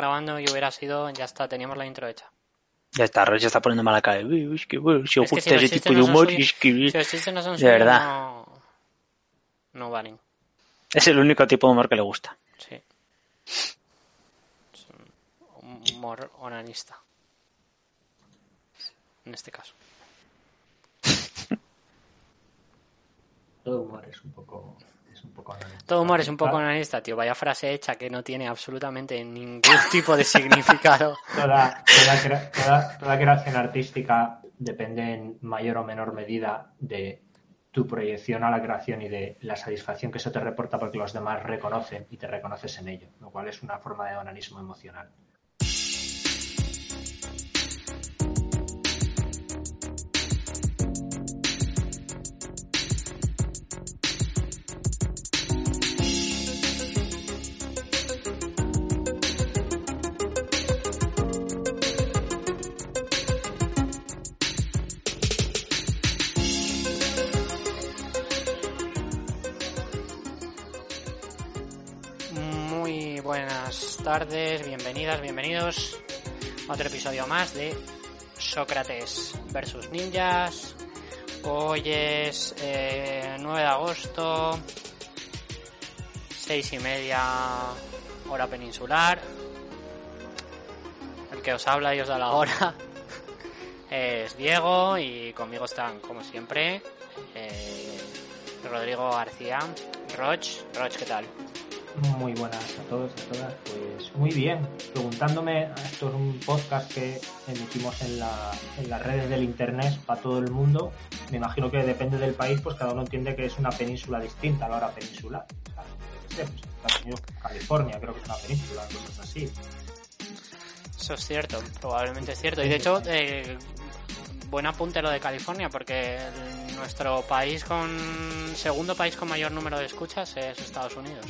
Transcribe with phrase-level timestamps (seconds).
[0.00, 2.30] grabando y hubiera sido, ya está, teníamos la intro hecha.
[2.92, 4.20] Ya está, Roy se está poniendo mala cara.
[4.20, 6.96] Uy, uy, que bueno, si os Es gusta ese tipo de humor, es que- Si
[6.98, 8.00] los chistes no son De verdad.
[8.04, 8.46] no,
[9.72, 10.18] no valen.
[10.92, 12.36] es el único tipo de humor que le gusta.
[12.58, 12.80] Sí.
[13.46, 13.76] Es
[15.62, 16.98] un humor onanista.
[19.24, 19.74] En este caso.
[23.64, 24.76] Todo humor es un poco.
[25.16, 25.84] Es un poco analista.
[25.86, 27.16] Todo humor es un poco onanista, tío.
[27.16, 31.16] Vaya frase hecha que no tiene absolutamente ningún tipo de significado.
[31.34, 37.22] Toda, toda, toda- toda creación artística depende en mayor o menor medida de
[37.70, 41.12] tu proyección a la creación y de la satisfacción que eso te reporta porque los
[41.12, 45.10] demás reconocen y te reconoces en ello, lo cual es una forma de onanismo emocional.
[74.18, 76.00] Tardes, bienvenidas, bienvenidos
[76.66, 77.76] a otro episodio más de
[78.38, 80.74] Sócrates versus Ninjas.
[81.42, 84.58] Hoy es eh, 9 de agosto,
[86.34, 87.20] seis y media
[88.30, 89.20] hora peninsular.
[91.30, 92.74] El que os habla y os da la hora
[93.90, 96.80] es Diego y conmigo están, como siempre,
[97.34, 97.98] eh,
[98.64, 99.58] Rodrigo García.
[100.16, 101.26] Roch, Roch, ¿qué tal?
[102.18, 103.54] Muy buenas a todos, a todas.
[103.64, 104.66] Pues muy bien.
[104.92, 110.20] Preguntándome, esto es un podcast que emitimos en, la, en las redes del internet para
[110.20, 110.92] todo el mundo.
[111.30, 114.66] Me imagino que depende del país, pues cada uno entiende que es una península distinta
[114.66, 115.46] a la hora peninsular.
[116.34, 116.48] Pues
[117.42, 119.50] California, creo que es una península, cosas así.
[120.98, 122.62] Eso es cierto, probablemente es cierto.
[122.62, 123.56] Y de hecho, eh,
[124.50, 126.18] buen apunte lo de California, porque
[126.76, 127.88] nuestro país con
[128.54, 131.26] segundo país con mayor número de escuchas es Estados Unidos.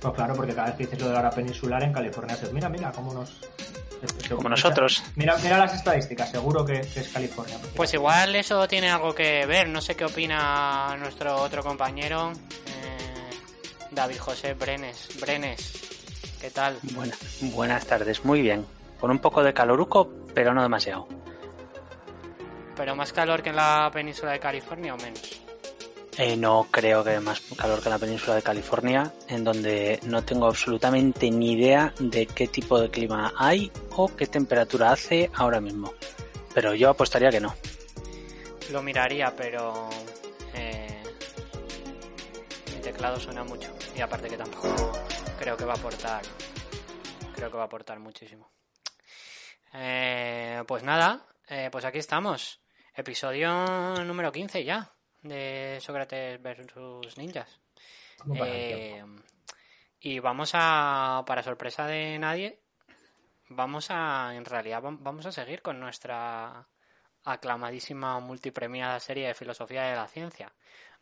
[0.00, 2.52] Pues claro, porque cada vez que dices lo de la hora peninsular en California, dices,
[2.52, 3.32] mira, mira, cómo nos...
[4.28, 5.02] Como nosotros.
[5.16, 7.56] Mira, mira las estadísticas, seguro que, que es California.
[7.60, 9.68] porque- Pues igual eso tiene algo que ver.
[9.68, 13.30] No sé qué opina nuestro otro compañero, eh,
[13.90, 15.08] David José Brenes.
[15.20, 15.72] Brenes,
[16.40, 16.78] ¿qué tal?
[16.94, 18.64] Buena- buenas tardes, muy bien.
[19.00, 21.08] Con un poco de caloruco, pero no demasiado.
[22.76, 25.40] ¿Pero más calor que en la península de California o menos?
[26.20, 30.46] Eh, no creo que más calor que la península de California, en donde no tengo
[30.46, 35.94] absolutamente ni idea de qué tipo de clima hay o qué temperatura hace ahora mismo.
[36.52, 37.54] Pero yo apostaría que no.
[38.72, 39.88] Lo miraría, pero
[40.54, 41.04] eh,
[42.74, 44.90] mi teclado suena mucho y aparte que tampoco
[45.38, 46.22] creo que va a aportar,
[47.32, 48.50] creo que va a aportar muchísimo.
[49.72, 52.60] Eh, pues nada, eh, pues aquí estamos,
[52.96, 57.60] episodio número 15 ya de Sócrates versus Ninjas.
[58.18, 59.04] ¿Cómo pasa el Eh,
[60.00, 62.60] y vamos a, para sorpresa de nadie,
[63.48, 66.66] vamos a, en realidad, vam- vamos a seguir con nuestra
[67.24, 70.52] aclamadísima multipremiada serie de filosofía de la ciencia.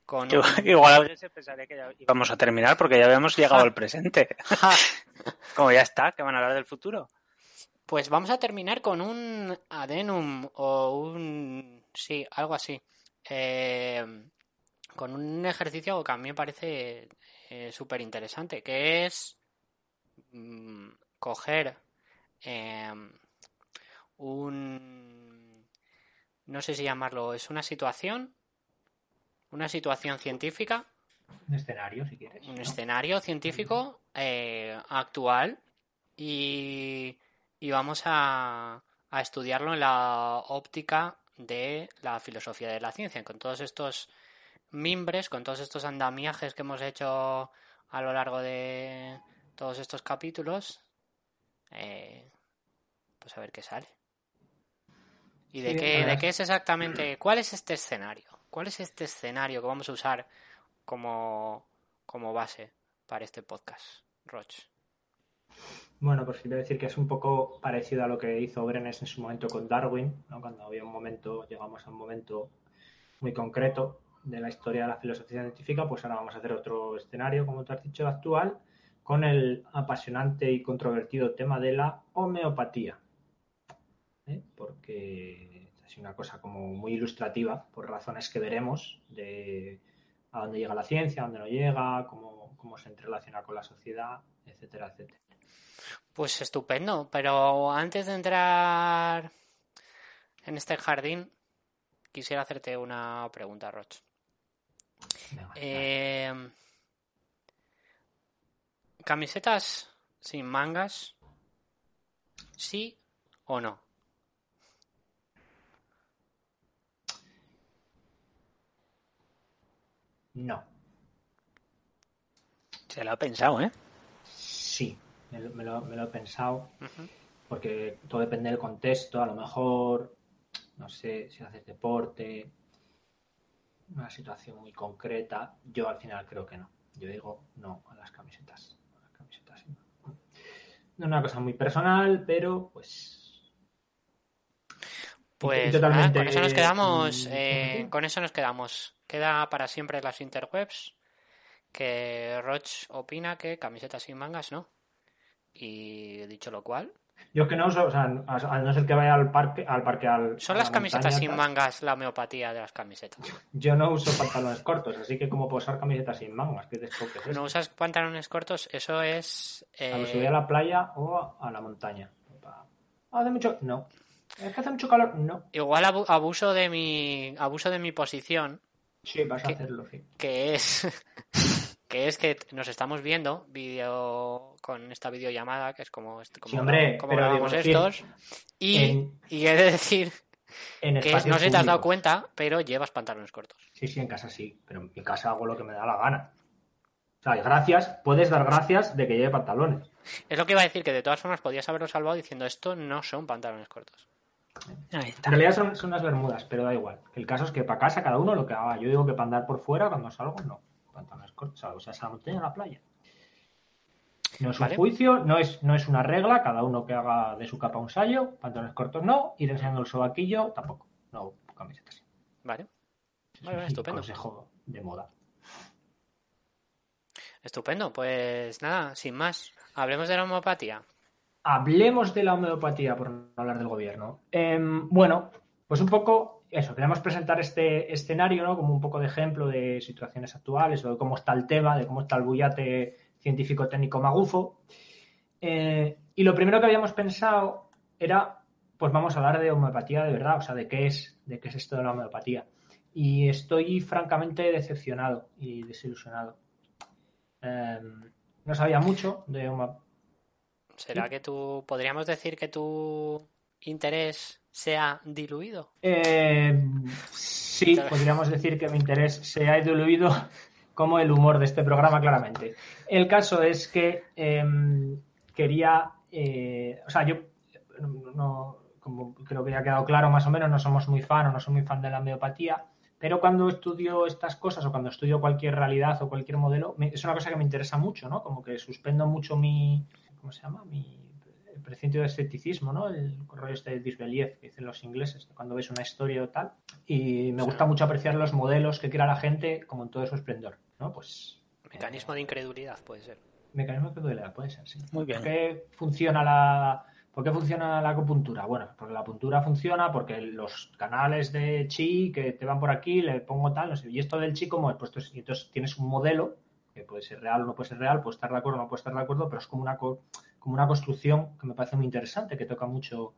[0.07, 3.63] Con Yo- un- igual se pensaría que ya íbamos a terminar porque ya habíamos llegado
[3.63, 4.29] al presente.
[5.57, 7.09] Como ya está, que van a hablar del futuro.
[7.87, 11.85] Pues vamos a terminar con un adenum o un...
[11.95, 12.81] sí, algo así.
[13.29, 14.05] Eh,
[14.95, 17.09] con un ejercicio que a mí me parece
[17.71, 19.39] súper interesante, que es
[20.33, 20.89] mm,
[21.19, 21.77] coger
[22.43, 22.93] eh,
[24.19, 25.67] un...
[26.47, 28.35] no sé si llamarlo, es una situación,
[29.51, 30.87] una situación científica
[31.49, 32.47] Un escenario, si quieres.
[32.47, 32.63] un ¿no?
[32.63, 35.59] escenario científico eh, actual
[36.17, 37.19] y,
[37.61, 43.39] y vamos a, a estudiarlo en la óptica de la filosofía de la ciencia, con
[43.39, 44.09] todos estos
[44.71, 47.51] mimbres, con todos estos andamiajes que hemos hecho
[47.91, 49.19] a lo largo de
[49.55, 50.81] todos estos capítulos,
[51.71, 52.31] eh,
[53.19, 53.89] pues a ver qué sale.
[55.53, 57.17] ¿Y de Sí, qué, de qué es exactamente?
[57.19, 58.39] ¿Cuál es este escenario?
[58.51, 60.29] ¿Cuál es este escenario que vamos a usar
[60.85, 61.67] como,
[62.05, 62.73] como base
[63.07, 64.55] para este podcast, Roch?
[65.99, 69.09] Bueno, pues quiero decir que es un poco parecido a lo que hizo Brenes en
[69.09, 72.51] su momento con Darwin, cuando había un momento, llegamos a un momento
[73.21, 76.97] muy concreto de la historia de la filosofía científica, pues ahora vamos a hacer otro
[76.99, 78.59] escenario, como tú has dicho, actual,
[79.03, 82.99] con el apasionante y controvertido tema de la homeopatía.
[84.27, 84.43] ¿eh?
[84.55, 89.81] Porque es una cosa como muy ilustrativa, por razones que veremos, de
[90.33, 93.63] a dónde llega la ciencia, a dónde no llega, cómo, cómo se entrerelaciona con la
[93.63, 95.26] sociedad, etcétera, etcétera.
[96.13, 99.31] Pues estupendo, pero antes de entrar
[100.45, 101.31] en este jardín,
[102.11, 103.97] quisiera hacerte una pregunta, Roch.
[105.57, 106.33] Eh,
[109.05, 109.91] ¿Camisetas
[110.21, 111.15] sin mangas?
[112.57, 112.99] ¿Sí
[113.45, 113.79] o no?
[120.35, 120.65] No.
[122.89, 123.71] Se lo ha pensado, ¿eh?
[124.35, 124.99] Sí,
[125.31, 126.71] me lo, me lo, he pensado.
[127.49, 129.23] Porque todo depende del contexto.
[129.23, 130.17] A lo mejor,
[130.79, 132.51] no sé, si haces deporte,
[133.95, 136.71] una situación muy concreta, yo al final creo que no.
[136.95, 138.77] Yo digo no a las camisetas.
[138.97, 139.77] A las camisetas no.
[140.99, 143.27] es una cosa muy personal, pero pues
[145.39, 147.29] pues con eso nos quedamos.
[147.31, 148.97] Eh, con eso nos quedamos.
[149.07, 150.95] Queda para siempre las interwebs.
[151.73, 154.71] Que Roch opina que camisetas sin mangas no.
[155.61, 156.93] Y dicho lo cual.
[157.33, 159.83] Yo es que no uso, o sea, a no ser que vaya al parque, al
[159.83, 160.41] parque al.
[160.41, 163.21] ¿Son las camisetas sin mangas la homeopatía de las camisetas?
[163.53, 166.89] Yo no uso pantalones cortos, así que como puedo usar camisetas sin mangas, ¿qué
[167.35, 168.69] ¿No usas pantalones cortos?
[168.73, 169.67] Eso es.
[169.79, 170.07] Eh...
[170.11, 172.11] subir a la playa o a la montaña.
[173.13, 173.59] ¿Hace mucho?
[173.61, 173.87] No.
[174.39, 175.15] ¿Es que hace mucho calor?
[175.17, 175.45] No.
[175.53, 178.61] Igual abuso de mi abuso de mi posición.
[179.03, 180.05] Sí, vas a hacerlo, sí.
[180.19, 180.87] Que es
[181.97, 186.59] que es que nos estamos viendo vídeo con esta videollamada, que es como, como, sí,
[186.59, 188.05] hombre, como grabamos estos.
[188.59, 190.13] y, y he de decir
[190.81, 193.59] que no sé si te has dado cuenta, pero llevas pantalones cortos.
[193.73, 195.97] Sí, sí, en casa sí, pero en mi casa hago lo que me da la
[195.97, 196.33] gana.
[197.21, 199.91] O sea, gracias, puedes dar gracias de que lleve pantalones.
[200.29, 202.77] Es lo que iba a decir, que de todas formas podías haberlo salvado diciendo esto
[202.77, 204.09] no son pantalones cortos.
[204.91, 207.01] En realidad son, son, unas bermudas, pero da igual.
[207.15, 208.77] El caso es que para casa cada uno lo que haga.
[208.79, 210.61] Yo digo que para andar por fuera cuando salgo, no.
[210.97, 212.81] Pantalones cortos, o sea, esa montaña en la playa.
[214.41, 217.47] No es un juicio, no es, no es una regla, cada uno que haga de
[217.47, 220.87] su capa un sallo, pantalones cortos no, ir enseñando el sobaquillo tampoco.
[221.13, 222.03] No, camisetas.
[222.45, 222.67] Vale.
[223.43, 224.01] Vale, estupendo.
[224.01, 225.11] Consejo de moda.
[227.43, 229.53] Estupendo, pues nada, sin más.
[229.75, 230.83] Hablemos de la homopatía.
[231.45, 234.23] Hablemos de la homeopatía, por no hablar del gobierno.
[234.33, 235.31] Em, bueno,
[235.69, 238.57] pues un poco eso, queremos presentar este escenario ¿no?
[238.57, 241.87] como un poco de ejemplo de situaciones actuales o de cómo está el tema, de
[241.87, 244.61] cómo está el bullate científico-técnico magufo.
[245.41, 248.41] Eh, y lo primero que habíamos pensado era,
[248.77, 251.49] pues vamos a hablar de homeopatía de verdad, o sea, de qué es, de qué
[251.49, 252.47] es esto de la homeopatía.
[252.95, 256.39] Y estoy francamente decepcionado y desilusionado.
[257.43, 258.13] Em,
[258.45, 259.87] no sabía mucho de homeopatía
[260.77, 263.27] ¿Será que tú, podríamos decir que tu
[263.61, 265.69] interés se ha diluido?
[265.83, 266.65] Eh,
[267.13, 270.09] sí, podríamos decir que mi interés se ha diluido
[270.73, 272.55] como el humor de este programa, claramente.
[272.89, 274.99] El caso es que em,
[275.35, 277.17] quería, eh, o sea, yo
[278.15, 281.27] no, como creo que ya ha quedado claro más o menos, no somos muy fan
[281.27, 282.65] o no soy muy fan de la homeopatía,
[282.99, 287.13] pero cuando estudio estas cosas o cuando estudio cualquier realidad o cualquier modelo, es una
[287.13, 288.23] cosa que me interesa mucho, ¿no?
[288.23, 289.87] Como que suspendo mucho mi,
[290.19, 290.65] ¿cómo se llama?
[290.65, 291.06] Mi
[291.67, 292.89] precinto de escepticismo, ¿no?
[292.89, 296.53] El rollo este de Disbelief que dicen los ingleses, cuando ves una historia o tal.
[296.87, 300.15] Y me gusta mucho apreciar los modelos que crea la gente como en todo su
[300.15, 300.93] esplendor, ¿no?
[300.93, 301.43] Pues...
[301.71, 303.19] Mecanismo de incredulidad, puede ser.
[303.53, 304.79] Mecanismo de incredulidad, puede ser, sí.
[304.93, 305.19] Muy bien.
[305.19, 306.87] ¿Por qué funciona la...
[307.13, 308.47] ¿Por qué funciona la acupuntura?
[308.47, 313.01] Bueno, porque la acupuntura funciona porque los canales de chi que te van por aquí,
[313.03, 313.91] le pongo tal, no sé.
[313.91, 316.37] Y esto del chi, como he puesto, entonces tienes un modelo
[316.75, 318.69] que puede ser real o no puede ser real, puede estar de acuerdo o no
[318.69, 319.79] puede estar de acuerdo, pero es como una,
[320.39, 323.15] como una construcción que me parece muy interesante, que toca mucho.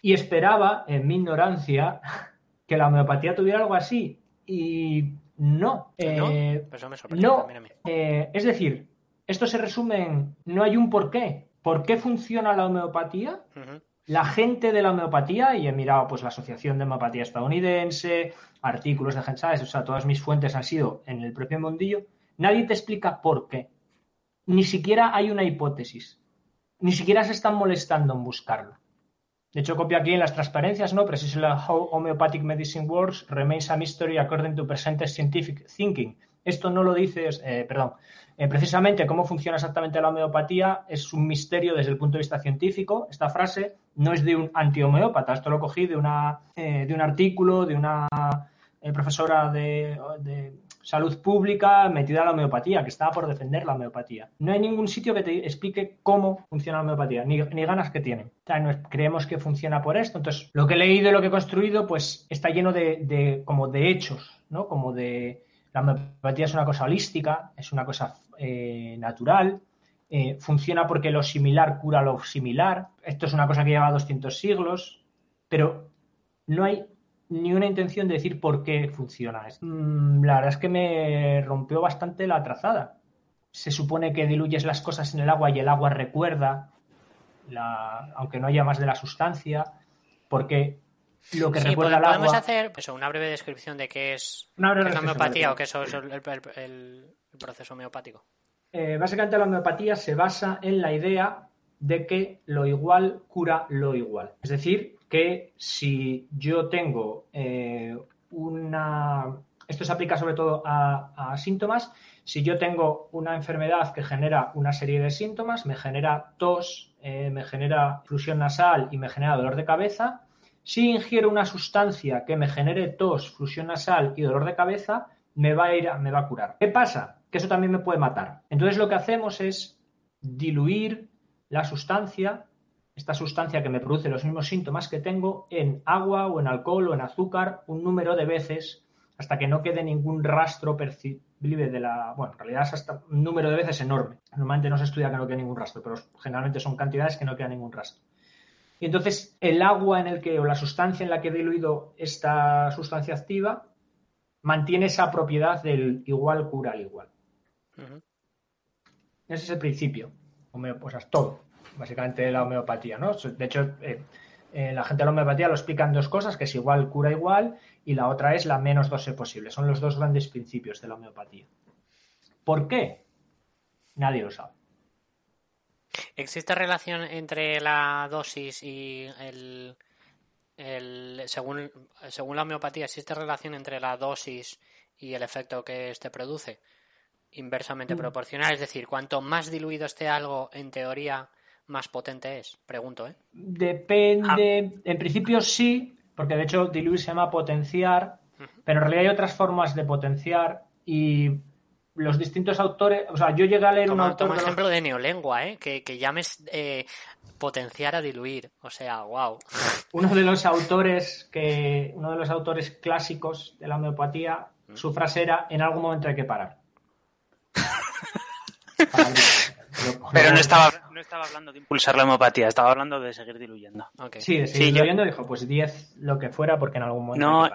[0.00, 2.00] Y esperaba, en mi ignorancia,
[2.66, 4.20] que la homeopatía tuviera algo así.
[4.46, 5.94] Y no.
[5.98, 7.46] no, eh, eso me no
[7.84, 8.88] eh, es decir,
[9.26, 11.48] esto se resume en no hay un porqué.
[11.62, 13.44] ¿Por qué funciona la homeopatía?
[14.06, 19.14] La gente de la homeopatía, y he mirado pues la Asociación de Homeopatía Estadounidense, artículos
[19.14, 22.04] de gente, O sea, todas mis fuentes han sido en el propio mundillo
[22.36, 23.70] Nadie te explica por qué.
[24.46, 26.20] Ni siquiera hay una hipótesis.
[26.82, 28.74] Ni siquiera se están molestando en buscarlo.
[29.54, 31.06] De hecho, copio aquí en las transparencias, ¿no?
[31.06, 36.18] Precisely how homeopathic medicine works remains a mystery according to present scientific thinking.
[36.44, 37.92] Esto no lo dices, eh, perdón,
[38.36, 42.40] eh, precisamente cómo funciona exactamente la homeopatía es un misterio desde el punto de vista
[42.40, 43.06] científico.
[43.08, 47.00] Esta frase no es de un antihomeópata, esto lo cogí de, una, eh, de un
[47.00, 48.08] artículo de una
[48.92, 49.96] profesora de,
[50.82, 54.28] salud pública metida a la homeopatía, que estaba por defender la homeopatía.
[54.38, 58.24] No hay ningún sitio que te explique cómo funciona la homeopatía, ni, ganas que tiene.
[58.24, 60.18] O sea, creemos que funciona por esto.
[60.18, 63.68] Entonces, lo que he leído y lo que he construido, pues está lleno de, como
[63.68, 64.68] de hechos, ¿no?
[64.68, 69.60] Como de la homeopatía es una cosa holística, es una cosa eh, natural,
[70.10, 72.88] eh, funciona porque lo similar cura lo similar.
[73.02, 75.02] Esto es una cosa que lleva 200 siglos,
[75.48, 75.88] pero
[76.46, 76.84] no hay
[77.32, 79.46] ni una intención de decir por qué funciona.
[79.60, 82.98] Mm, la verdad es que me rompió bastante la trazada.
[83.50, 86.70] Se supone que diluyes las cosas en el agua y el agua recuerda,
[88.14, 89.64] aunque no haya más de la sustancia,
[90.28, 90.80] porque
[91.34, 92.16] lo que recuerda el agua...
[92.16, 95.74] Podemos hacer pues, una breve descripción de qué es, la homeopatía o qué es
[96.56, 98.24] el proceso homeopático.
[98.72, 101.48] Eh, básicamente la homeopatía se basa en la idea
[101.78, 104.32] de que lo igual cura lo igual.
[104.42, 107.94] Es decir, que si yo tengo eh,
[108.30, 109.36] una...
[109.68, 111.92] Esto se aplica sobre todo a, síntomas.
[112.24, 117.28] Si yo tengo una enfermedad que genera una serie de síntomas, me genera tos, eh,
[117.28, 120.22] me genera flusión nasal y me genera dolor de cabeza,
[120.62, 125.52] si ingiero una sustancia que me genere tos, flusión nasal y dolor de cabeza, me
[125.52, 126.56] va a ir, me va a curar.
[126.58, 127.18] ¿Qué pasa?
[127.30, 128.42] que eso también me puede matar.
[128.50, 129.78] Entonces lo que hacemos es
[130.20, 131.10] diluir
[131.48, 132.44] la sustancia,
[132.94, 136.88] esta sustancia que me produce los mismos síntomas que tengo, en agua o en alcohol
[136.88, 138.84] o en azúcar un número de veces
[139.16, 142.14] hasta que no quede ningún rastro percibible de la...
[142.16, 144.18] Bueno, en realidad es hasta un número de veces enorme.
[144.32, 147.36] Normalmente no se estudia que no quede ningún rastro, pero generalmente son cantidades que no
[147.36, 148.02] queda ningún rastro.
[148.80, 151.94] Y entonces el agua en el que, o la sustancia en la que he diluido
[151.96, 153.68] esta sustancia activa,
[154.42, 157.08] mantiene esa propiedad del igual cura al igual.
[159.28, 160.10] Ese es el principio.
[160.50, 161.44] O sea, es todo,
[161.76, 163.14] básicamente, la homeopatía, ¿no?
[163.14, 164.02] De hecho, eh,
[164.52, 167.10] eh, la gente de la homeopatía lo explica en dos cosas, que es igual cura
[167.10, 169.50] igual y la otra es la menos dosis posible.
[169.50, 171.46] Son los dos grandes principios de la homeopatía.
[172.44, 173.04] ¿Por qué?
[173.94, 174.52] Nadie lo sabe.
[176.16, 179.76] ¿Existe relación entre la dosis y el,
[180.56, 181.70] el según,
[182.08, 184.58] según la homeopatía, existe relación entre la dosis
[184.98, 186.60] y el efecto que éste produce?
[187.32, 187.98] inversamente mm.
[187.98, 191.28] proporcional, es decir, cuanto más diluido esté algo, en teoría,
[191.72, 192.56] más potente es.
[192.66, 193.14] Pregunto, ¿eh?
[193.32, 194.72] Depende.
[194.76, 194.80] Ah.
[194.84, 198.20] En principio sí, porque de hecho diluir se llama potenciar,
[198.64, 201.30] pero en realidad hay otras formas de potenciar y
[201.94, 204.28] los distintos autores, o sea, yo llegué a leer un autor.
[204.28, 205.56] Como ejemplo de neolengua, ¿eh?
[205.58, 206.86] Que, que llames eh,
[207.38, 209.38] potenciar a diluir, o sea, wow.
[209.92, 215.22] Uno de los autores que, uno de los autores clásicos de la homeopatía, su frase
[215.22, 216.58] era: en algún momento hay que parar.
[220.12, 223.86] Pero no estaba, no estaba hablando de impulsar la hemopatía, estaba hablando de seguir diluyendo.
[224.18, 227.26] Sí, de seguir diluyendo, dijo, pues 10 lo que fuera, porque en algún momento.
[227.26, 227.48] No,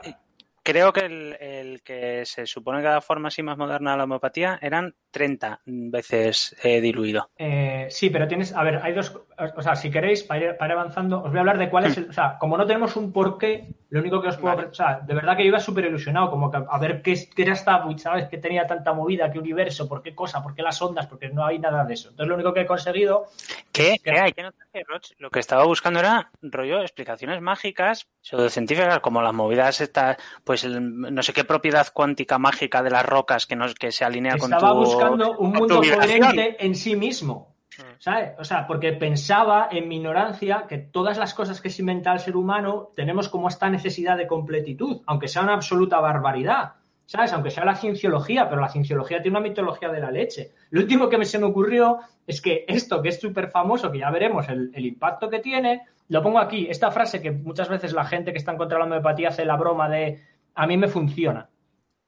[0.68, 1.06] creo que
[1.40, 5.62] el, que se supone que da forma así más moderna a la homeopatía eran 30
[5.66, 7.30] veces eh, diluido.
[7.38, 9.18] Eh, sí, pero tienes, a ver, hay dos,
[9.56, 12.10] o sea, si queréis, para ir, avanzando, os voy a hablar de cuál es el,
[12.10, 15.14] o sea, como no tenemos un porqué, lo único que os puedo, o sea, de
[15.14, 18.28] verdad que yo iba súper ilusionado, como que a ver qué, qué era esta, ¿sabes?
[18.28, 21.46] Que tenía tanta movida, qué universo, por qué cosa, por qué las ondas, porque no
[21.46, 22.10] hay nada de eso.
[22.10, 23.28] Entonces lo único que he conseguido...
[23.72, 23.96] ¿Qué?
[24.04, 24.34] ¿Qué hay?
[24.34, 24.44] ¿Qué
[24.74, 24.84] te
[25.20, 28.08] Lo que estaba buscando era, rollo, explicaciones mágicas,
[28.50, 33.46] científicas, como las movidas estas, pues no sé qué propiedad cuántica mágica de las rocas
[33.46, 34.56] que, nos, que se alinea con tu...
[34.56, 37.58] Estaba buscando un mundo coherente en sí mismo.
[38.00, 38.32] ¿sabes?
[38.40, 42.20] O sea, porque pensaba en mi ignorancia que todas las cosas que se inventa el
[42.20, 46.74] ser humano tenemos como esta necesidad de completitud, aunque sea una absoluta barbaridad,
[47.06, 47.34] ¿sabes?
[47.34, 50.52] Aunque sea la cienciología, pero la cienciología tiene una mitología de la leche.
[50.72, 54.00] Lo último que me se me ocurrió es que esto, que es súper famoso, que
[54.00, 57.94] ya veremos el, el, impacto que tiene, lo pongo aquí, esta frase que muchas veces
[57.94, 60.22] la gente que está en contra de la homeopatía hace la broma de
[60.58, 61.50] a mí me funciona.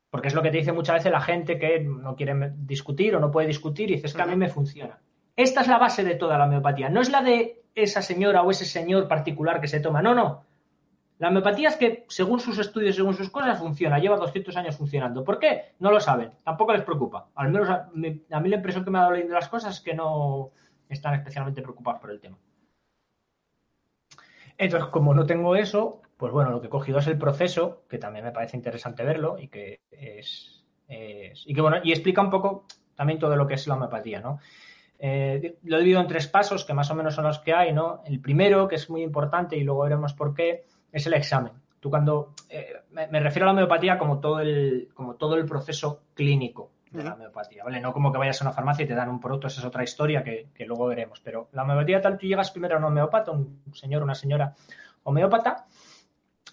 [0.09, 3.19] Porque es lo que te dice muchas veces la gente que no quiere discutir o
[3.19, 4.99] no puede discutir y dices que a mí me funciona.
[5.35, 6.89] Esta es la base de toda la homeopatía.
[6.89, 10.01] No es la de esa señora o ese señor particular que se toma.
[10.01, 10.45] No, no.
[11.19, 13.99] La homeopatía es que, según sus estudios, según sus cosas, funciona.
[13.99, 15.23] Lleva 200 años funcionando.
[15.23, 15.75] ¿Por qué?
[15.77, 16.31] No lo saben.
[16.43, 17.29] Tampoco les preocupa.
[17.35, 19.93] Al menos a, mí la impresión que me ha dado leyendo las cosas es que
[19.93, 20.51] no
[20.89, 22.37] están especialmente preocupados por el tema.
[24.57, 27.97] Entonces, como no tengo eso, pues bueno, lo que he cogido es el proceso, que
[27.97, 32.65] también me parece interesante verlo y que es, y que bueno, y explica un poco
[32.93, 34.39] también todo lo que es la homeopatía, ¿no?
[34.99, 37.71] Eh, lo he dividido en tres pasos, que más o menos son los que hay,
[37.71, 38.03] ¿no?
[38.05, 41.53] El primero, que es muy importante y luego veremos por qué, es el examen.
[41.79, 46.01] Tú cuando eh, me, refiero a la homeopatía como todo el, como todo el proceso
[46.13, 47.79] clínico de la homeopatía, ¿vale?
[47.79, 49.83] No como que vayas a una farmacia y te dan un producto, esa es otra
[49.83, 51.21] historia que, que luego veremos.
[51.21, 54.53] Pero la homeopatía tal, tú llegas primero a un homeópata, un señor, una señora
[55.03, 55.67] homeópata,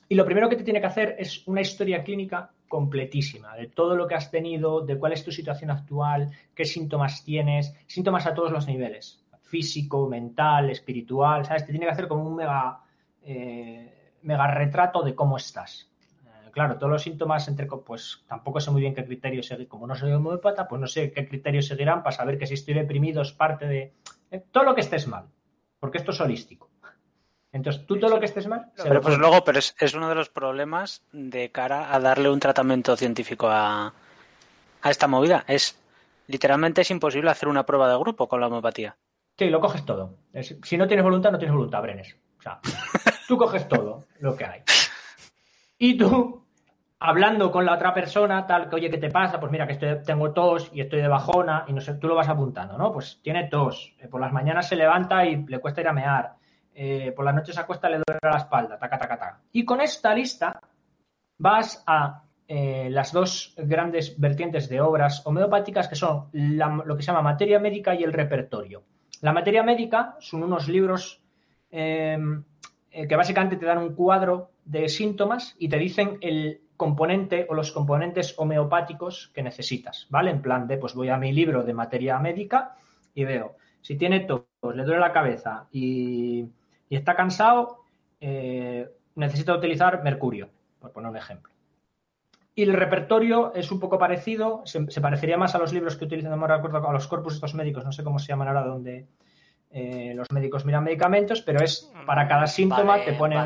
[0.09, 3.97] y lo primero que te tiene que hacer es una historia clínica completísima de todo
[3.97, 8.35] lo que has tenido, de cuál es tu situación actual, qué síntomas tienes, síntomas a
[8.35, 11.65] todos los niveles, físico, mental, espiritual, ¿sabes?
[11.65, 12.81] Te tiene que hacer como un mega,
[13.23, 15.91] eh, mega retrato de cómo estás.
[16.25, 19.69] Eh, claro, todos los síntomas, entre pues tampoco sé muy bien qué criterio seguir.
[19.69, 22.75] Como no soy homeópata, pues no sé qué criterio seguirán para saber que si estoy
[22.75, 23.93] deprimido es parte de.
[24.31, 25.27] Eh, todo lo que estés mal,
[25.79, 26.71] porque esto es holístico.
[27.57, 28.67] Entonces, tú todo lo que estés mal.
[28.77, 32.39] Pero pues luego, pero es, es, uno de los problemas de cara a darle un
[32.39, 33.95] tratamiento científico a,
[34.83, 35.45] a esta movida.
[35.49, 35.79] Es
[36.27, 38.97] literalmente es imposible hacer una prueba de grupo con la homeopatía.
[39.39, 40.15] Sí, lo coges todo.
[40.63, 42.17] si no tienes voluntad, no tienes voluntad, Brenes.
[42.39, 42.61] O sea,
[43.29, 44.63] tú coges todo lo que hay.
[45.79, 46.45] Y tú,
[46.99, 49.39] hablando con la otra persona, tal, que oye, ¿qué te pasa?
[49.39, 52.15] Pues mira, que estoy, tengo tos y estoy de bajona, y no sé, tú lo
[52.15, 52.93] vas apuntando, ¿no?
[52.93, 56.37] Pues tiene tos, eh, por las mañanas se levanta y le cuesta ir a mear,
[56.79, 59.41] eh, por las noches se acuesta le duele la espalda, taca, taca, taca.
[59.53, 60.61] Y con esta lista
[61.39, 67.07] vas a eh, las dos grandes vertientes de obras homeopáticas que son lo que se
[67.07, 68.83] llama materia médica y el repertorio.
[69.23, 71.23] La materia médica son unos libros
[71.71, 77.73] que básicamente te dan un cuadro de síntomas y te dicen el componente o los
[77.73, 80.31] componentes homeopáticos que necesitas, ¿vale?
[80.31, 82.77] En plan de, pues voy a mi libro de materia médica
[83.15, 84.43] y veo, si tiene tos,
[84.75, 86.47] le duele la cabeza y,
[86.95, 87.81] está cansado,
[88.21, 91.53] eh, necesita utilizar mercurio, por poner un ejemplo.
[92.55, 96.31] Y el repertorio es un poco parecido, se, parecería más a los libros que utilizan,
[96.31, 99.07] no me acuerdo, a los corpus estos médicos, no sé cómo se llaman ahora, donde
[99.71, 103.37] eh, los médicos miran medicamentos, pero es para cada síntoma te pone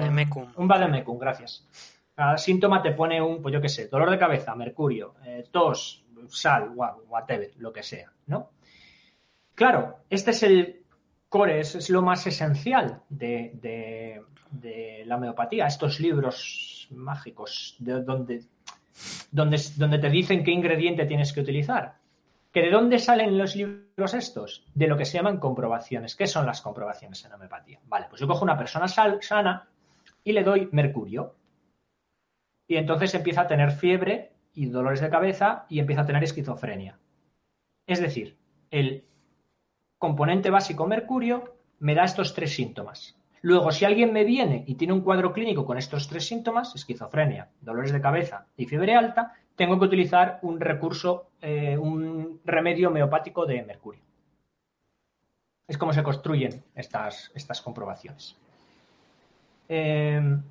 [0.57, 1.67] un vademecum, gracias.
[2.15, 6.05] Cada síntoma te pone un, pues yo qué sé, dolor de cabeza, mercurio, eh, tos,
[6.29, 8.51] sal, whatever, lo que sea, ¿no?
[9.57, 10.80] Claro, este es el
[11.31, 14.21] core, es, lo más esencial de,
[15.07, 18.45] la homeopatía, estos libros mágicos de donde,
[19.31, 21.99] donde, donde te dicen qué ingrediente tienes que utilizar.
[22.53, 24.67] ¿Que de dónde salen los libros estos?
[24.75, 26.17] De lo que se llaman comprobaciones.
[26.17, 27.79] ¿Qué son las comprobaciones en homeopatía?
[27.87, 29.69] Vale, pues yo cojo una persona sana
[30.25, 31.37] y le doy mercurio.
[32.67, 36.99] Y entonces empieza a tener fiebre y dolores de cabeza y empieza a tener esquizofrenia.
[37.87, 38.37] Es decir,
[38.73, 39.05] el
[40.01, 43.17] componente básico mercurio me da estos tres síntomas.
[43.43, 47.51] Luego, si alguien me viene y tiene un cuadro clínico con estos tres síntomas, esquizofrenia,
[47.61, 53.45] dolores de cabeza y fiebre alta, tengo que utilizar un recurso, eh, un remedio homeopático
[53.45, 54.03] de mercurio.
[55.69, 58.37] Es como se construyen estas, estas comprobaciones.
[59.69, 60.43] Em,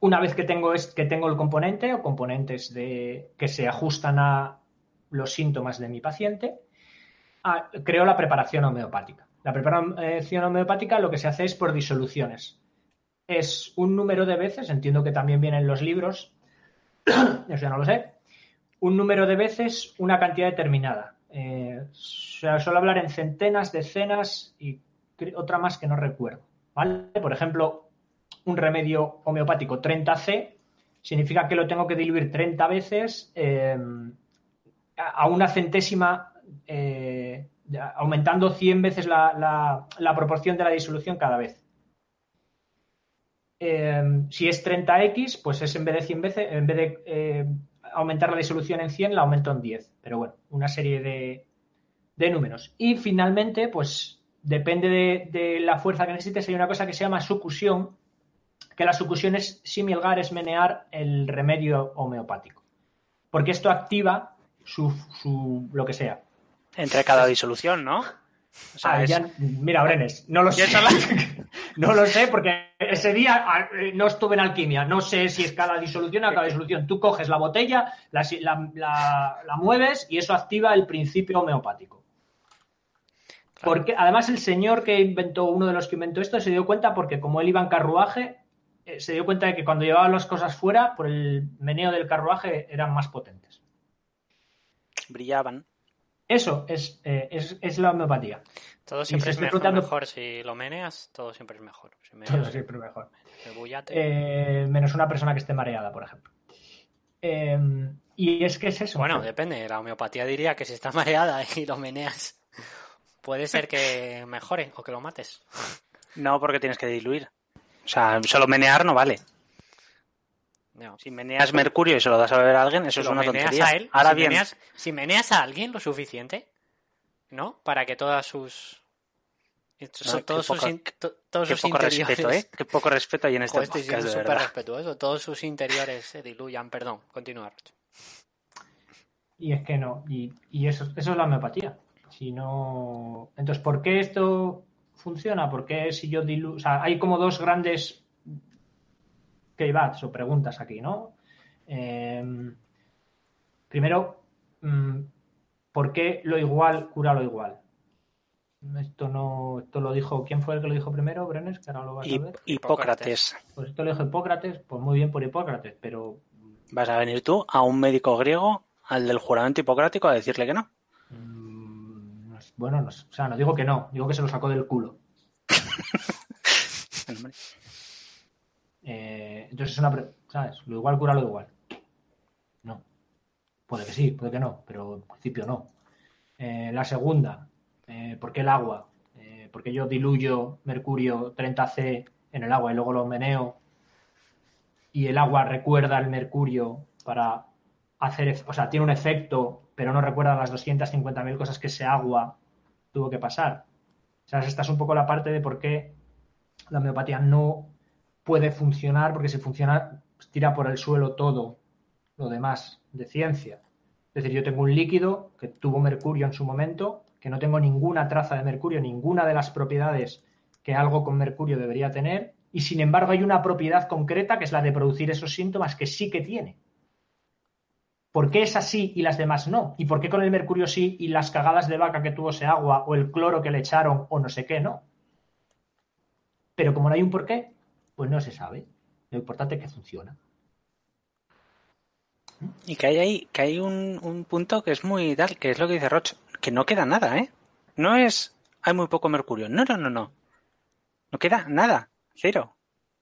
[0.00, 4.58] una vez que tengo, que tengo el componente o componentes de, que se ajustan a
[5.10, 6.58] los síntomas de mi paciente,
[7.44, 9.26] ah, creo la preparación homeopática.
[9.44, 12.60] La preparación homeopática lo que se hace es por disoluciones.
[13.26, 16.32] Es un número de veces, entiendo que también vienen los libros,
[17.06, 18.12] eso ya no lo sé,
[18.80, 21.14] un número de veces una cantidad determinada.
[21.30, 24.80] Eh, suelo hablar en centenas, decenas y
[25.34, 26.42] otra más que no recuerdo.
[27.20, 27.90] Por ejemplo,
[28.44, 30.54] un remedio homeopático 30C
[31.02, 34.12] significa que lo tengo que diluir 30 veces em,
[34.96, 36.27] a una centésima,
[36.66, 37.48] eh,
[37.96, 41.68] aumentando 100 veces la proporción de la disolución cada vez.
[43.60, 47.46] Em, si es 30x, pues es en vez de 100 veces, en vez de eh,
[47.92, 49.92] aumentar la disolución en 100, la aumento en 10.
[50.00, 51.44] Pero bueno, una serie de,
[52.30, 52.74] números.
[52.78, 57.20] Y finalmente, pues depende de, la fuerza que necesites, hay una cosa que se llama
[57.20, 57.96] sucusión,
[58.76, 62.62] que la sucusión es similgar, es menear el remedio homeopático.
[63.30, 66.22] Porque esto activa su, su lo que sea.
[66.78, 68.04] Entre cada disolución, ¿no?
[68.84, 69.04] Ah,
[69.38, 70.64] mira, Brenes, no lo sé.
[71.76, 74.84] no lo sé porque ese día ah, eh, no estuve en alquimia.
[74.84, 76.86] No sé si es cada disolución o cada disolución.
[76.86, 82.04] Tú coges la botella, la, mueves y eso activa el principio homeopático.
[83.60, 86.94] Porque además el señor que inventó, uno de los que inventó esto, se dio cuenta
[86.94, 88.36] porque como él iba en carruaje,
[88.86, 92.06] eh, se dio cuenta de que cuando llevaba las cosas fuera, por el meneo del
[92.06, 93.60] carruaje, eran más potentes.
[95.08, 95.66] Brillaban.
[96.28, 98.42] Eso es, eh, es, la homeopatía.
[98.84, 101.92] Todo siempre es mejor, Si lo meneas, todo siempre es mejor.
[102.26, 103.10] todo siempre es mejor.
[103.88, 106.32] Eh, menos una persona que esté mareada, por ejemplo.
[107.22, 108.98] Em, y es que es eso.
[108.98, 109.66] Bueno, depende.
[109.68, 112.38] La homeopatía diría que si está mareada y lo meneas,
[113.22, 115.42] puede ser que mejore o que lo mates.
[116.14, 117.28] No, porque tienes que diluir.
[117.84, 119.18] O sea, solo menear no vale.
[120.98, 123.66] Si meneas mercurio y se lo das a beber a alguien, eso es una tontería.
[123.66, 126.48] A él, Ahora si bien, meneas, si meneas a alguien lo suficiente,
[127.30, 127.58] ¿no?
[127.62, 128.82] Para que todas sus
[130.24, 130.56] todos sus,
[131.30, 132.08] todos sus interiores.
[132.08, 132.46] Respeto, ¿eh?
[132.56, 134.96] Qué poco respeto hay en este Estoy siendo súper respetuoso.
[134.96, 136.68] Todos sus interiores se diluyan.
[136.68, 137.52] Perdón, continuar.
[139.38, 140.04] Y es que no.
[140.08, 140.32] Y,
[140.66, 141.78] eso, eso es la homeopatía.
[142.10, 143.30] Si no.
[143.36, 144.64] Entonces, ¿por qué esto
[144.96, 145.48] funciona?
[145.48, 146.56] Porque si yo diluyo.
[146.56, 148.02] O sea, hay como dos grandes
[149.58, 151.16] que o preguntas aquí, ¿no?
[151.66, 152.56] Em,
[153.68, 154.22] primero,
[154.62, 155.00] mm,
[155.72, 157.60] ¿por qué lo igual cura lo igual?
[158.80, 161.58] Esto no, esto lo dijo, ¿quién fue el que lo dijo primero, Brenes?
[161.58, 162.38] Que ahora lo vas a ver.
[162.44, 163.36] Hipócrates.
[163.54, 166.20] Pues esto lo dijo Hipócrates, pues muy bien por Hipócrates, pero.
[166.70, 170.54] ¿Vas a venir tú a un médico griego, al del juramento hipocrático, a decirle que
[170.54, 170.68] no?
[171.10, 174.98] Mm, bueno, o sea, no digo que no, digo que se lo sacó del culo.
[178.90, 180.08] Eh, entonces es una.
[180.28, 180.66] ¿Sabes?
[180.66, 181.46] Lo igual cura lo igual.
[182.62, 182.82] No.
[183.66, 185.66] Puede que sí, puede que no, pero en principio no.
[186.38, 187.48] Eh, la segunda,
[187.86, 188.86] eh, ¿por qué el agua?
[189.52, 193.56] ¿Por qué yo diluyo mercurio 30C en el agua y luego lo meneo
[194.92, 197.46] y el agua recuerda el mercurio para
[197.98, 202.36] hacer, o sea, tiene un efecto, pero no recuerda las 250.000 cosas que ese agua
[202.92, 203.64] tuvo que pasar?
[204.26, 205.94] O sea, esta es un poco la parte de por qué
[206.68, 207.68] la homeopatía no
[208.28, 211.60] puede funcionar, porque si funciona, pues, tira por el suelo todo
[212.18, 213.62] lo demás de ciencia.
[214.08, 217.58] Es decir, yo tengo un líquido que tuvo mercurio en su momento, que no tengo
[217.58, 220.22] ninguna traza de mercurio, ninguna de las propiedades
[220.62, 224.52] que algo con mercurio debería tener, y sin embargo hay una propiedad concreta que es
[224.52, 226.58] la de producir esos síntomas que sí que tiene.
[228.12, 229.74] ¿Por qué es así y las demás no?
[229.78, 232.44] ¿Y por qué con el mercurio sí y las cagadas de vaca que tuvo ese
[232.44, 234.82] agua o el cloro que le echaron o no sé qué no?
[236.54, 237.52] Pero como no hay un por qué,
[237.98, 238.64] pues no se sabe.
[239.10, 240.16] Lo importante es que funciona.
[242.64, 245.66] Y que hay ahí, que hay un, punto que es muy tal, que es lo
[245.66, 247.28] que dice Roch, que no queda nada, ¿eh?
[247.74, 249.48] No es hay muy poco mercurio.
[249.48, 250.12] No, no, no, no.
[251.10, 251.90] No queda nada.
[252.14, 252.54] Cero.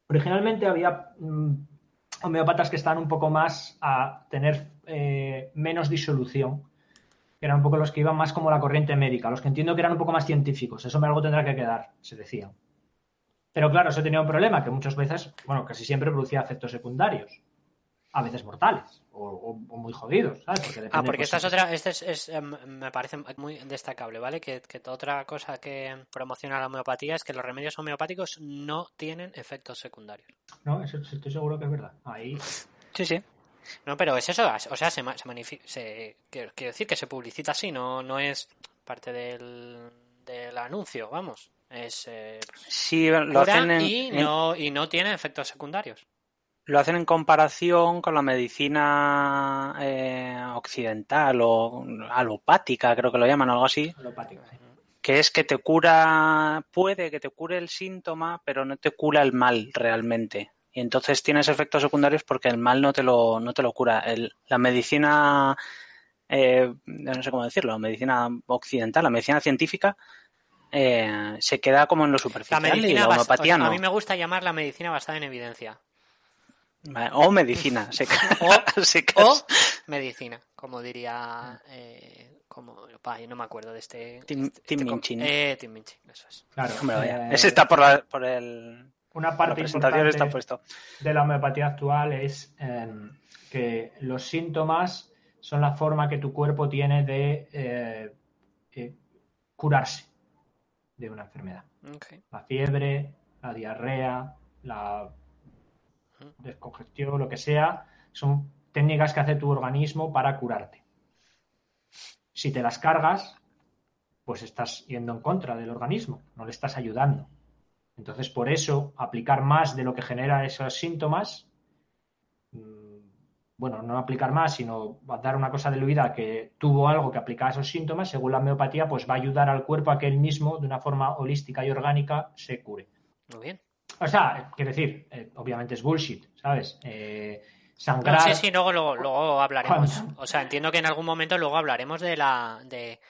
[0.09, 1.53] Originalmente había mm,
[2.23, 6.63] homeópatas que estaban un poco más a tener eh, menos disolución.
[7.39, 9.75] Que eran un poco los que iban más como la corriente médica, los que entiendo
[9.75, 10.87] que eran un poco más científicos.
[10.87, 12.51] Eso me algo tendrá que quedar, se decía.
[13.57, 17.41] Pero claro, eso tenía un problema, que muchas veces, bueno, casi siempre producía efectos secundarios,
[18.13, 20.61] a veces mortales o, muy jodidos, ¿sabes?
[20.61, 24.43] Porque ah, porque esta es otra, este es, em, me parece muy destacable, ¿vale?
[24.43, 29.79] Que, otra cosa que promociona la homeopatía es que los remedios homeopáticos no tienen efectos
[29.79, 30.29] secundarios.
[30.65, 31.93] No, eso, estoy seguro que es verdad.
[32.05, 32.37] Ahí.
[32.93, 33.23] Sí, sí.
[33.87, 35.03] No, pero es eso, o sea, se,
[35.65, 38.51] se, quiero, decir que se publicita así, no, no es
[38.85, 39.91] parte del,
[40.27, 41.56] del anuncio, vamos.
[41.69, 46.07] Es, eh, sí, lo hacen y, no, y no tiene efectos secundarios.
[46.65, 53.51] Lo hacen en comparación con la medicina eh, occidental o alopática, creo que lo llaman,
[53.51, 53.93] o algo así.
[53.99, 54.43] Alopática,
[55.01, 59.23] Que es que te cura, puede que te cure el síntoma, pero no te cura
[59.23, 60.51] el mal realmente.
[60.73, 64.01] Y entonces tienes efectos secundarios porque el mal no te lo, no te lo cura.
[64.01, 65.57] El, la medicina,
[66.29, 69.97] eh, no sé cómo decirlo, la medicina occidental, la medicina científica,
[70.73, 74.17] eh, se queda como en lo superficial la y la homeopatía A mí me gusta
[74.17, 75.81] llamar la medicina basada en evidencia.
[77.13, 77.89] O medicina,
[79.17, 79.47] o,
[79.87, 81.61] medicina, como diría...
[81.69, 82.87] Eh, como,
[83.29, 84.23] no me acuerdo de este...
[84.27, 85.21] Tim, este, este Minchin.
[85.21, 86.47] Eh, Tim Minchin, eso es.
[86.55, 86.75] Claro.
[87.03, 88.91] Eh, ese está por, por el...
[89.13, 90.61] Una parte importante está puesto.
[91.01, 93.11] de la homeopatía actual es em,
[93.51, 98.15] que los síntomas son la forma que tu cuerpo tiene de
[99.55, 100.05] curarse
[100.97, 101.65] de una enfermedad.
[102.31, 105.11] La fiebre, la diarrea, la
[106.39, 110.85] descongestión, lo que sea, son técnicas que hace tu organismo para curarte.
[112.33, 113.37] Si te las cargas,
[114.25, 117.29] pues estás yendo en contra del organismo, no le estás ayudando.
[117.97, 121.49] Entonces, por eso, aplicar más de lo que genera esos síntomas
[123.59, 127.69] bueno, no aplicar más, sino dar una cosa diluida que tuvo algo que aplicaba esos
[127.69, 130.67] síntomas, según la homeopatía, pues va a ayudar al cuerpo a que él mismo, de
[130.67, 132.89] una forma holística y orgánica, se cure.
[133.33, 133.61] Muy bien.
[133.99, 136.79] O sea, quiero decir, eh, obviamente es bullshit, ¿sabes?
[136.85, 137.43] Eh,
[137.75, 138.21] sangrar.
[138.21, 140.05] sí, sí, luego, luego, hablaremos.
[140.19, 142.61] O sea, entiendo que en algún momento luego hablaremos de la.
[142.65, 143.01] de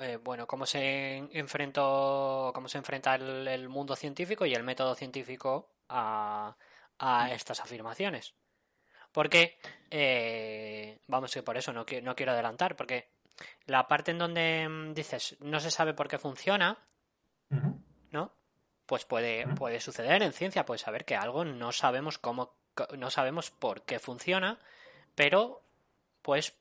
[0.00, 2.52] eh, bueno, cómo se enfrentó.
[2.54, 6.54] cómo se enfrenta el, mundo científico y el método científico a,
[6.98, 8.34] a estas afirmaciones.
[9.14, 9.56] Porque,
[9.92, 13.10] eh, vamos, que por eso no, no quiero adelantar, porque
[13.66, 16.76] la parte en donde mm, dices no se sabe por qué funciona,
[18.10, 18.32] ¿no?
[18.86, 22.56] Pues puede, puede suceder en ciencia, puede saber que algo no sabemos cómo,
[22.98, 24.58] no sabemos por qué funciona,
[25.14, 25.62] pero
[26.20, 26.56] pues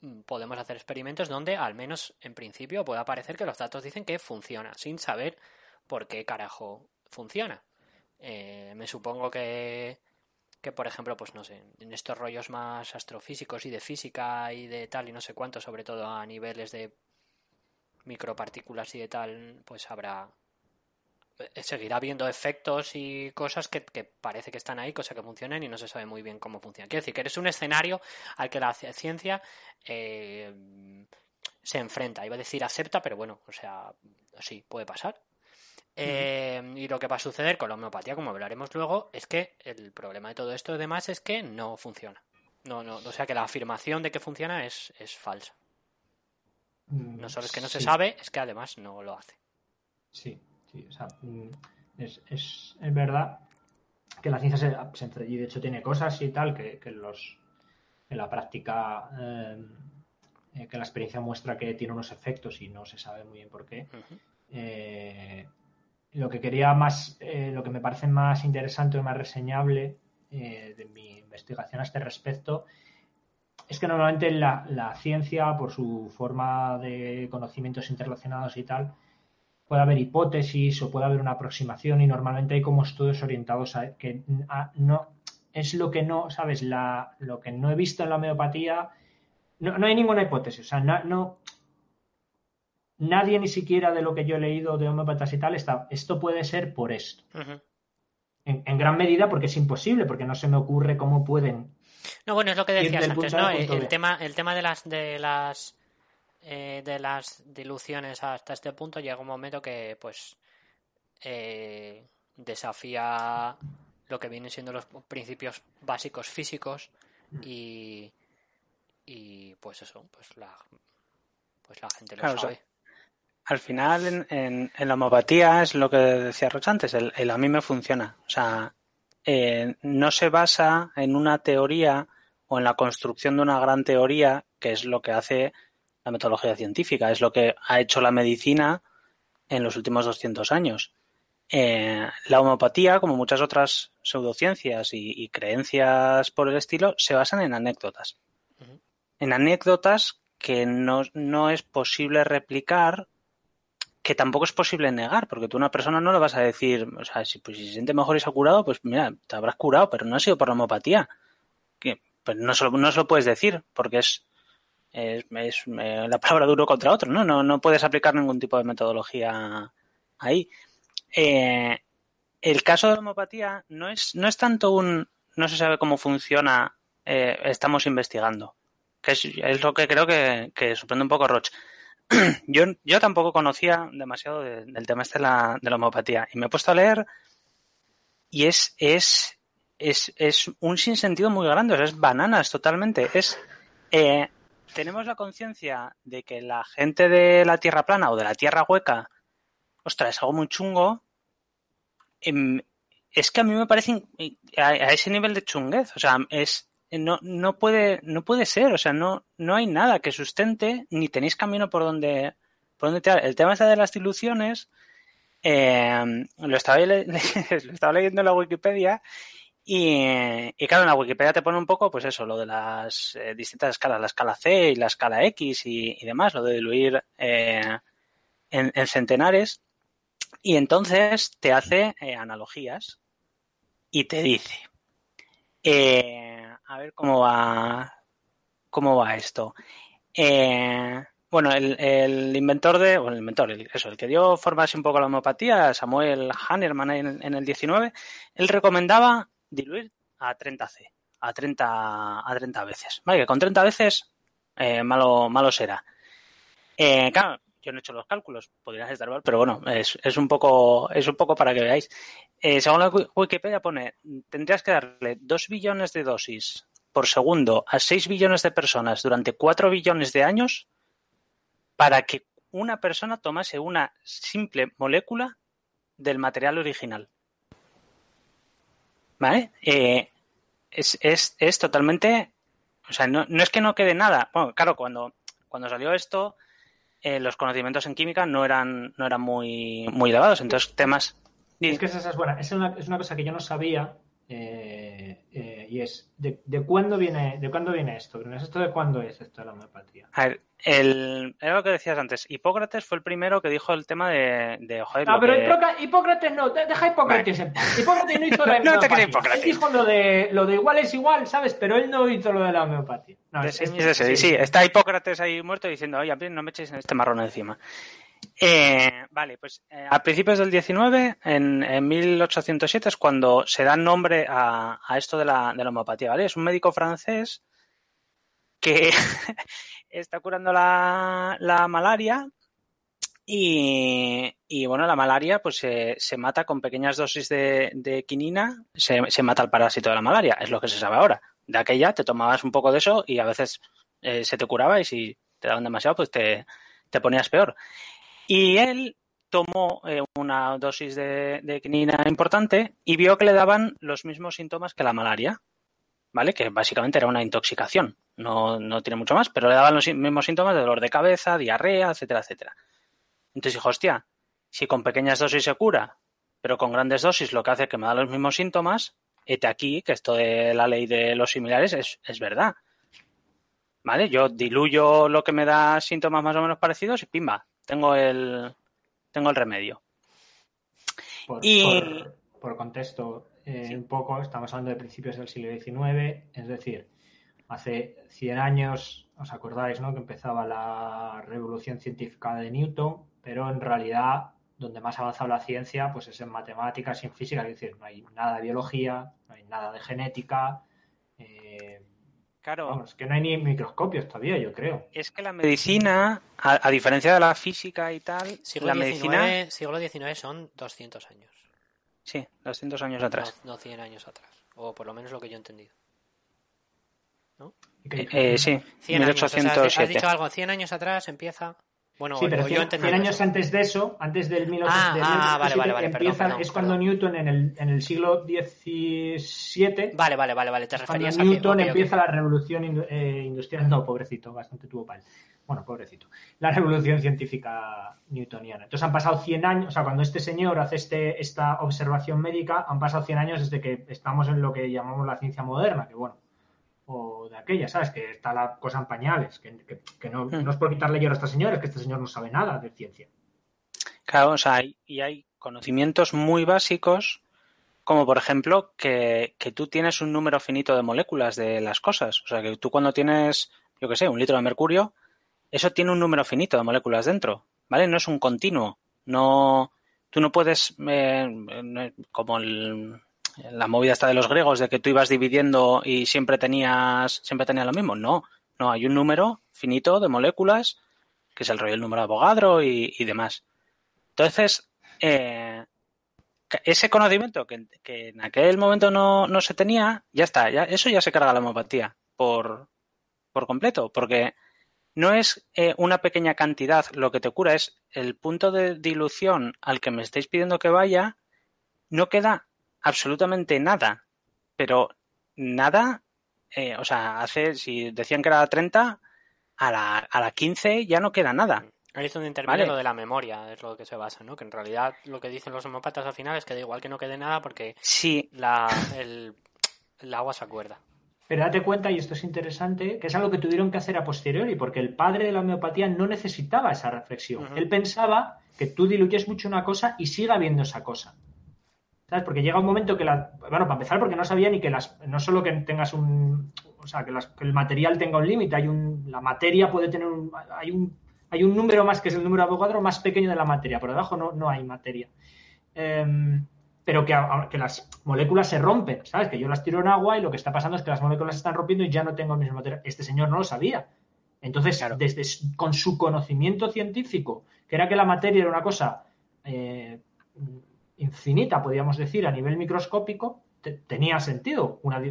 [0.00, 4.06] mm, podemos hacer experimentos donde al menos en principio pueda parecer que los datos dicen
[4.06, 5.36] que funciona, sin saber
[5.86, 7.62] por qué carajo funciona.
[8.18, 9.98] Eh, me supongo que
[10.62, 14.68] que por ejemplo, pues no sé, en estos rollos más astrofísicos y de física y
[14.68, 16.94] de tal y no sé cuánto, sobre todo a niveles de
[18.04, 20.28] micropartículas y de tal, pues habrá
[21.38, 25.68] eh, seguirá habiendo efectos y cosas que, parece que están ahí, cosas que funcionan y
[25.68, 26.88] no se sabe muy bien cómo funcionan.
[26.88, 28.00] Quiero decir que eres un escenario
[28.36, 29.42] al que la ciencia
[29.84, 30.52] eh,
[31.62, 32.24] se enfrenta.
[32.24, 33.92] Iba a decir acepta, pero bueno, o sea,
[34.38, 35.20] sí, puede pasar.
[35.94, 39.56] Eh, y lo que va a suceder con la homeopatía, como hablaremos luego, es que
[39.60, 42.22] el problema de todo esto, además, es que no funciona.
[42.64, 45.54] No, no, o sea que la afirmación de que funciona es, es falsa.
[46.86, 49.34] Mm, no solo es que no se sabe, es que además no lo hace.
[50.10, 51.50] Sí, sí, o sea, mm,
[51.98, 53.40] es, es, es verdad
[54.22, 54.58] que la ciencia
[54.94, 57.38] se, se, y de hecho tiene cosas y tal que, que los
[58.08, 59.64] en la práctica eh,
[60.54, 63.48] eh, que la experiencia muestra que tiene unos efectos y no se sabe muy bien
[63.48, 63.88] por qué.
[64.50, 65.48] eh,
[66.14, 69.96] lo que quería más, eh, lo que me parece más interesante o más reseñable
[70.30, 72.66] eh, de mi investigación a este respecto
[73.68, 78.92] es que normalmente la, la, ciencia, por su forma de conocimientos interrelacionados y tal,
[79.66, 83.96] puede haber hipótesis o puede haber una aproximación y normalmente hay como estudios orientados a
[83.96, 85.08] que a, no
[85.52, 88.90] es lo que no, sabes, la, lo que no he visto en la homeopatía,
[89.60, 91.38] no, no hay ninguna hipótesis, o sea, no, no,
[93.02, 96.18] nadie ni siquiera de lo que yo he leído de homeopatas y tal está, esto
[96.20, 97.24] puede ser por esto.
[97.34, 97.62] Uh -huh.
[98.44, 101.74] en, en, gran medida porque es imposible, porque no se me ocurre cómo pueden.
[102.26, 103.50] No, bueno, es lo que decías antes, ¿no?
[103.50, 105.76] El, el, tema, el tema de las de las
[106.42, 110.36] eh, de las diluciones hasta este punto llega un momento que pues
[111.22, 112.04] eh,
[112.36, 113.56] desafía
[114.08, 116.90] lo que vienen siendo los principios básicos físicos
[117.42, 118.12] y,
[119.06, 120.52] y pues eso, pues la
[121.66, 122.52] pues la gente lo claro, sabe.
[122.54, 122.71] O sea,
[123.44, 127.30] al final en, en, en, la homopatía es lo que decía Roch antes, el, el,
[127.30, 128.16] a mí me funciona.
[128.26, 128.74] O sea,
[129.24, 132.08] eh, no se basa en una teoría
[132.46, 135.52] o en la construcción de una gran teoría, que es lo que hace
[136.04, 138.82] la metodología científica, es lo que ha hecho la medicina
[139.48, 140.94] en los últimos 200 años.
[141.48, 147.42] Eh, la homopatía, como muchas otras pseudociencias y, y, creencias por el estilo, se basan
[147.42, 148.18] en anécdotas.
[148.58, 148.80] Uh -huh.
[149.18, 153.08] En anécdotas que no, no es posible replicar
[154.12, 156.86] que tampoco es posible negar, porque tú a una persona no le vas a decir,
[156.98, 159.36] o sea, si, pues, si se siente mejor y se ha curado, pues mira, te
[159.36, 161.08] habrás curado, pero no ha sido por la homopatía.
[161.78, 164.26] Que, pues no se, lo, no se lo puedes decir, porque es,
[164.92, 165.24] es,
[165.66, 167.24] eh, la palabra de uno contra otro, ¿no?
[167.24, 167.42] ¿no?
[167.42, 169.72] No puedes aplicar ningún tipo de metodología
[170.18, 170.50] ahí.
[171.16, 171.78] Eh,
[172.42, 175.96] el caso de la homopatía no es, no es tanto un no se sabe cómo
[175.96, 178.56] funciona, eh, estamos investigando,
[179.00, 181.52] que es, lo que creo que, que sorprende un poco Roche
[182.46, 186.48] yo, yo tampoco conocía demasiado de, del tema este de la, homopatía y me he
[186.48, 187.06] puesto a leer
[188.30, 189.38] y es, es,
[189.78, 193.10] es, es un sinsentido muy grande, o sea, es bananas totalmente.
[193.12, 193.38] Es,
[193.90, 194.28] eh,
[194.74, 198.64] tenemos la conciencia de que la gente de la tierra plana o de la tierra
[198.66, 199.10] hueca,
[199.84, 201.04] ostras, es algo muy chungo.
[202.20, 202.64] Eh,
[203.10, 204.02] es que a mí me parece
[204.56, 208.78] a ese nivel de chunguez, o sea, es, no, no puede, no puede ser, o
[208.78, 212.34] sea, no, no hay nada que sustente, ni tenéis camino por donde,
[212.76, 213.24] por donde tirar.
[213.24, 214.70] El tema este de las diluciones,
[215.42, 217.16] eh, lo, estaba lo
[217.72, 219.02] estaba leyendo en la Wikipedia
[219.64, 223.14] y, y, claro, en la Wikipedia te pone un poco, pues eso, lo de las
[223.14, 226.54] eh, distintas escalas, la escala C y la escala X y, y demás, lo de
[226.54, 227.78] diluir eh,
[228.50, 229.62] en, en, centenares.
[230.42, 232.98] Y entonces te hace eh, analogías
[233.90, 234.58] y te dice,
[235.62, 236.31] eh,
[236.72, 237.92] a ver cómo va,
[238.70, 239.54] cómo va esto.
[240.14, 244.78] Eh, bueno, el, inventor de, bueno, el inventor, el, eso, el que dio forma así
[244.78, 247.92] un poco a la homeopatía, Samuel Hahnemann en, en, el 19,
[248.34, 250.88] él recomendaba diluir a 30C,
[251.20, 253.02] a 30, a 30 veces.
[253.04, 254.10] Vale, que con 30 veces
[254.56, 255.84] eh, malo, malo será.
[256.74, 260.16] Eh, claro, yo no he hecho los cálculos, podrías estar mal, pero bueno, es, es,
[260.16, 261.88] un poco, es un poco para que veáis.
[262.40, 263.94] Eh, según la Wikipedia pone,
[264.28, 269.32] tendrías que darle 2 billones de dosis por segundo a 6 billones de personas durante
[269.32, 270.68] 4 billones de años
[271.76, 275.38] para que una persona tomase una simple molécula
[275.96, 277.08] del material original.
[279.18, 279.52] ¿Vale?
[279.62, 280.10] Eh,
[280.70, 282.32] es, es, es totalmente...
[282.88, 284.30] O sea, no, no es que no quede nada.
[284.34, 285.14] Bueno, claro, cuando,
[285.48, 286.36] cuando salió esto,
[287.02, 290.40] eh, los conocimientos en química no eran, no eran muy, muy elevados.
[290.40, 291.16] Entonces, temas.
[291.60, 292.38] Es que esa es buena.
[292.40, 293.94] Es una, es una cosa que yo no sabía.
[294.28, 299.02] Eh, eh, y es de, de, cuándo viene de cuándo viene esto esto de cuándo
[299.02, 300.08] es esto de la homeopatía.
[300.12, 303.84] A ver el, era lo que decías antes Hipócrates fue el primero que dijo el
[303.84, 305.82] tema de, de joder, no pero que...
[305.82, 307.48] Hipócrates no deja Hipócrates vale.
[307.48, 307.78] en paz.
[307.78, 309.44] Hipócrates no hizo la no te crees Hipócrates.
[309.44, 312.42] Él dijo lo de lo de igual es igual sabes pero él no hizo lo
[312.44, 313.16] de la homeopatía.
[313.32, 316.50] No, es, es, es, ese, sí, sí está Hipócrates ahí muerto diciendo oye no me
[316.50, 317.58] echéis este marrón encima
[318.40, 323.76] Eh, vale, pues eh, a principios del 19, en, en, 1807, es cuando se da
[323.76, 326.24] nombre a, esto de la, de la, homeopatía, ¿vale?
[326.24, 327.42] Es un médico francés
[328.60, 328.90] que
[329.88, 332.28] está curando la, la malaria
[333.24, 339.50] y, bueno, la malaria pues se, mata con pequeñas dosis de, quinina, se, mata el
[339.50, 341.20] parásito de la malaria, es lo que se sabe ahora.
[341.46, 343.60] De aquella te tomabas un poco de eso y a veces
[344.00, 346.44] eh, se te curaba y si te daban demasiado pues te
[347.00, 347.54] ponías peor.
[348.34, 348.96] Y él
[349.28, 354.72] tomó eh, una dosis de, quinina importante y vio que le daban los mismos síntomas
[354.72, 355.42] que la malaria,
[356.14, 356.32] ¿vale?
[356.32, 357.98] Que básicamente era una intoxicación.
[358.16, 361.36] No, no tiene mucho más, pero le daban los mismos síntomas de dolor de cabeza,
[361.36, 362.56] diarrea, etcétera, etcétera.
[363.34, 364.06] Entonces dijo, hostia,
[364.48, 365.98] si con pequeñas dosis se cura,
[366.40, 369.46] pero con grandes dosis lo que hace es que me da los mismos síntomas, este
[369.46, 372.54] aquí, que esto de la ley de los similares es, es verdad.
[373.84, 374.08] ¿Vale?
[374.08, 378.54] Yo diluyo lo que me da síntomas más o menos parecidos y pimba, tengo el,
[379.10, 379.82] tengo el remedio.
[381.26, 381.62] Por, y...
[381.62, 383.74] por, por contexto, eh, sí.
[383.74, 386.88] un poco, estamos hablando de principios del siglo XIX, es decir,
[387.48, 389.92] hace 100 años, os acordáis, ¿no?
[389.92, 395.40] Que empezaba la revolución científica de Newton, pero en realidad donde más ha avanzado la
[395.40, 399.12] ciencia pues es en matemáticas y en física, es decir, no hay nada de biología,
[399.28, 400.62] no hay nada de genética.
[401.18, 401.82] Eh,
[402.42, 402.66] claro.
[402.68, 404.88] Vamos, que no hay ni microscopios todavía, yo creo.
[404.92, 409.16] Es que la medicina, a, a diferencia de la física y tal, siglo la 19,
[409.16, 409.50] medicina.
[409.50, 411.30] Siglo XIX son 200 años.
[412.04, 413.40] Sí, 200 años atrás.
[413.44, 414.30] No, no 100 años atrás.
[414.56, 415.72] O por lo menos lo que yo he entendido.
[417.38, 417.54] ¿No?
[417.90, 419.48] Eh, eh, sí, 100 1807.
[419.48, 421.56] Años, o sea, has dicho algo, 100 años atrás empieza.
[422.02, 423.22] Bueno, sí, pero o 100, yo entendí 100 años eso.
[423.22, 426.40] antes de eso, antes del 1807, Ah, ah, vale, 1807, vale, vale, perdón, empieza, perdón,
[426.40, 426.84] es cuando perdón.
[426.84, 430.66] Newton en el, en el siglo XVII, Vale, vale, vale, vale.
[430.66, 431.62] Te cuando referías a Newton que.
[431.62, 431.76] ok, ok.
[431.76, 435.00] empieza la revolución eh, industrial, no, pobrecito, bastante tuvo pal.
[435.46, 436.08] Bueno, pobrecito.
[436.40, 438.64] La revolución científica newtoniana.
[438.64, 442.66] Entonces han pasado 100 años, o sea, cuando este señor hace este, esta observación médica,
[442.68, 445.94] han pasado 100 años desde que estamos en lo que llamamos la ciencia moderna, que
[445.94, 446.16] bueno,
[446.86, 447.90] o de aquella, ¿sabes?
[447.90, 450.42] Que está la cosa en pañales, que, que, que no, Hmm.
[450.44, 452.58] no es por quitarle hierro a este señor, es que este señor no sabe nada
[452.58, 453.08] de ciencia.
[454.04, 457.22] Claro, o sea, hay, y hay conocimientos muy básicos,
[457.84, 462.22] como por ejemplo que, que tú tienes un número finito de moléculas de las cosas.
[462.24, 464.92] O sea, que tú cuando tienes, yo qué sé, un litro de mercurio,
[465.50, 467.86] eso tiene un número finito de moléculas dentro, ¿vale?
[467.88, 468.78] No es un continuo.
[469.06, 469.72] No,
[470.10, 473.00] tú no puedes, eh, eh, como el-
[473.50, 477.46] la movida esta de los griegos, de que tú ibas dividiendo y siempre tenías, siempre
[477.46, 477.96] tenías lo mismo.
[477.96, 478.24] No,
[478.58, 480.78] no, hay un número finito de moléculas,
[481.34, 483.44] que es el rollo del número de Avogadro y, y demás.
[484.10, 485.64] Entonces, eh,
[486.64, 490.90] ese conocimiento que, que en aquel momento no, no se tenía, ya está, ya, eso
[490.90, 492.68] ya se carga la homeopatía por,
[493.32, 494.34] por completo, porque
[494.94, 499.54] no es eh, una pequeña cantidad lo que te cura, es el punto de dilución
[499.60, 501.16] al que me estáis pidiendo que vaya,
[501.88, 502.48] no queda
[502.82, 504.04] absolutamente nada,
[504.56, 504.90] pero
[505.36, 506.02] nada,
[506.50, 509.00] eh, o sea, hace, si decían que era 30,
[509.56, 511.64] a la, a la 15 ya no queda nada.
[511.94, 512.66] Ahí es donde interviene Vale.
[512.66, 514.34] lo de la memoria, es lo que se basa, ¿no?
[514.34, 516.88] Que en realidad lo que dicen los homeópatas al final es que da igual que
[516.88, 519.34] no quede nada porque Sí, la, el,
[520.00, 520.78] el agua se acuerda.
[521.28, 524.04] Pero date cuenta, y esto es interesante, que es algo que tuvieron que hacer a
[524.04, 527.56] posteriori, porque el padre de la homeopatía no necesitaba esa reflexión.
[527.56, 531.14] Él pensaba que tú diluyes mucho una cosa y siga habiendo esa cosa.
[532.12, 532.26] ¿Sabes?
[532.26, 533.30] Porque llega un momento que la.
[533.40, 535.00] Bueno, para empezar, porque no sabía ni que las.
[535.06, 536.52] No solo que tengas un.
[536.78, 539.04] O sea, que, las- que el material tenga un límite, hay un.
[539.10, 540.30] La materia puede tener un.
[540.58, 540.94] Hay un.
[541.30, 543.80] Hay un número más que es el número de Avogadro más pequeño de la materia.
[543.80, 545.08] Por debajo no, no hay materia.
[545.74, 546.44] Em,
[546.84, 549.28] pero que, las moléculas se rompen, ¿sabes?
[549.30, 551.36] Que yo las tiro en agua y lo que está pasando es que las moléculas
[551.36, 552.82] se están rompiendo y ya no tengo el mismo material.
[552.84, 553.86] Este señor no lo sabía.
[554.42, 554.98] Entonces, Claro.
[554.98, 555.22] desde
[555.56, 559.04] con su conocimiento científico, que era que la materia era una cosa
[559.44, 559.98] eh,
[561.02, 564.80] infinita, podríamos decir, a nivel microscópico, te- tenía sentido.
[564.82, 565.02] Una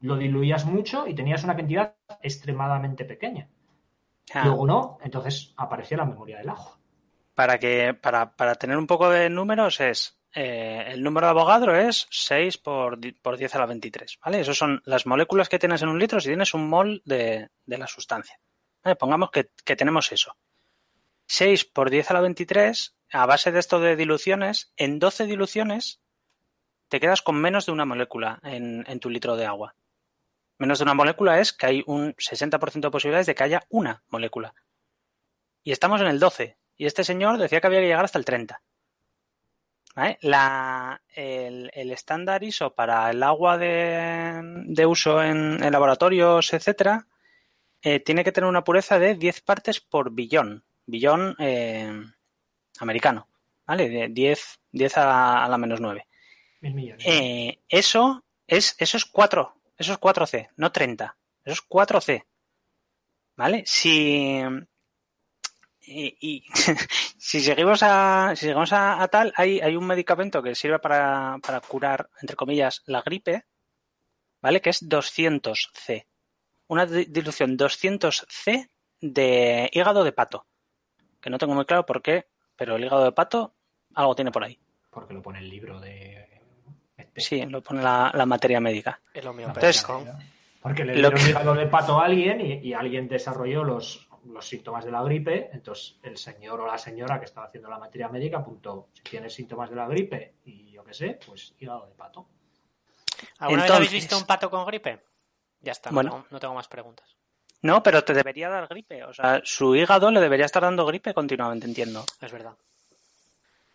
[0.00, 3.48] lo diluías mucho y tenías una cantidad extremadamente pequeña.
[4.34, 6.78] Ah, Luego no, entonces aparecía la memoria del ajo.
[7.34, 11.76] para que para, para tener un poco de números es eh, el número de Avogadro
[11.76, 14.40] es 6 por, por 10 a la 23, ¿vale?
[14.40, 17.78] Esas son las moléculas que tienes en un litro si tienes un mol de, de
[17.78, 18.38] la sustancia.
[18.82, 18.96] ¿Vale?
[18.96, 20.36] Pongamos que, que tenemos eso.
[21.26, 26.00] 6 por 10 a la 23, a base de esto de diluciones, en 12 diluciones
[26.88, 29.74] te quedas con menos de una molécula en, tu litro de agua.
[30.58, 34.04] Menos de una molécula es que hay un 60% de posibilidades de que haya una
[34.08, 34.54] molécula.
[35.64, 36.56] Y estamos en el 12.
[36.76, 38.62] Y este señor decía que había que llegar hasta el 30.
[39.96, 40.18] ¿Vale?
[40.22, 47.06] La, el, estándar ISO para el agua de, uso en, en laboratorios, etcétera,
[47.82, 50.64] eh, tiene que tener una pureza de 10 partes por billón.
[50.86, 51.92] Billón, eh,
[52.78, 53.28] americano,
[53.66, 53.88] ¿vale?
[53.88, 56.06] De 10, 10 a, la menos 9.
[56.60, 57.04] Mil millones.
[57.06, 62.24] Eh, eso, es, eso es 4, eso es 4C, no 30, eso es 4C.
[63.36, 63.64] ¿Vale?
[63.66, 64.40] Si,
[65.86, 66.44] y,
[67.18, 71.60] si seguimos a si seguimos a, tal hay, hay, un medicamento que sirve para, para,
[71.60, 73.44] curar entre comillas la gripe
[74.40, 76.06] vale que es 200c
[76.68, 78.70] una dilución 200c
[79.00, 80.46] de hígado de pato
[81.24, 83.54] que no tengo muy claro por qué pero el hígado de pato
[83.94, 84.58] algo tiene por ahí
[84.90, 86.28] porque lo pone el libro de
[86.98, 87.20] este.
[87.20, 89.86] sí lo pone la, la materia médica entonces
[90.60, 94.84] porque le dieron hígado de pato a alguien y, y alguien desarrolló los los síntomas
[94.84, 98.38] de la gripe, entonces el señor o la señora que estaba haciendo la materia médica
[98.38, 102.26] apuntó, si tienes síntomas de la gripe y yo qué sé, pues hígado de pato.
[103.38, 105.02] ¿Alguna vez habéis visto un pato con gripe?
[105.60, 107.16] Ya está, bueno, no, tengo más preguntas.
[107.64, 109.04] No, pero te debería dar gripe.
[109.04, 112.04] O sea, su hígado le debería estar dando gripe continuamente, entiendo.
[112.20, 112.54] Es verdad.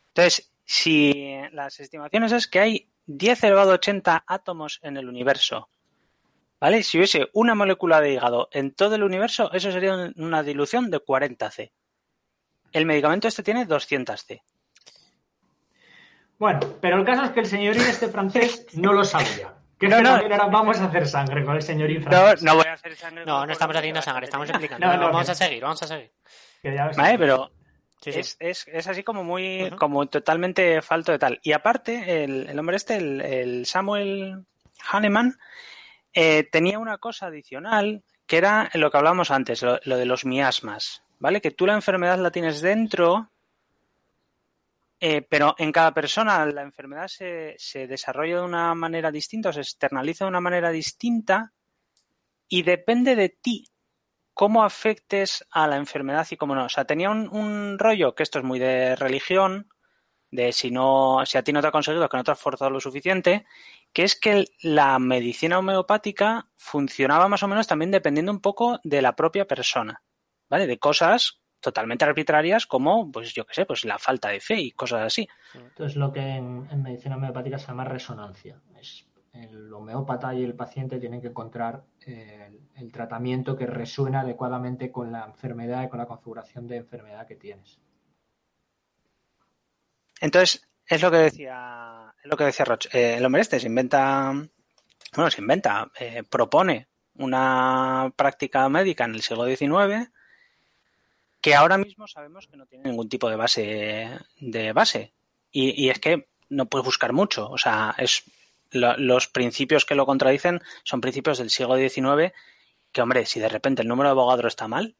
[0.09, 5.69] Entonces, si las estimaciones es que hay 10 elevado a 80 átomos en el universo
[6.59, 6.83] ¿Vale?
[6.83, 10.99] Si hubiese una molécula de hígado en todo el universo, eso sería una dilución de
[10.99, 11.71] 40C.
[12.71, 14.41] El medicamento este tiene 200C.
[16.37, 19.53] Bueno, pero el caso es que el señorín este francés no lo sabía.
[19.79, 20.17] Que no, no.
[20.17, 22.43] Era, vamos a hacer sangre con el señorín francés.
[22.43, 23.25] No, no voy a hacer sangre.
[23.25, 24.85] No, no estamos haciendo sangre, estamos explicando.
[24.87, 26.11] No, no, vamos a seguir, vamos a seguir.
[26.97, 27.51] Vale, pero
[28.05, 31.39] Es, es, es, así como muy, como totalmente falto de tal.
[31.43, 34.45] Y aparte, el, el hombre este, el, el Samuel
[34.91, 35.37] Hahnemann,
[36.13, 41.03] eh, tenía una cosa adicional que era lo que hablábamos antes, lo, de los miasmas,
[41.17, 41.41] ¿vale?
[41.41, 43.31] Que tú la enfermedad la tienes dentro,
[44.99, 49.53] eh, pero en cada persona la enfermedad se, se desarrolla de una manera distinta o
[49.53, 51.53] se externaliza de una manera distinta
[52.47, 53.67] y depende de ti
[54.33, 56.65] cómo afectes a la enfermedad y cómo no.
[56.65, 59.69] O sea, tenía un, un rollo que esto es muy de religión,
[60.31, 62.71] de si no, si a ti no te ha conseguido, que no te has forzado
[62.71, 63.45] lo suficiente,
[63.93, 69.01] que es que la medicina homeopática funcionaba más o menos también dependiendo un poco de
[69.01, 70.03] la propia persona,
[70.49, 70.67] ¿vale?
[70.67, 74.71] De cosas totalmente arbitrarias como, pues yo qué sé, pues la falta de fe y
[74.71, 75.27] cosas así.
[75.53, 78.59] Entonces lo que en, medicina homeopática se llama resonancia.
[78.79, 84.91] Es el homeópata y el paciente tienen que encontrar el, el tratamiento que resuena adecuadamente
[84.91, 87.79] con la enfermedad y con la configuración de enfermedad que tienes.
[90.19, 92.87] Entonces, es lo que decía, es lo que decía Roch.
[92.93, 94.31] Eh, el hombre este se inventa,
[95.15, 100.09] bueno, se inventa, eh, propone una práctica médica en el siglo XIX
[101.41, 105.13] que ahora mismo sabemos que no tiene ningún tipo de base de base.
[105.51, 107.49] Y, y es que no puedes buscar mucho.
[107.49, 108.23] O sea, es
[108.71, 112.33] lo, los principios que lo contradicen son principios del siglo XIX
[112.91, 114.95] que, hombre, si de repente el número de abogados está mal,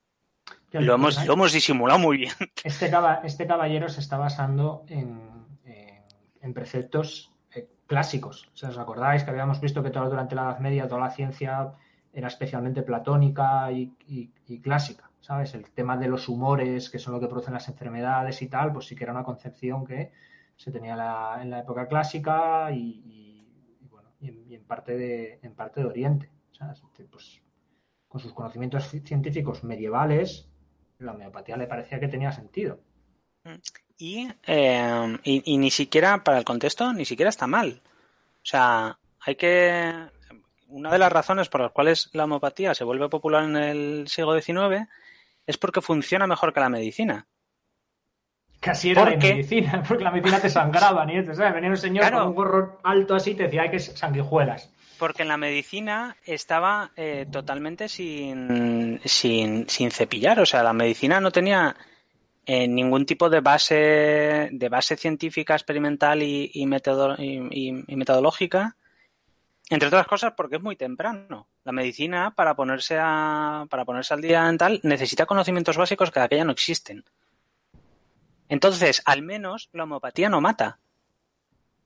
[0.72, 2.34] lo hemos, lo hemos disimulado muy bien.
[2.64, 2.92] Este,
[3.24, 5.40] este caballero se está basando en
[6.42, 8.50] en preceptos eh, clásicos.
[8.54, 11.74] ¿Os acordáis que habíamos visto que todo, durante la Edad Media toda la ciencia
[12.14, 13.92] era especialmente platónica y,
[14.62, 15.09] clásica?
[15.22, 15.54] ¿Sabes?
[15.54, 18.88] El tema de los humores, que son lo que producen las enfermedades y tal, pues
[18.88, 20.12] sí que era una concepción que
[20.56, 20.94] se tenía
[21.42, 23.48] en la época clásica y,
[23.90, 26.30] bueno, y en, parte de, en parte de Oriente.
[27.10, 27.42] Pues,
[28.08, 30.50] con sus conocimientos científicos medievales,
[30.98, 32.80] la homeopatía le parecía que tenía sentido.
[33.44, 33.56] Mm.
[34.02, 37.82] Eh, y, y, ni siquiera para el contexto, ni siquiera está mal.
[38.42, 39.94] O sea, hay que.
[40.68, 44.40] Una de las razones por las cuales la homeopatía se vuelve popular en el siglo
[44.40, 44.88] XIX
[45.50, 47.26] es porque funciona mejor que la medicina.
[48.60, 51.56] Casi era la medicina, porque la medicina te sangraba, ni esto, ¿sabes?
[51.56, 54.72] Venía un señor con un gorro alto así y te decía, hay que sanguijuelas.
[55.00, 61.20] Porque en la medicina estaba eh, totalmente sin, sin, sin cepillar, o sea, la medicina
[61.20, 61.76] no tenía
[62.46, 68.76] en ningún tipo de base, de base científica, experimental y, y, metodológica,
[69.68, 71.48] entre otras cosas porque es muy temprano.
[71.70, 76.20] La medicina, para ponerse, a, para ponerse al día en tal, necesita conocimientos básicos que
[76.20, 77.06] aquella no existen.
[78.48, 80.80] Entonces, al menos la homeopatía no mata,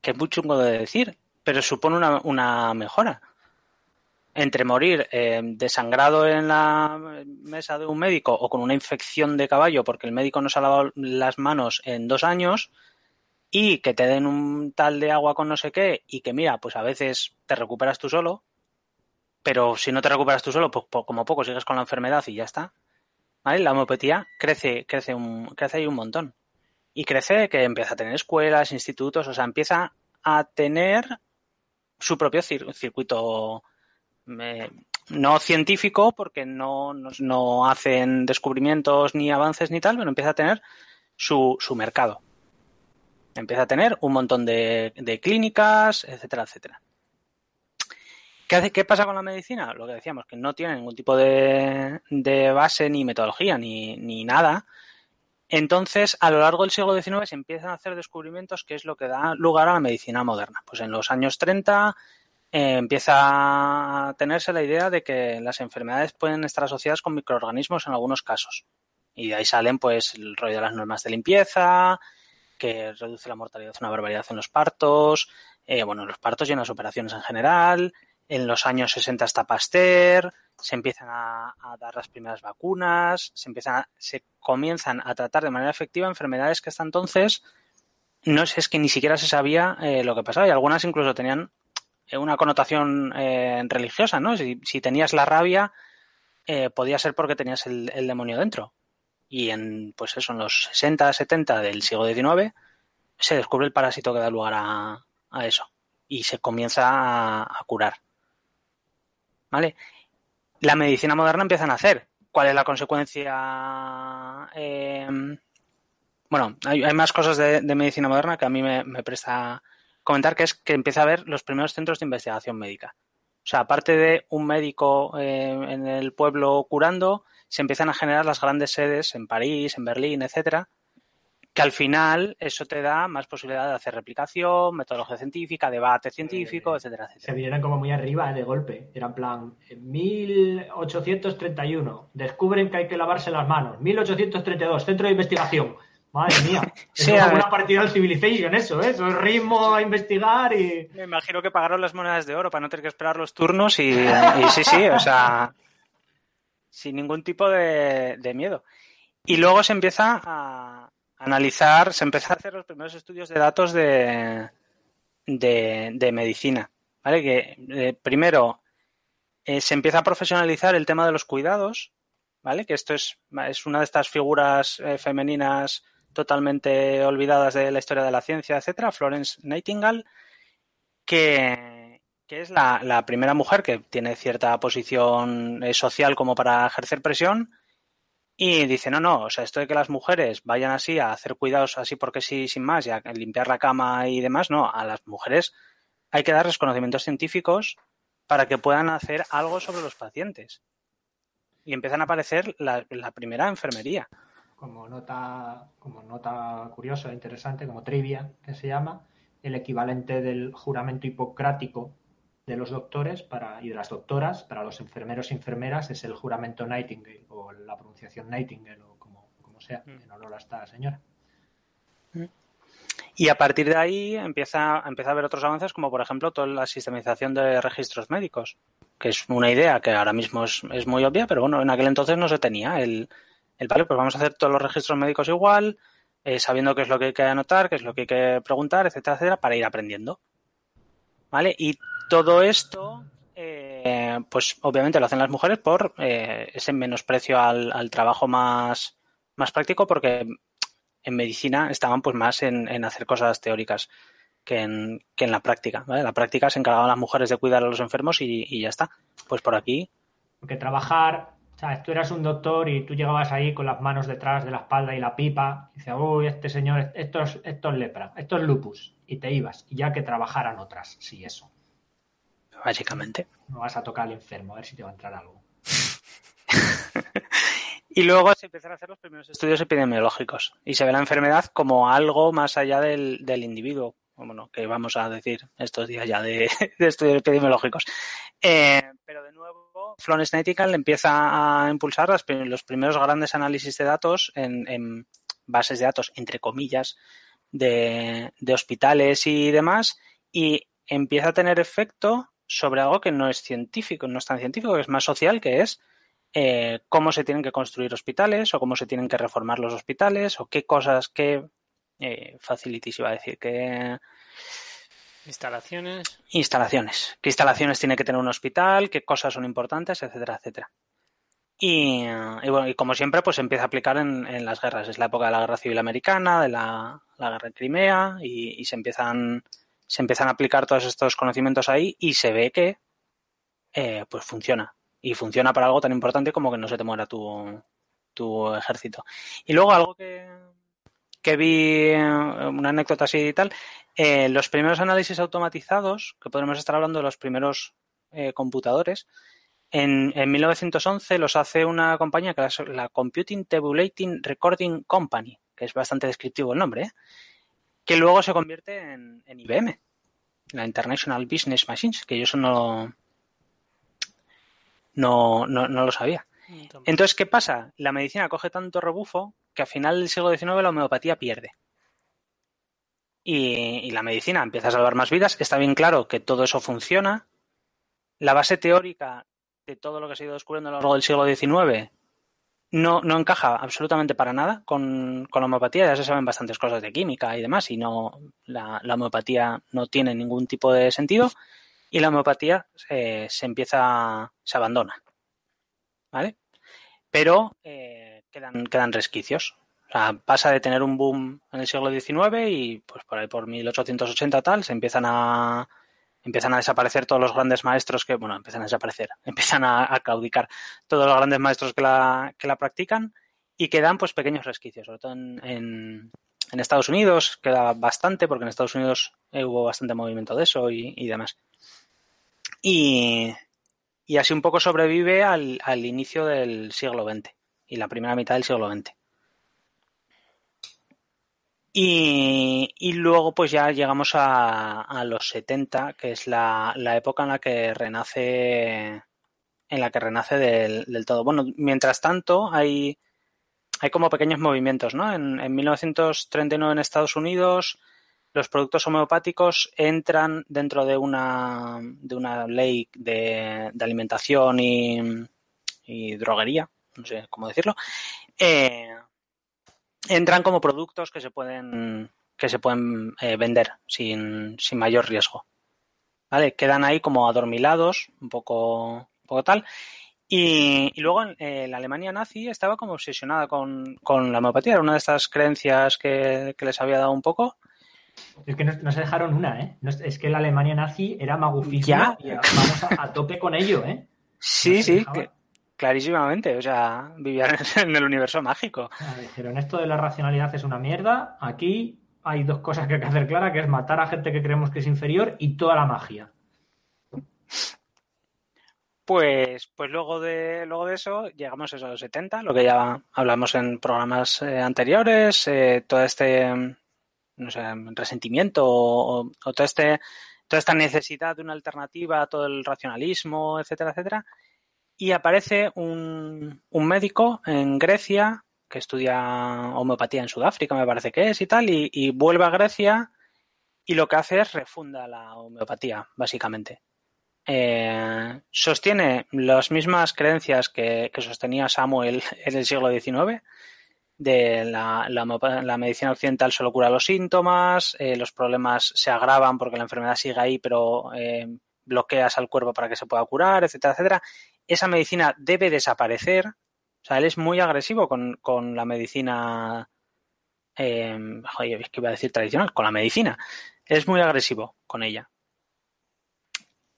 [0.00, 3.20] que es muy chungo de decir, pero supone una, una mejora
[4.32, 6.98] entre morir eh, desangrado en la
[7.42, 10.60] mesa de un médico o con una infección de caballo porque el médico no se
[10.60, 12.70] ha lavado las manos en dos años
[13.50, 16.56] y que te den un tal de agua con no sé qué y que mira,
[16.56, 18.44] pues a veces te recuperas tú solo,
[19.44, 22.34] pero si no te recuperas tú solo, pues como poco sigues con la enfermedad y
[22.34, 22.72] ya está.
[23.44, 23.58] ¿Vale?
[23.58, 26.34] La homeopatía crece, crece, un, crece ahí un montón.
[26.94, 31.20] Y crece que empieza a tener escuelas, institutos, o sea, empieza a tener
[31.98, 33.62] su propio circuito
[35.10, 40.62] no científico porque no, no, hacen descubrimientos ni avances ni tal, pero empieza a tener
[41.16, 42.22] su, su mercado.
[43.34, 46.80] Empieza a tener un montón de, de clínicas, etcétera, etcétera.
[48.48, 49.72] ¿Qué, hace, ¿Qué pasa con la medicina?
[49.74, 54.24] Lo que decíamos, que no tiene ningún tipo de, de base, ni metodología, ni, ni,
[54.24, 54.66] nada.
[55.48, 58.96] Entonces, a lo largo del siglo XIX se empiezan a hacer descubrimientos que es lo
[58.96, 60.62] que da lugar a la medicina moderna.
[60.66, 61.94] Pues en los años 30
[62.52, 67.86] eh, empieza a tenerse la idea de que las enfermedades pueden estar asociadas con microorganismos
[67.86, 68.64] en algunos casos.
[69.14, 71.98] Y de ahí salen pues el rollo de las normas de limpieza,
[72.58, 75.28] que reduce la mortalidad una barbaridad en los partos,
[75.66, 77.92] eh, bueno, en los partos y en las operaciones en general.
[78.28, 83.76] En los años 60 está Pasteur, se empiezan a, dar las primeras vacunas, se empiezan
[83.76, 87.42] a, se comienzan a tratar de manera efectiva enfermedades que hasta entonces
[88.22, 91.50] no es, que ni siquiera se sabía eh, lo que pasaba y algunas incluso tenían
[92.12, 94.36] una connotación eh, religiosa, ¿no?
[94.36, 95.72] Si, tenías la rabia,
[96.46, 98.74] eh, podía ser porque tenías el, demonio dentro.
[99.28, 102.54] Y en, pues eso, en los 60, 70 del siglo XIX,
[103.18, 105.06] se descubre el parásito que da lugar a,
[105.44, 105.66] eso.
[106.06, 107.94] Y se comienza a, curar.
[109.54, 109.76] ¿Vale?
[110.62, 112.08] La medicina moderna empieza a nacer.
[112.32, 114.50] ¿Cuál es la consecuencia?
[114.52, 115.06] Eh,
[116.28, 119.62] bueno, hay, más cosas de, medicina moderna que a mí me, me presta
[120.02, 122.96] comentar que es que empieza a haber los primeros centros de investigación médica.
[122.96, 128.26] O sea, aparte de un médico eh, en el pueblo curando, se empiezan a generar
[128.26, 130.68] las grandes sedes en París, en Berlín, etcétera,
[131.54, 136.74] que al final eso te da más posibilidad de hacer replicación, metodología científica, debate científico,
[136.74, 137.26] eh, etcétera, etcétera.
[137.26, 138.90] Se vinieron como muy arriba de golpe.
[138.92, 143.80] Era en plan, 1831, descubren que hay que lavarse las manos.
[143.80, 145.76] 1832, centro de investigación.
[146.12, 146.62] Madre mía,
[146.94, 148.90] es sí, como una partida del Civilization eso, ¿eh?
[148.90, 150.88] Eso es ritmo a investigar y...
[150.92, 153.78] Me imagino que pagaron las monedas de oro para no tener que esperar los turnos
[153.78, 155.54] y, y sí, sí, o sea,
[156.68, 158.64] sin ningún tipo de, de, miedo.
[159.24, 163.72] Y luego se empieza a analizar, se empieza a hacer los primeros estudios de datos
[163.72, 164.50] de,
[165.26, 166.70] de, de medicina,
[167.02, 167.22] ¿vale?
[167.22, 168.62] Que eh, primero
[169.44, 171.92] eh, se empieza a profesionalizar el tema de los cuidados,
[172.42, 172.64] ¿vale?
[172.64, 178.04] Que esto es, es una de estas figuras eh, femeninas totalmente olvidadas de la historia
[178.04, 180.04] de la ciencia, etcétera, Florence Nightingale,
[181.04, 187.02] que, que es la, la, primera mujer que tiene cierta posición social como para ejercer
[187.02, 187.50] presión
[188.36, 191.36] y dice, no, no, o sea, esto de que las mujeres vayan así a hacer
[191.36, 194.84] cuidados así porque sí, sin más, y a limpiar la cama y demás, no, a
[194.84, 195.52] las mujeres
[196.10, 197.76] hay que darles conocimientos científicos
[198.26, 200.62] para que puedan hacer algo sobre los pacientes.
[201.64, 204.08] Y empiezan a aparecer la, la primera enfermería
[204.64, 209.06] como nota, como nota curiosa, interesante, como trivia, que se llama,
[209.42, 211.92] el equivalente del juramento hipocrático
[212.46, 216.14] de los doctores para, y de las doctoras para los enfermeros y enfermeras es el
[216.14, 221.00] juramento Nightingale o la pronunciación Nightingale o como, como sea, en honor a esta señora.
[223.16, 226.46] Y a partir de ahí empieza, empieza a haber otros avances, como por ejemplo toda
[226.48, 228.58] la sistemización de registros médicos,
[228.98, 231.86] que es una idea que ahora mismo es, es muy obvia, pero bueno, en aquel
[231.86, 232.80] entonces no se tenía.
[232.80, 233.08] El,
[233.58, 235.78] el vale, pues vamos a hacer todos los registros médicos igual,
[236.24, 238.40] eh, sabiendo qué es lo que hay que anotar, qué es lo que hay que
[238.44, 240.20] preguntar, etcétera, etcétera, para ir aprendiendo.
[241.34, 241.52] ¿Vale?
[241.58, 241.76] Y
[242.08, 243.02] todo esto,
[243.34, 248.96] eh, pues obviamente lo hacen las mujeres por eh, ese menosprecio al, al, trabajo más,
[249.34, 250.28] más práctico, porque
[251.02, 253.90] en medicina estaban pues más en, en hacer cosas teóricas
[254.44, 255.82] que en, que en la práctica.
[255.88, 256.04] ¿vale?
[256.04, 258.90] La práctica se encargaban las mujeres de cuidar a los enfermos y, y ya está.
[259.26, 259.90] Pues por aquí.
[260.38, 261.33] Porque trabajar
[261.84, 264.94] tú eras un doctor y tú llegabas ahí con las manos detrás de la espalda
[264.94, 268.42] y la pipa, y dices, uy, este señor, esto es, esto es lepra, esto es
[268.42, 271.50] lupus, y te ibas, y ya que trabajaran otras, sí, eso.
[272.64, 273.26] Básicamente.
[273.48, 275.42] No vas a tocar al enfermo, a ver si te va a entrar algo.
[277.90, 281.46] y luego se empiezan a hacer los primeros estudios epidemiológicos, y se ve la enfermedad
[281.46, 286.22] como algo más allá del, del individuo, bueno, que vamos a decir estos días ya
[286.22, 286.48] de,
[286.78, 287.84] de estudios epidemiológicos.
[288.40, 289.63] Eh, pero de nuevo,
[289.98, 295.06] Florence Nightingale empieza a impulsar las, los primeros grandes análisis de datos en, en,
[295.46, 296.96] bases de datos, entre comillas,
[297.50, 299.98] de, hospitales y demás,
[300.32, 304.74] y empieza a tener efecto sobre algo que no es científico, no es tan científico,
[304.74, 305.80] que es más social, que es
[306.32, 310.40] eh, cómo se tienen que construir hospitales o cómo se tienen que reformar los hospitales
[310.40, 311.46] o qué cosas, qué
[312.00, 313.98] eh, facilities iba a decir, que
[315.26, 316.18] Instalaciones.
[316.30, 317.16] Instalaciones.
[317.20, 318.90] ¿Qué instalaciones tiene que tener un hospital?
[318.90, 320.02] ¿Qué cosas son importantes?
[320.02, 320.70] Etcétera, etcétera.
[321.58, 324.88] Y, y, bueno, y como siempre, pues empieza a aplicar en, en, las guerras.
[324.88, 328.60] Es la época de la guerra civil americana, de la, la guerra de Crimea, y,
[328.60, 329.42] y, se empiezan
[329.86, 332.78] se empiezan a aplicar todos estos conocimientos ahí y se ve que
[333.72, 334.74] eh, pues funciona.
[335.00, 337.62] Y funciona para algo tan importante como que no se te muera tu,
[338.14, 339.04] tu ejército.
[339.44, 340.26] Y luego algo que,
[341.20, 343.52] que vi, una anécdota así y tal,
[343.96, 347.74] eh, los primeros análisis automatizados, que podemos estar hablando de los primeros
[348.10, 349.06] eh, computadores,
[349.70, 355.64] en, en, 1911 los hace una compañía que es la Computing Tabulating Recording Company, que
[355.64, 356.90] es bastante descriptivo el nombre, ¿eh?
[357.84, 359.78] que luego se convierte en, en, IBM,
[360.52, 362.94] la International Business Machines, que yo eso no,
[364.94, 366.26] no, no, no lo sabía.
[366.84, 367.72] Entonces, ¿qué pasa?
[367.76, 371.52] La medicina coge tanto rebufo que a final del siglo XIX la homeopatía pierde.
[373.24, 375.36] Y, la medicina empieza a salvar más vidas.
[375.40, 377.26] Está bien claro que todo eso funciona.
[378.18, 379.26] La base teórica
[379.66, 381.90] de todo lo que se ha ido descubriendo a lo largo del siglo XIX
[382.74, 385.86] no, no encaja absolutamente para nada con, con, la homeopatía.
[385.86, 389.86] Ya se saben bastantes cosas de química y demás, y no la, la homeopatía no
[389.86, 391.30] tiene ningún tipo de sentido.
[391.90, 395.00] Y la homeopatía eh, se empieza, se abandona.
[396.10, 396.36] ¿Vale?
[397.10, 399.56] Pero eh, quedan, quedan resquicios.
[399.94, 403.46] Sea, pasa de tener un boom en el siglo XIX y pues por ahí por
[403.46, 405.68] 1880 tal se empiezan a
[406.24, 410.00] empiezan a desaparecer todos los grandes maestros que, bueno, empiezan a desaparecer, empiezan a, a
[410.00, 410.48] claudicar
[410.88, 413.14] todos los grandes maestros que la, que la practican
[413.56, 416.10] y quedan pues pequeños resquicios, sobre todo en, en,
[416.50, 420.70] en Estados Unidos queda bastante, porque en Estados Unidos eh, hubo bastante movimiento de eso
[420.70, 421.38] y, y demás.
[422.62, 423.32] Y,
[424.06, 427.30] y, así un poco sobrevive al, al inicio del siglo XX
[427.68, 428.92] y la primera mitad del siglo XX.
[431.76, 437.40] Y, y, luego pues ya llegamos a, los 70, que es la, época en la
[437.40, 439.02] que renace
[439.68, 441.24] en la que renace del, del, todo.
[441.24, 442.96] Bueno, mientras tanto hay,
[443.80, 445.12] hay como pequeños movimientos, ¿no?
[445.12, 447.80] En, en 1939 en Estados Unidos
[448.34, 455.00] los productos homeopáticos entran dentro de una, de una ley de, alimentación y,
[455.86, 457.76] y, droguería, no sé cómo decirlo,
[458.36, 458.88] eh,
[460.08, 465.46] entran como productos que se pueden que se pueden eh, vender sin, sin, mayor riesgo.
[466.30, 466.54] ¿Vale?
[466.54, 469.64] Quedan ahí como adormilados, un poco, un poco tal.
[470.26, 474.82] Y, y luego eh, la Alemania nazi estaba como obsesionada con, con, la homeopatía, era
[474.82, 477.56] una de estas creencias que, que les había dado un poco.
[478.46, 479.76] Es que no, no se dejaron una, ¿eh?
[479.80, 482.16] No, es que la Alemania nazi era magufismo ¿Ya?
[482.18, 484.08] y vamos a, a, tope con ello, ¿eh?
[484.38, 485.30] Sí, no sí, que,
[485.84, 488.88] clarísimamente, o sea, vivían en el universo mágico.
[489.20, 493.06] Dijeron, esto de la racionalidad es una mierda, aquí hay dos cosas que hay que
[493.06, 495.84] hacer clara, que es matar a gente que creemos que es inferior y toda la
[495.84, 496.32] magia.
[499.04, 503.54] Pues, pues luego de luego de eso llegamos a los 70, lo que ya hablamos
[503.54, 506.48] en programas eh, anteriores, eh, todo este
[507.36, 507.62] no sé,
[507.94, 510.00] resentimiento o, o todo este
[510.48, 514.24] toda esta necesidad de una alternativa a todo el racionalismo, etcétera, etcétera,
[514.96, 521.30] y aparece un, un, médico en Grecia que estudia homeopatía en Sudáfrica, me parece que
[521.30, 523.10] es y tal, y, vuelve a Grecia
[523.84, 526.82] y lo que hace es refunda la homeopatía, básicamente.
[527.46, 533.42] Eh, sostiene las mismas creencias que, que, sostenía Samuel en el siglo XIX,
[534.16, 535.24] de la, la,
[535.62, 540.14] la, medicina occidental solo cura los síntomas, eh, los problemas se agravan porque la enfermedad
[540.14, 541.48] sigue ahí, pero eh,
[541.84, 544.22] bloqueas al cuerpo para que se pueda curar, etcétera, etcétera
[544.66, 546.46] esa medicina debe desaparecer.
[546.46, 549.90] O sea, él es muy agresivo con, con la medicina.
[550.76, 551.18] Eh,
[551.54, 553.38] joder, es que iba a decir tradicional, con la medicina.
[553.84, 555.30] Es muy agresivo con ella.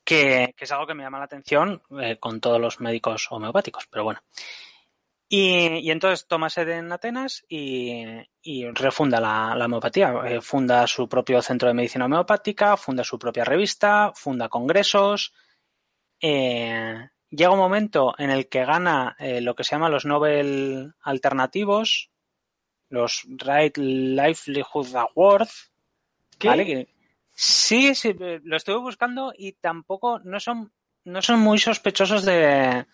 [0.04, 3.88] Que, que es algo que me llama la atención eh, con todos los médicos homeopáticos,
[3.90, 4.20] pero bueno.
[5.28, 8.04] Y, y, entonces toma sede en Atenas y,
[8.42, 10.14] y refunda la, la homeopatía.
[10.24, 15.34] Eh, funda su propio centro de medicina homeopática, funda su propia revista, funda congresos.
[16.20, 20.94] Eh, llega un momento en el que gana eh, lo que se llama los Nobel
[21.00, 22.10] alternativos,
[22.88, 25.72] los Right Livelihood Awards.
[26.38, 26.48] ¿Qué?
[26.48, 26.88] ¿vale?
[27.32, 28.14] Sí, sí,
[28.44, 30.72] lo estuve buscando y tampoco no son,
[31.04, 32.86] no son muy sospechosos de,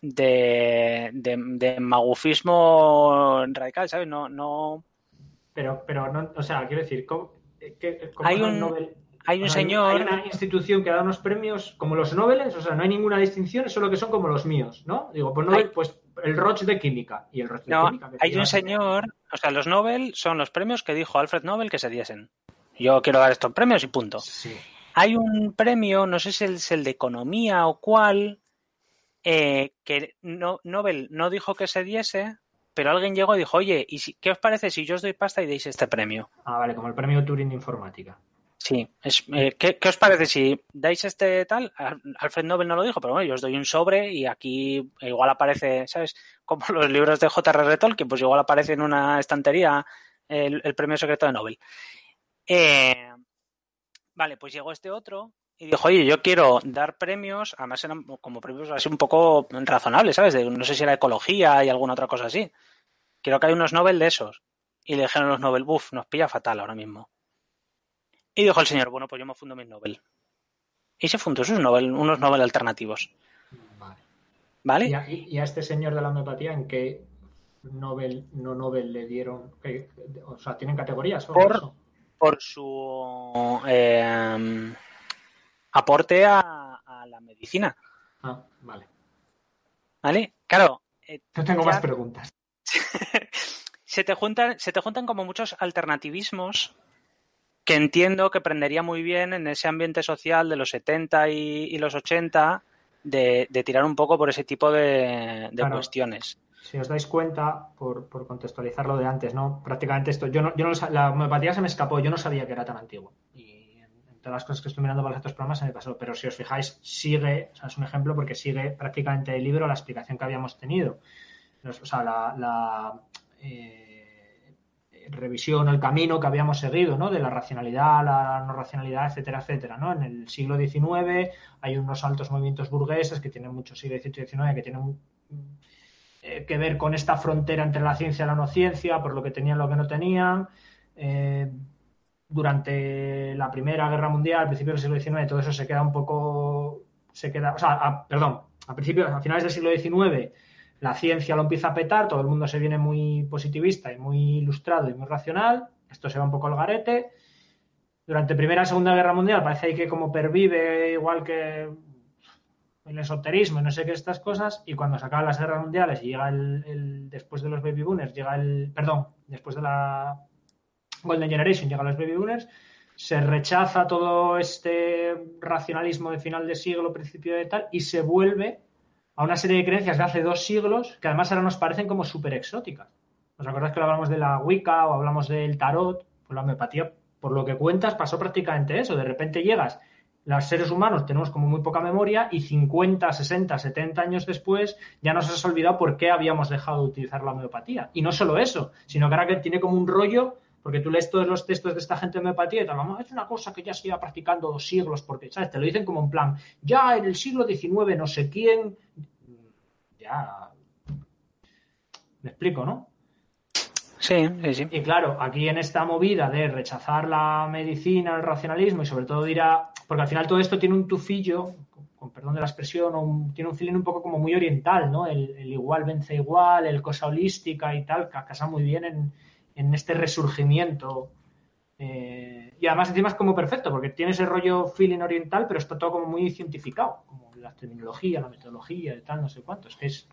[0.00, 4.06] de, de, de magufismo radical, ¿sabes?
[4.06, 4.84] No, no.
[5.52, 8.94] Pero, pero no, o sea, quiero decir, ¿cómo, qué, cómo hay un Nobel?
[9.26, 9.96] hay un señor.
[9.96, 13.18] Hay una institución que da unos premios como los Nobel, o sea, no hay ninguna
[13.18, 15.10] distinción, solo que son como los míos, ¿no?
[15.12, 15.70] Digo, pues Nobel, hay...
[15.74, 18.10] pues el Roche de Química y el Roche no, de Química.
[18.20, 21.78] hay un señor, o sea, los Nobel son los premios que dijo Alfred Nobel que
[21.78, 22.30] se diesen.
[22.78, 24.20] Yo quiero dar estos premios y punto.
[24.20, 24.56] Sí.
[24.94, 28.38] Hay un premio, no sé si es el de economía o cuál,
[29.28, 32.38] eh, que no, Nobel no dijo que se diese,
[32.72, 35.14] pero alguien llegó y dijo, oye, ¿y si, qué os parece si yo os doy
[35.14, 36.30] pasta y deis este premio?
[36.44, 38.16] Ah, vale, como el premio Turing de informática.
[38.56, 41.72] Sí, es, eh, ¿qué, ¿qué, os parece si dais este tal?
[42.20, 45.30] Alfred Nobel no lo dijo, pero bueno, yo os doy un sobre y aquí igual
[45.30, 46.14] aparece, ¿sabes?
[46.44, 47.78] Como los libros de J.R.R.
[47.78, 49.84] Tolkien, pues igual aparece en una estantería
[50.28, 51.58] el, premio secreto de Nobel.
[52.46, 53.12] Eh,
[54.14, 58.40] vale, pues llegó este otro y dijo, oye, yo quiero dar premios, además eran como
[58.40, 60.34] premios así un poco razonables, ¿sabes?
[60.34, 62.50] no sé si era ecología y alguna otra cosa así.
[63.22, 64.42] Quiero que haya unos Nobel de esos.
[64.84, 67.08] Y le dijeron los Nobel, buf, nos pilla fatal ahora mismo.
[68.34, 70.00] Y dijo el señor, bueno, pues yo me fundo mis Nobel.
[70.98, 73.10] Y se fundó sus Nobel, unos Nobel alternativos.
[73.78, 73.96] Vale.
[74.62, 74.88] ¿Vale?
[75.08, 77.02] ¿Y a, este señor de la homeopatía en qué
[77.62, 79.52] Nobel, no Nobel le dieron?
[80.26, 81.24] o sea, ¿tienen categorías?
[81.24, 81.72] Por,
[82.18, 84.74] por su eh,
[85.76, 87.76] aporte a, la medicina.
[88.22, 88.86] Ah, vale.
[90.02, 90.34] ¿Vale?
[90.46, 90.82] Claro.
[91.06, 92.32] Eh, no tengo más preguntas.
[93.84, 96.74] se, te juntan, se te juntan como muchos alternativismos
[97.64, 101.94] que entiendo que prendería muy bien en ese ambiente social de los 70 y, los
[101.94, 102.62] 80
[103.02, 106.38] de, tirar un poco por ese tipo de, cuestiones.
[106.62, 109.62] Si os dais cuenta, por, por, contextualizar de antes, ¿no?
[109.64, 112.52] Prácticamente esto, yo no, yo no, la homeopatía se me escapó, yo no sabía que
[112.52, 113.12] era tan antiguo.
[113.34, 113.55] Y
[114.26, 115.96] entre las cosas que estoy mirando para los otros programas se me pasó.
[115.96, 120.18] Pero si os fijáis, sigue, es un ejemplo porque sigue prácticamente el libro la explicación
[120.18, 120.98] que habíamos tenido.
[121.64, 123.00] O sea, la,
[123.40, 124.56] eh,
[125.10, 127.08] revisión, el camino que habíamos seguido, ¿no?
[127.08, 129.92] De la racionalidad, la no racionalidad, etcétera, etcétera, ¿no?
[129.92, 134.54] En el siglo XIX hay unos altos movimientos burgueses que tienen mucho siglo XVIII XIX,
[134.56, 134.98] que tienen
[136.22, 139.22] eh, que ver con esta frontera entre la ciencia y la no ciencia, por lo
[139.22, 140.48] que tenían, lo que no tenían.
[140.96, 141.48] Eh,
[142.28, 145.92] durante la Primera Guerra Mundial, al principio del siglo XIX, todo eso se queda un
[145.92, 150.32] poco, se queda, o sea, perdón, a principios, a finales del siglo XIX
[150.80, 154.38] la ciencia lo empieza a petar, todo el mundo se viene muy positivista y muy
[154.38, 157.10] ilustrado y muy racional, esto se va un poco al garete.
[158.06, 161.68] Durante Primera y Segunda Guerra Mundial parece que como pervive igual que
[162.84, 166.02] el esoterismo y no sé qué estas cosas, y cuando se acaban las guerras mundiales
[166.02, 170.20] y llega el, después de los baby boomers, llega el, perdón, después de la
[171.02, 172.48] Golden Generation, llega los baby boomers,
[172.94, 178.60] se rechaza todo este racionalismo de final de siglo, principio de tal, y se vuelve
[179.16, 182.04] a una serie de creencias de hace dos siglos que además ahora nos parecen como
[182.04, 182.88] súper exóticas.
[183.38, 186.06] ¿Os acordáis que hablamos de la Wicca o hablamos del tarot?
[186.26, 188.96] Pues la homeopatía, por lo que cuentas, pasó prácticamente eso.
[188.96, 189.78] De repente llegas,
[190.24, 195.12] los seres humanos tenemos como muy poca memoria y 50, 60, 70 años después ya
[195.12, 197.90] nos has olvidado por qué habíamos dejado de utilizar la homeopatía.
[197.92, 201.08] Y no solo eso, sino que ahora que tiene como un rollo porque tú lees
[201.08, 203.62] todos los textos de esta gente de homeopatía y tal, vamos, es una cosa que
[203.62, 205.48] ya se iba practicando dos siglos, porque, ¿sabes?
[205.48, 208.76] Te lo dicen como en plan, ya en el siglo XIX no sé quién,
[209.96, 210.50] ya...
[212.20, 212.88] Me explico, ¿no?
[214.00, 214.66] Sí, sí, sí.
[214.72, 219.22] Y claro, aquí en esta movida de rechazar la medicina, el racionalismo y sobre todo
[219.22, 221.54] dirá, porque al final todo esto tiene un tufillo,
[221.96, 225.06] con perdón de la expresión, tiene un feeling un poco como muy oriental, ¿no?
[225.06, 229.12] El, igual vence igual, el cosa holística y tal, que casa muy bien en,
[229.56, 231.10] en este resurgimiento.
[231.78, 235.76] Eh, y además encima es como perfecto, porque tiene ese rollo feeling oriental, pero está
[235.76, 239.68] todo como muy cientificado, como la terminología, la metodología y tal, no sé cuánto.
[239.68, 240.08] Es que es,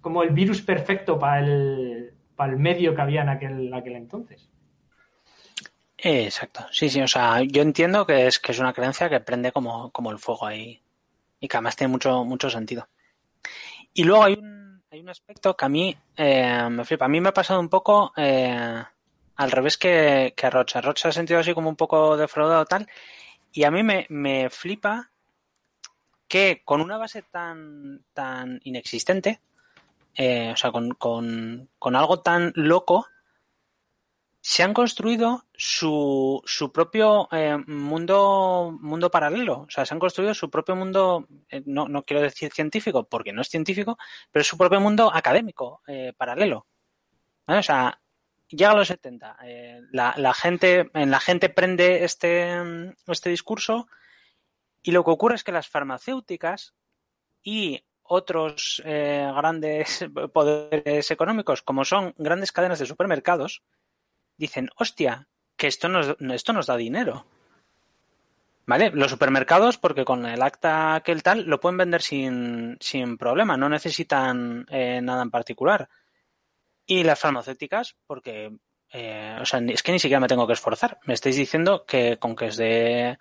[0.00, 4.48] como el virus perfecto para el, para el medio que había en aquel, aquel entonces.
[5.98, 9.50] Exacto, sí, sí, o sea, yo entiendo que es que es una creencia que prende
[9.50, 10.82] como, como el fuego ahí
[11.40, 12.86] y que además tiene mucho, mucho sentido.
[13.94, 14.55] Y luego hay un
[14.96, 17.04] hay un aspecto que a mí eh, me flipa.
[17.04, 18.82] A mí me ha pasado un poco eh,
[19.36, 20.80] al revés que, que, a Rocha.
[20.80, 22.88] Rocha ha sentido así como un poco defraudado tal.
[23.52, 25.10] Y a mí me, me flipa
[26.26, 29.40] que con una base tan, tan inexistente,
[30.14, 33.06] eh, o sea, con, con, con algo tan loco,
[34.48, 39.62] se han construido su, su propio eh, mundo, mundo paralelo.
[39.62, 43.32] O sea, se han construido su propio mundo, eh, no, no, quiero decir científico, porque
[43.32, 43.98] no es científico,
[44.30, 46.64] pero su propio mundo académico eh, paralelo.
[47.48, 48.00] O sea,
[48.46, 49.36] llega a los 70.
[49.90, 52.54] la, la, gente, en la gente prende este,
[53.08, 53.88] este discurso
[54.80, 56.72] y lo que ocurre es que las farmacéuticas
[57.42, 63.64] y otros grandes poderes económicos, como son grandes cadenas de supermercados,
[64.36, 67.26] dicen, hostia, que esto nos, esto nos da dinero.
[68.66, 68.90] ¿Vale?
[68.90, 73.56] Los supermercados, porque con el acta que el tal, lo pueden vender sin, sin problema,
[73.56, 75.88] no necesitan eh, nada en particular.
[76.84, 78.56] Y las farmacéuticas, porque,
[78.92, 80.98] eh, o sea, es que ni siquiera me tengo que esforzar.
[81.04, 83.18] Me estáis diciendo que con que es de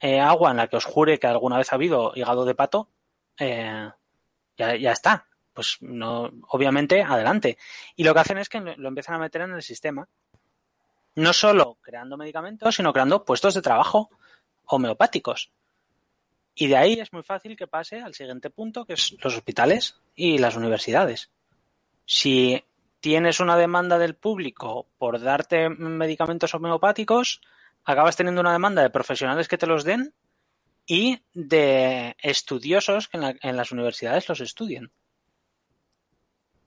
[0.00, 2.88] eh, agua en la que os jure que alguna vez ha habido hígado de pato,
[3.38, 3.94] ya,
[4.56, 5.26] ya está.
[5.52, 7.58] Pues no, obviamente, adelante.
[7.94, 10.08] Y lo que hacen es que lo empiezan a meter en el sistema
[11.18, 14.10] no solo creando medicamentos, sino creando puestos de trabajo
[14.66, 15.50] homeopáticos.
[16.54, 20.00] Y de ahí es muy fácil que pase al siguiente punto, que es los hospitales
[20.14, 21.30] y las universidades.
[22.04, 22.62] Si
[23.00, 27.40] tienes una demanda del público por darte medicamentos homeopáticos,
[27.84, 30.14] acabas teniendo una demanda de profesionales que te los den
[30.86, 34.92] y de estudiosos que en, las universidades los estudien.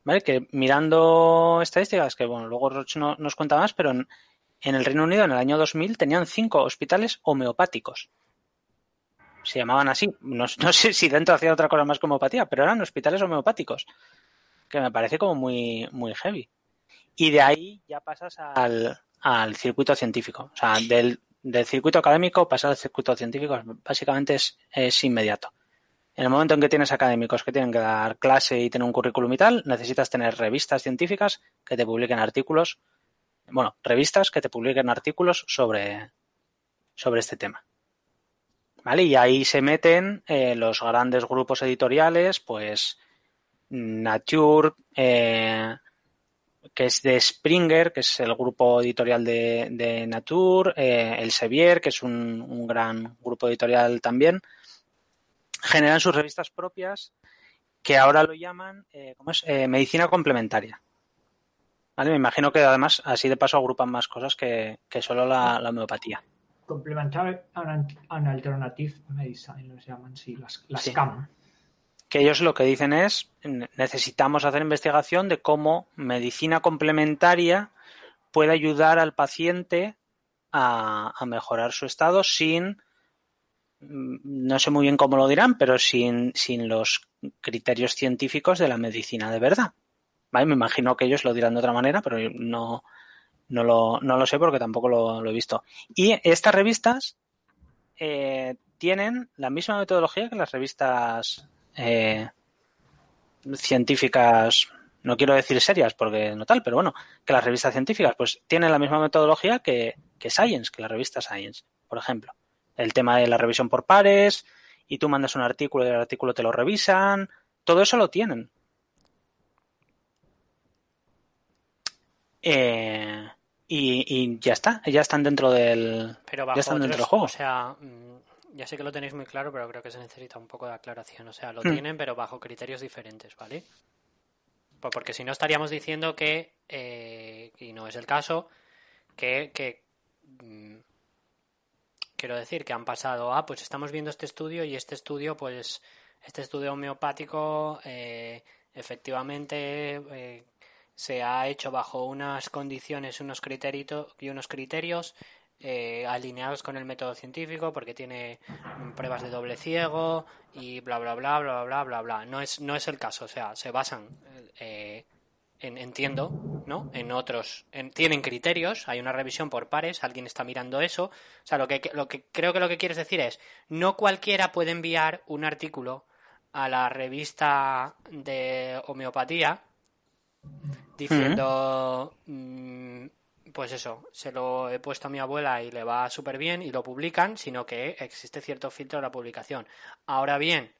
[0.03, 0.21] ¿Vale?
[0.21, 4.07] Que mirando estadísticas, que bueno, luego Roche no, nos cuenta más, pero en,
[4.61, 8.09] en el Reino Unido en el año 2000 tenían cinco hospitales homeopáticos
[9.43, 10.13] se llamaban así.
[10.21, 13.85] No, sé si dentro hacía otra cosa más que homeopatía, pero eran hospitales homeopáticos,
[14.69, 16.49] que me parece como muy, muy heavy.
[17.15, 20.51] Y de ahí ya pasas al, al circuito científico.
[20.53, 25.53] O sea, del, del circuito académico pasar al circuito científico básicamente es, es inmediato.
[26.13, 28.91] En el momento en que tienes académicos que tienen que dar clase y tener un
[28.91, 32.79] currículum y tal, necesitas tener revistas científicas que te publiquen artículos,
[33.51, 36.11] bueno, revistas que te publiquen artículos sobre,
[36.95, 37.63] sobre este tema.
[38.83, 39.03] ¿Vale?
[39.03, 42.97] Y ahí se meten eh, los grandes grupos editoriales, pues
[43.69, 45.77] Nature, eh,
[46.73, 51.89] que es de Springer, que es el grupo editorial de, Nature, eh, el Sevier, que
[51.89, 54.41] es un, gran grupo editorial también,
[55.61, 57.13] generan sus revistas propias
[57.83, 58.85] que ahora lo llaman
[59.17, 59.43] ¿cómo es?
[59.67, 60.81] medicina complementaria.
[61.95, 62.11] ¿Vale?
[62.11, 66.23] Me imagino que además así de paso agrupan más cosas que, solo la homeopatía.
[66.71, 71.27] Complementary and Alternative Medicine, los llaman, sí, las, las CAM.
[72.07, 73.29] Que ellos lo que dicen es,
[73.75, 77.71] necesitamos hacer investigación de cómo medicina complementaria
[78.31, 79.97] puede ayudar al paciente
[80.53, 82.81] a, mejorar su estado sin,
[83.81, 87.01] mm, no sé muy bien cómo lo dirán, pero sin, sin los
[87.41, 89.73] criterios científicos de la medicina de verdad.
[90.31, 92.83] Me imagino que ellos lo dirán de otra manera, pero no,
[93.49, 95.63] no lo, no lo sé porque tampoco lo, he visto.
[95.93, 97.17] Y estas revistas
[97.97, 102.29] eh, tienen la misma metodología que las revistas eh,
[103.53, 104.69] científicas,
[105.03, 106.93] no quiero decir serias porque no tal, pero bueno,
[107.25, 111.21] que las revistas científicas pues tienen la misma metodología que, que Science, que la revista
[111.21, 112.33] Science, por ejemplo.
[112.75, 114.45] El tema de la revisión por pares
[114.87, 117.29] y tú mandas un artículo y el artículo te lo revisan,
[117.63, 118.49] todo eso lo tienen.
[122.41, 123.27] Eh,
[123.67, 127.25] y, ya está, ya están dentro del, pero ya están dentro del juego.
[127.25, 130.39] O sea, mm, ya sé que lo tenéis muy claro, pero creo que se necesita
[130.39, 131.27] un poco de aclaración.
[131.27, 131.71] O sea, lo hmm.
[131.71, 133.63] tienen, pero bajo criterios diferentes, ¿vale?
[134.79, 138.49] Pues porque si no estaríamos diciendo que, eh, y no es el caso,
[139.15, 139.83] que, que
[140.23, 140.77] mm,
[142.15, 145.81] quiero decir que han pasado, ah, pues estamos viendo este estudio y este estudio, pues,
[146.23, 150.43] este estudio homeopático, eh, efectivamente, eh,
[150.95, 155.15] se ha hecho bajo unas condiciones unos criterios y unos criterios
[155.59, 158.39] eh, alineados con el método científico porque tiene
[158.95, 162.25] pruebas de doble ciego y bla bla bla bla bla bla bla.
[162.25, 164.07] No es no es el caso o sea se basan
[164.59, 165.05] eh,
[165.59, 170.81] en, entiendo no en otros tienen criterios hay una revisión por pares alguien está mirando
[170.81, 171.05] eso.
[171.05, 171.11] O
[171.45, 173.39] sea lo que lo que creo que lo que quieres decir es
[173.69, 176.05] no cualquiera puede enviar un artículo
[176.53, 179.61] a la revista de homeopatía
[180.97, 183.05] diciendo, mm,
[183.53, 186.71] pues eso, se lo he puesto a mi abuela y le va súper bien y
[186.71, 189.67] lo publican, sino que existe cierto filtro de la publicación.
[190.05, 190.71] Ahora bien,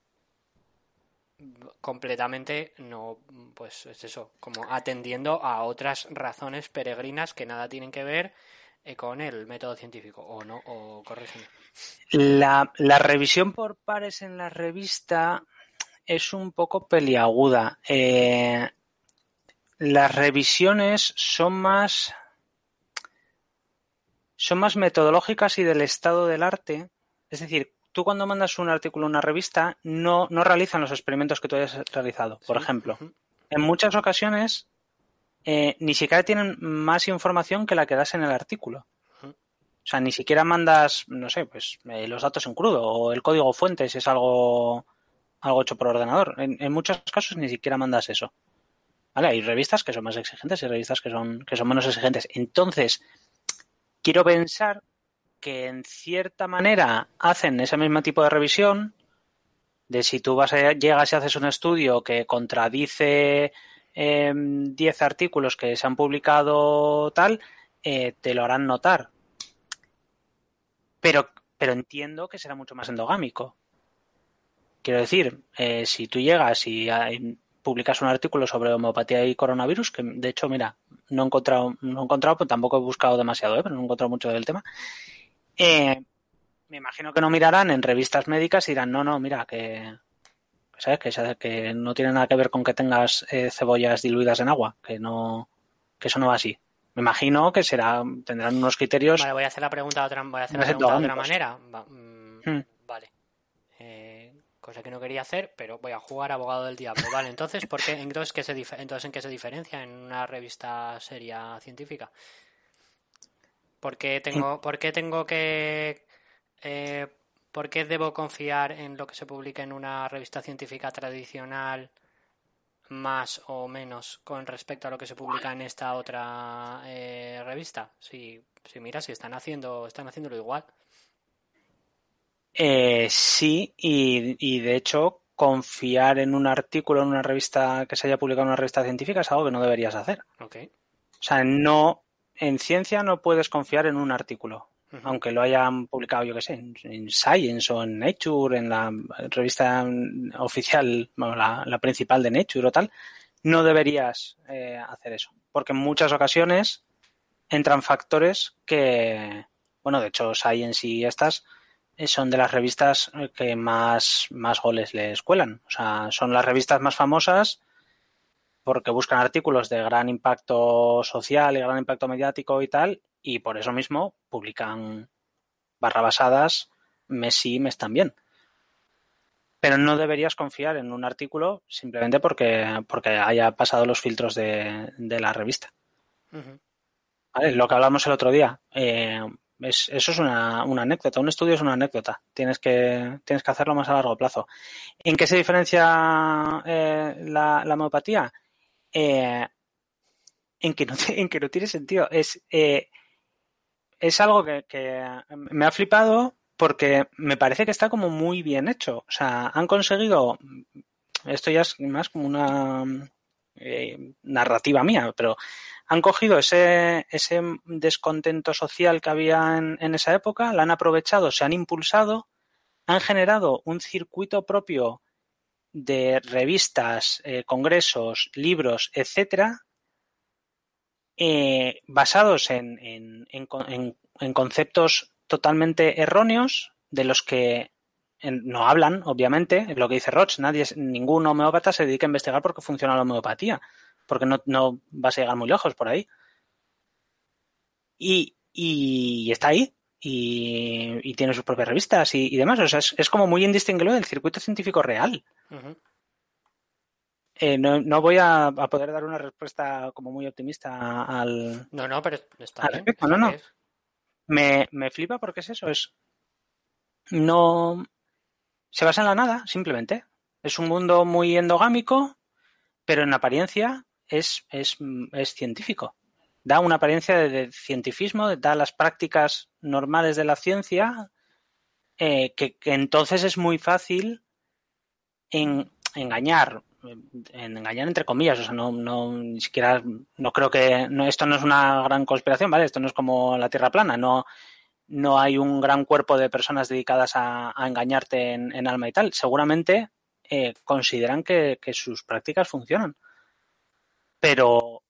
[1.79, 3.19] completamente no,
[3.53, 8.33] pues es eso, como atendiendo a otras razones peregrinas que nada tienen que ver
[8.83, 11.43] eh, con el método científico, o no, o corrección.
[12.11, 15.43] La, la revisión por pares en la revista
[16.05, 17.79] es un poco peliaguda.
[17.87, 18.69] Eh,
[19.81, 22.13] las revisiones son más
[24.35, 26.89] son más metodológicas y del estado del arte.
[27.31, 31.41] Es decir, tú cuando mandas un artículo a una revista no, no realizan los experimentos
[31.41, 32.39] que tú hayas realizado.
[32.45, 32.99] Por ejemplo,
[33.49, 34.67] en muchas ocasiones
[35.45, 38.85] eh, ni siquiera tienen más información que la que das en el artículo.
[39.23, 39.33] O
[39.83, 43.51] sea, ni siquiera mandas, no sé, pues eh, los datos en crudo o el código
[43.51, 44.85] fuente si es algo,
[45.39, 46.35] algo hecho por ordenador.
[46.37, 48.31] en muchos casos ni siquiera mandas eso.
[49.13, 52.27] Hay revistas que son más exigentes y revistas que son, que son menos exigentes.
[52.33, 53.01] Entonces,
[54.01, 54.83] quiero pensar
[55.39, 58.95] que en cierta manera hacen ese mismo tipo de revisión
[59.89, 63.51] de si tú vas a, llegas y haces un estudio que contradice
[63.93, 67.41] eh, 10 artículos que se han publicado tal,
[67.83, 69.09] eh, te lo harán notar.
[71.01, 73.57] Pero, pero entiendo que será mucho más endogámico.
[74.81, 76.89] Quiero decir, eh, si tú llegas y
[77.61, 80.75] publicas un artículo sobre homeopatía y coronavirus, que de hecho, mira,
[81.09, 83.63] no he encontrado, no he encontrado, pues tampoco he buscado demasiado, ¿eh?
[83.63, 84.63] pero no he encontrado mucho del tema.
[85.57, 86.01] Eh,
[86.69, 89.97] me imagino que no mirarán en revistas médicas y dirán, no, no, mira, que
[90.81, 90.99] ¿sabes?
[90.99, 94.75] Que, que no tiene nada que ver con que tengas eh, cebollas diluidas en agua,
[94.81, 95.47] que no,
[95.99, 96.57] que eso no va así.
[96.95, 99.21] Me imagino que será, tendrán unos criterios.
[99.21, 101.15] Vale, voy a hacer la pregunta de otra, voy a hacer la pregunta de otra
[101.15, 101.57] manera.
[101.57, 102.65] Mm, hmm.
[102.87, 103.11] Vale.
[103.79, 104.30] Eh,
[104.71, 107.03] cosa que no quería hacer, pero voy a jugar abogado del diablo.
[107.11, 110.99] Vale, entonces, ¿por qué, entonces, ¿qué se entonces ¿en qué se diferencia en una revista
[110.99, 112.09] seria científica?
[113.79, 116.05] ¿Por qué tengo, ¿por qué tengo que...
[116.61, 117.07] Eh,
[117.51, 121.89] ¿Por qué debo confiar en lo que se publica en una revista científica tradicional
[122.87, 127.91] más o menos con respecto a lo que se publica en esta otra eh, revista?
[127.99, 130.63] Si, si mira, si están haciendo, están haciéndolo igual.
[132.53, 138.07] Eh, sí, y, y, de hecho, confiar en un artículo en una revista que se
[138.07, 140.19] haya publicado en una revista científica es algo que no deberías hacer.
[140.39, 140.65] Okay.
[140.65, 142.03] O sea, no,
[142.35, 144.71] en ciencia no puedes confiar en un artículo
[145.03, 148.91] aunque lo hayan publicado, yo que sé, en, Science o en Nature, en la
[149.29, 149.85] revista
[150.39, 152.91] oficial, la, principal de Nature o tal,
[153.43, 155.31] no deberías eh, hacer eso.
[155.51, 156.83] Porque en muchas ocasiones
[157.49, 159.45] entran factores que,
[159.83, 161.45] bueno, de hecho, Science y estas
[162.07, 165.61] son de las revistas que más, más goles les cuelan.
[165.65, 167.61] O sea, son las revistas más famosas
[168.63, 173.57] porque buscan artículos de gran impacto social y gran impacto mediático y tal, y por
[173.57, 175.09] eso mismo publican
[175.79, 176.69] barra basadas
[177.07, 178.13] mes sí, mes también.
[179.59, 184.91] Pero no deberías confiar en un artículo simplemente porque, porque haya pasado los filtros de,
[184.97, 185.73] la revista.
[186.31, 188.59] Lo que hablamos el otro día.
[188.73, 189.21] Eh,
[189.61, 191.19] eso es una, anécdota.
[191.19, 192.21] Un estudio es una anécdota.
[192.33, 194.47] Tienes que, tienes que hacerlo más a largo plazo.
[194.99, 198.31] ¿En qué se diferencia eh, la, la, homeopatía?
[198.91, 199.47] Eh,
[200.59, 202.07] en, que no, en que no tiene sentido.
[202.11, 202.41] Es
[204.01, 204.65] es algo que,
[205.29, 208.97] me ha flipado porque me parece que está como muy bien hecho.
[208.97, 210.37] O sea, han conseguido,
[211.25, 212.83] esto ya es más como una
[213.63, 215.37] eh, narrativa mía, pero
[215.87, 217.05] han cogido ese,
[217.65, 222.27] descontento social que había en, esa época, la han aprovechado, se han impulsado,
[222.87, 225.01] han generado un circuito propio
[225.73, 229.59] de revistas, eh, congresos, libros, etcétera,
[231.17, 233.27] eh, basados en,
[234.33, 237.71] conceptos totalmente erróneos de los que
[238.23, 242.41] no hablan, obviamente, es lo que dice Roch, nadie, ningún homeópata se dedica a investigar
[242.41, 243.61] porque funciona la homeopatía,
[244.05, 246.07] porque no, no vas a llegar muy lejos por ahí.
[247.97, 252.59] Y, y está ahí, y, tiene sus propias revistas y, demás.
[252.59, 255.23] O sea, es, como muy indistinguible del circuito científico real.
[257.35, 261.67] Eh, no, no, voy a, poder dar una respuesta como muy optimista al.
[261.71, 262.85] No, no, pero está bien.
[263.01, 263.33] No, no.
[264.27, 265.93] Me, me flipa porque es eso, es.
[267.11, 267.83] No.
[268.71, 270.05] Se basa en la nada, simplemente.
[270.41, 272.17] Es un mundo muy endogámico,
[272.85, 274.77] pero en apariencia es, es,
[275.11, 275.95] es científico.
[276.43, 281.11] Da una apariencia de, cientifismo, da las prácticas normales de la ciencia,
[281.97, 284.23] eh, que, que entonces es muy fácil
[285.29, 289.81] en engañar en engañar entre comillas, o sea, no, no ni siquiera,
[290.17, 292.65] no creo que, no, esto no es una gran conspiración, ¿vale?
[292.65, 294.25] Esto no es como la Tierra plana, no,
[294.91, 299.13] no hay un gran cuerpo de personas dedicadas a, engañarte en, alma y tal.
[299.13, 299.89] Seguramente
[300.29, 302.95] eh, consideran que, sus prácticas funcionan.
[304.19, 304.83] Pero,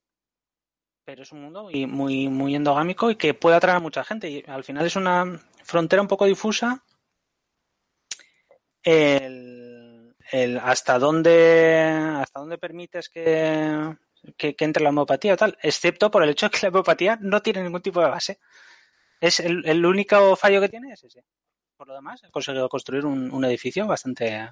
[1.06, 4.30] pero es un mundo muy, muy, muy endogámico y que puede atraer a mucha gente.
[4.30, 6.84] Y al final es una frontera un poco difusa.
[8.84, 13.96] El, el hasta dónde hasta dónde permites que,
[14.36, 17.44] que, entre la homeopatía o tal, excepto por el hecho de que la homeopatía no
[17.44, 18.40] tiene ningún tipo de base.
[19.22, 21.24] Es el, el único fallo que tiene es ese.
[21.78, 24.50] Por lo demás, he conseguido construir un, edificio bastante.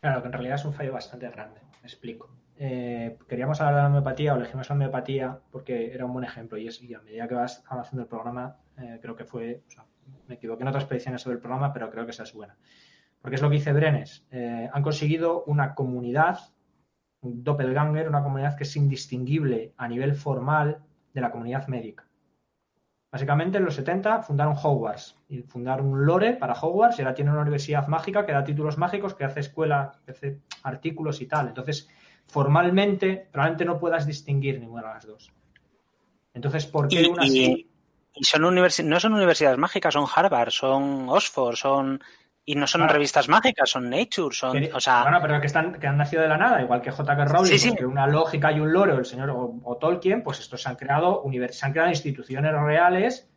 [0.00, 1.60] Claro, que en realidad es un fallo bastante grande.
[1.82, 2.30] Me explico.
[2.56, 6.56] Eh, queríamos hablar de la homeopatía o elegimos la homeopatía porque era un buen ejemplo
[6.56, 9.70] y, es, y a medida que vas avanzando el programa, eh, creo que fue, o
[9.70, 9.84] sea,
[10.28, 12.56] me equivoqué en otras predicciones sobre el programa, pero creo que esa es buena
[13.26, 16.38] porque es lo que dice Brenes, eh, han conseguido una comunidad,
[17.22, 22.05] un doppelganger, una comunidad que es indistinguible a nivel formal de la comunidad médica.
[23.16, 27.30] Básicamente en los 70 fundaron Hogwarts y fundaron un lore para Hogwarts y ahora tiene
[27.30, 31.48] una universidad mágica que da títulos mágicos, que hace escuela, que hace artículos y tal.
[31.48, 31.88] Entonces,
[32.26, 35.32] formalmente, probablemente no puedas distinguir ninguna de las dos.
[36.34, 37.66] Entonces, ¿por qué una y,
[38.20, 41.98] son no son universidades mágicas, son Harvard, son Oxford, son
[42.48, 44.56] y no son revistas mágicas, son Nature, son.
[44.72, 45.02] o sea...
[45.02, 47.24] Bueno, pero que, están, que han nacido de la nada, igual que J.K.
[47.24, 50.68] Rowling, sí, una lógica y un lore, o el señor o, Tolkien, pues estos se
[50.68, 53.28] han creado, se han creado instituciones reales.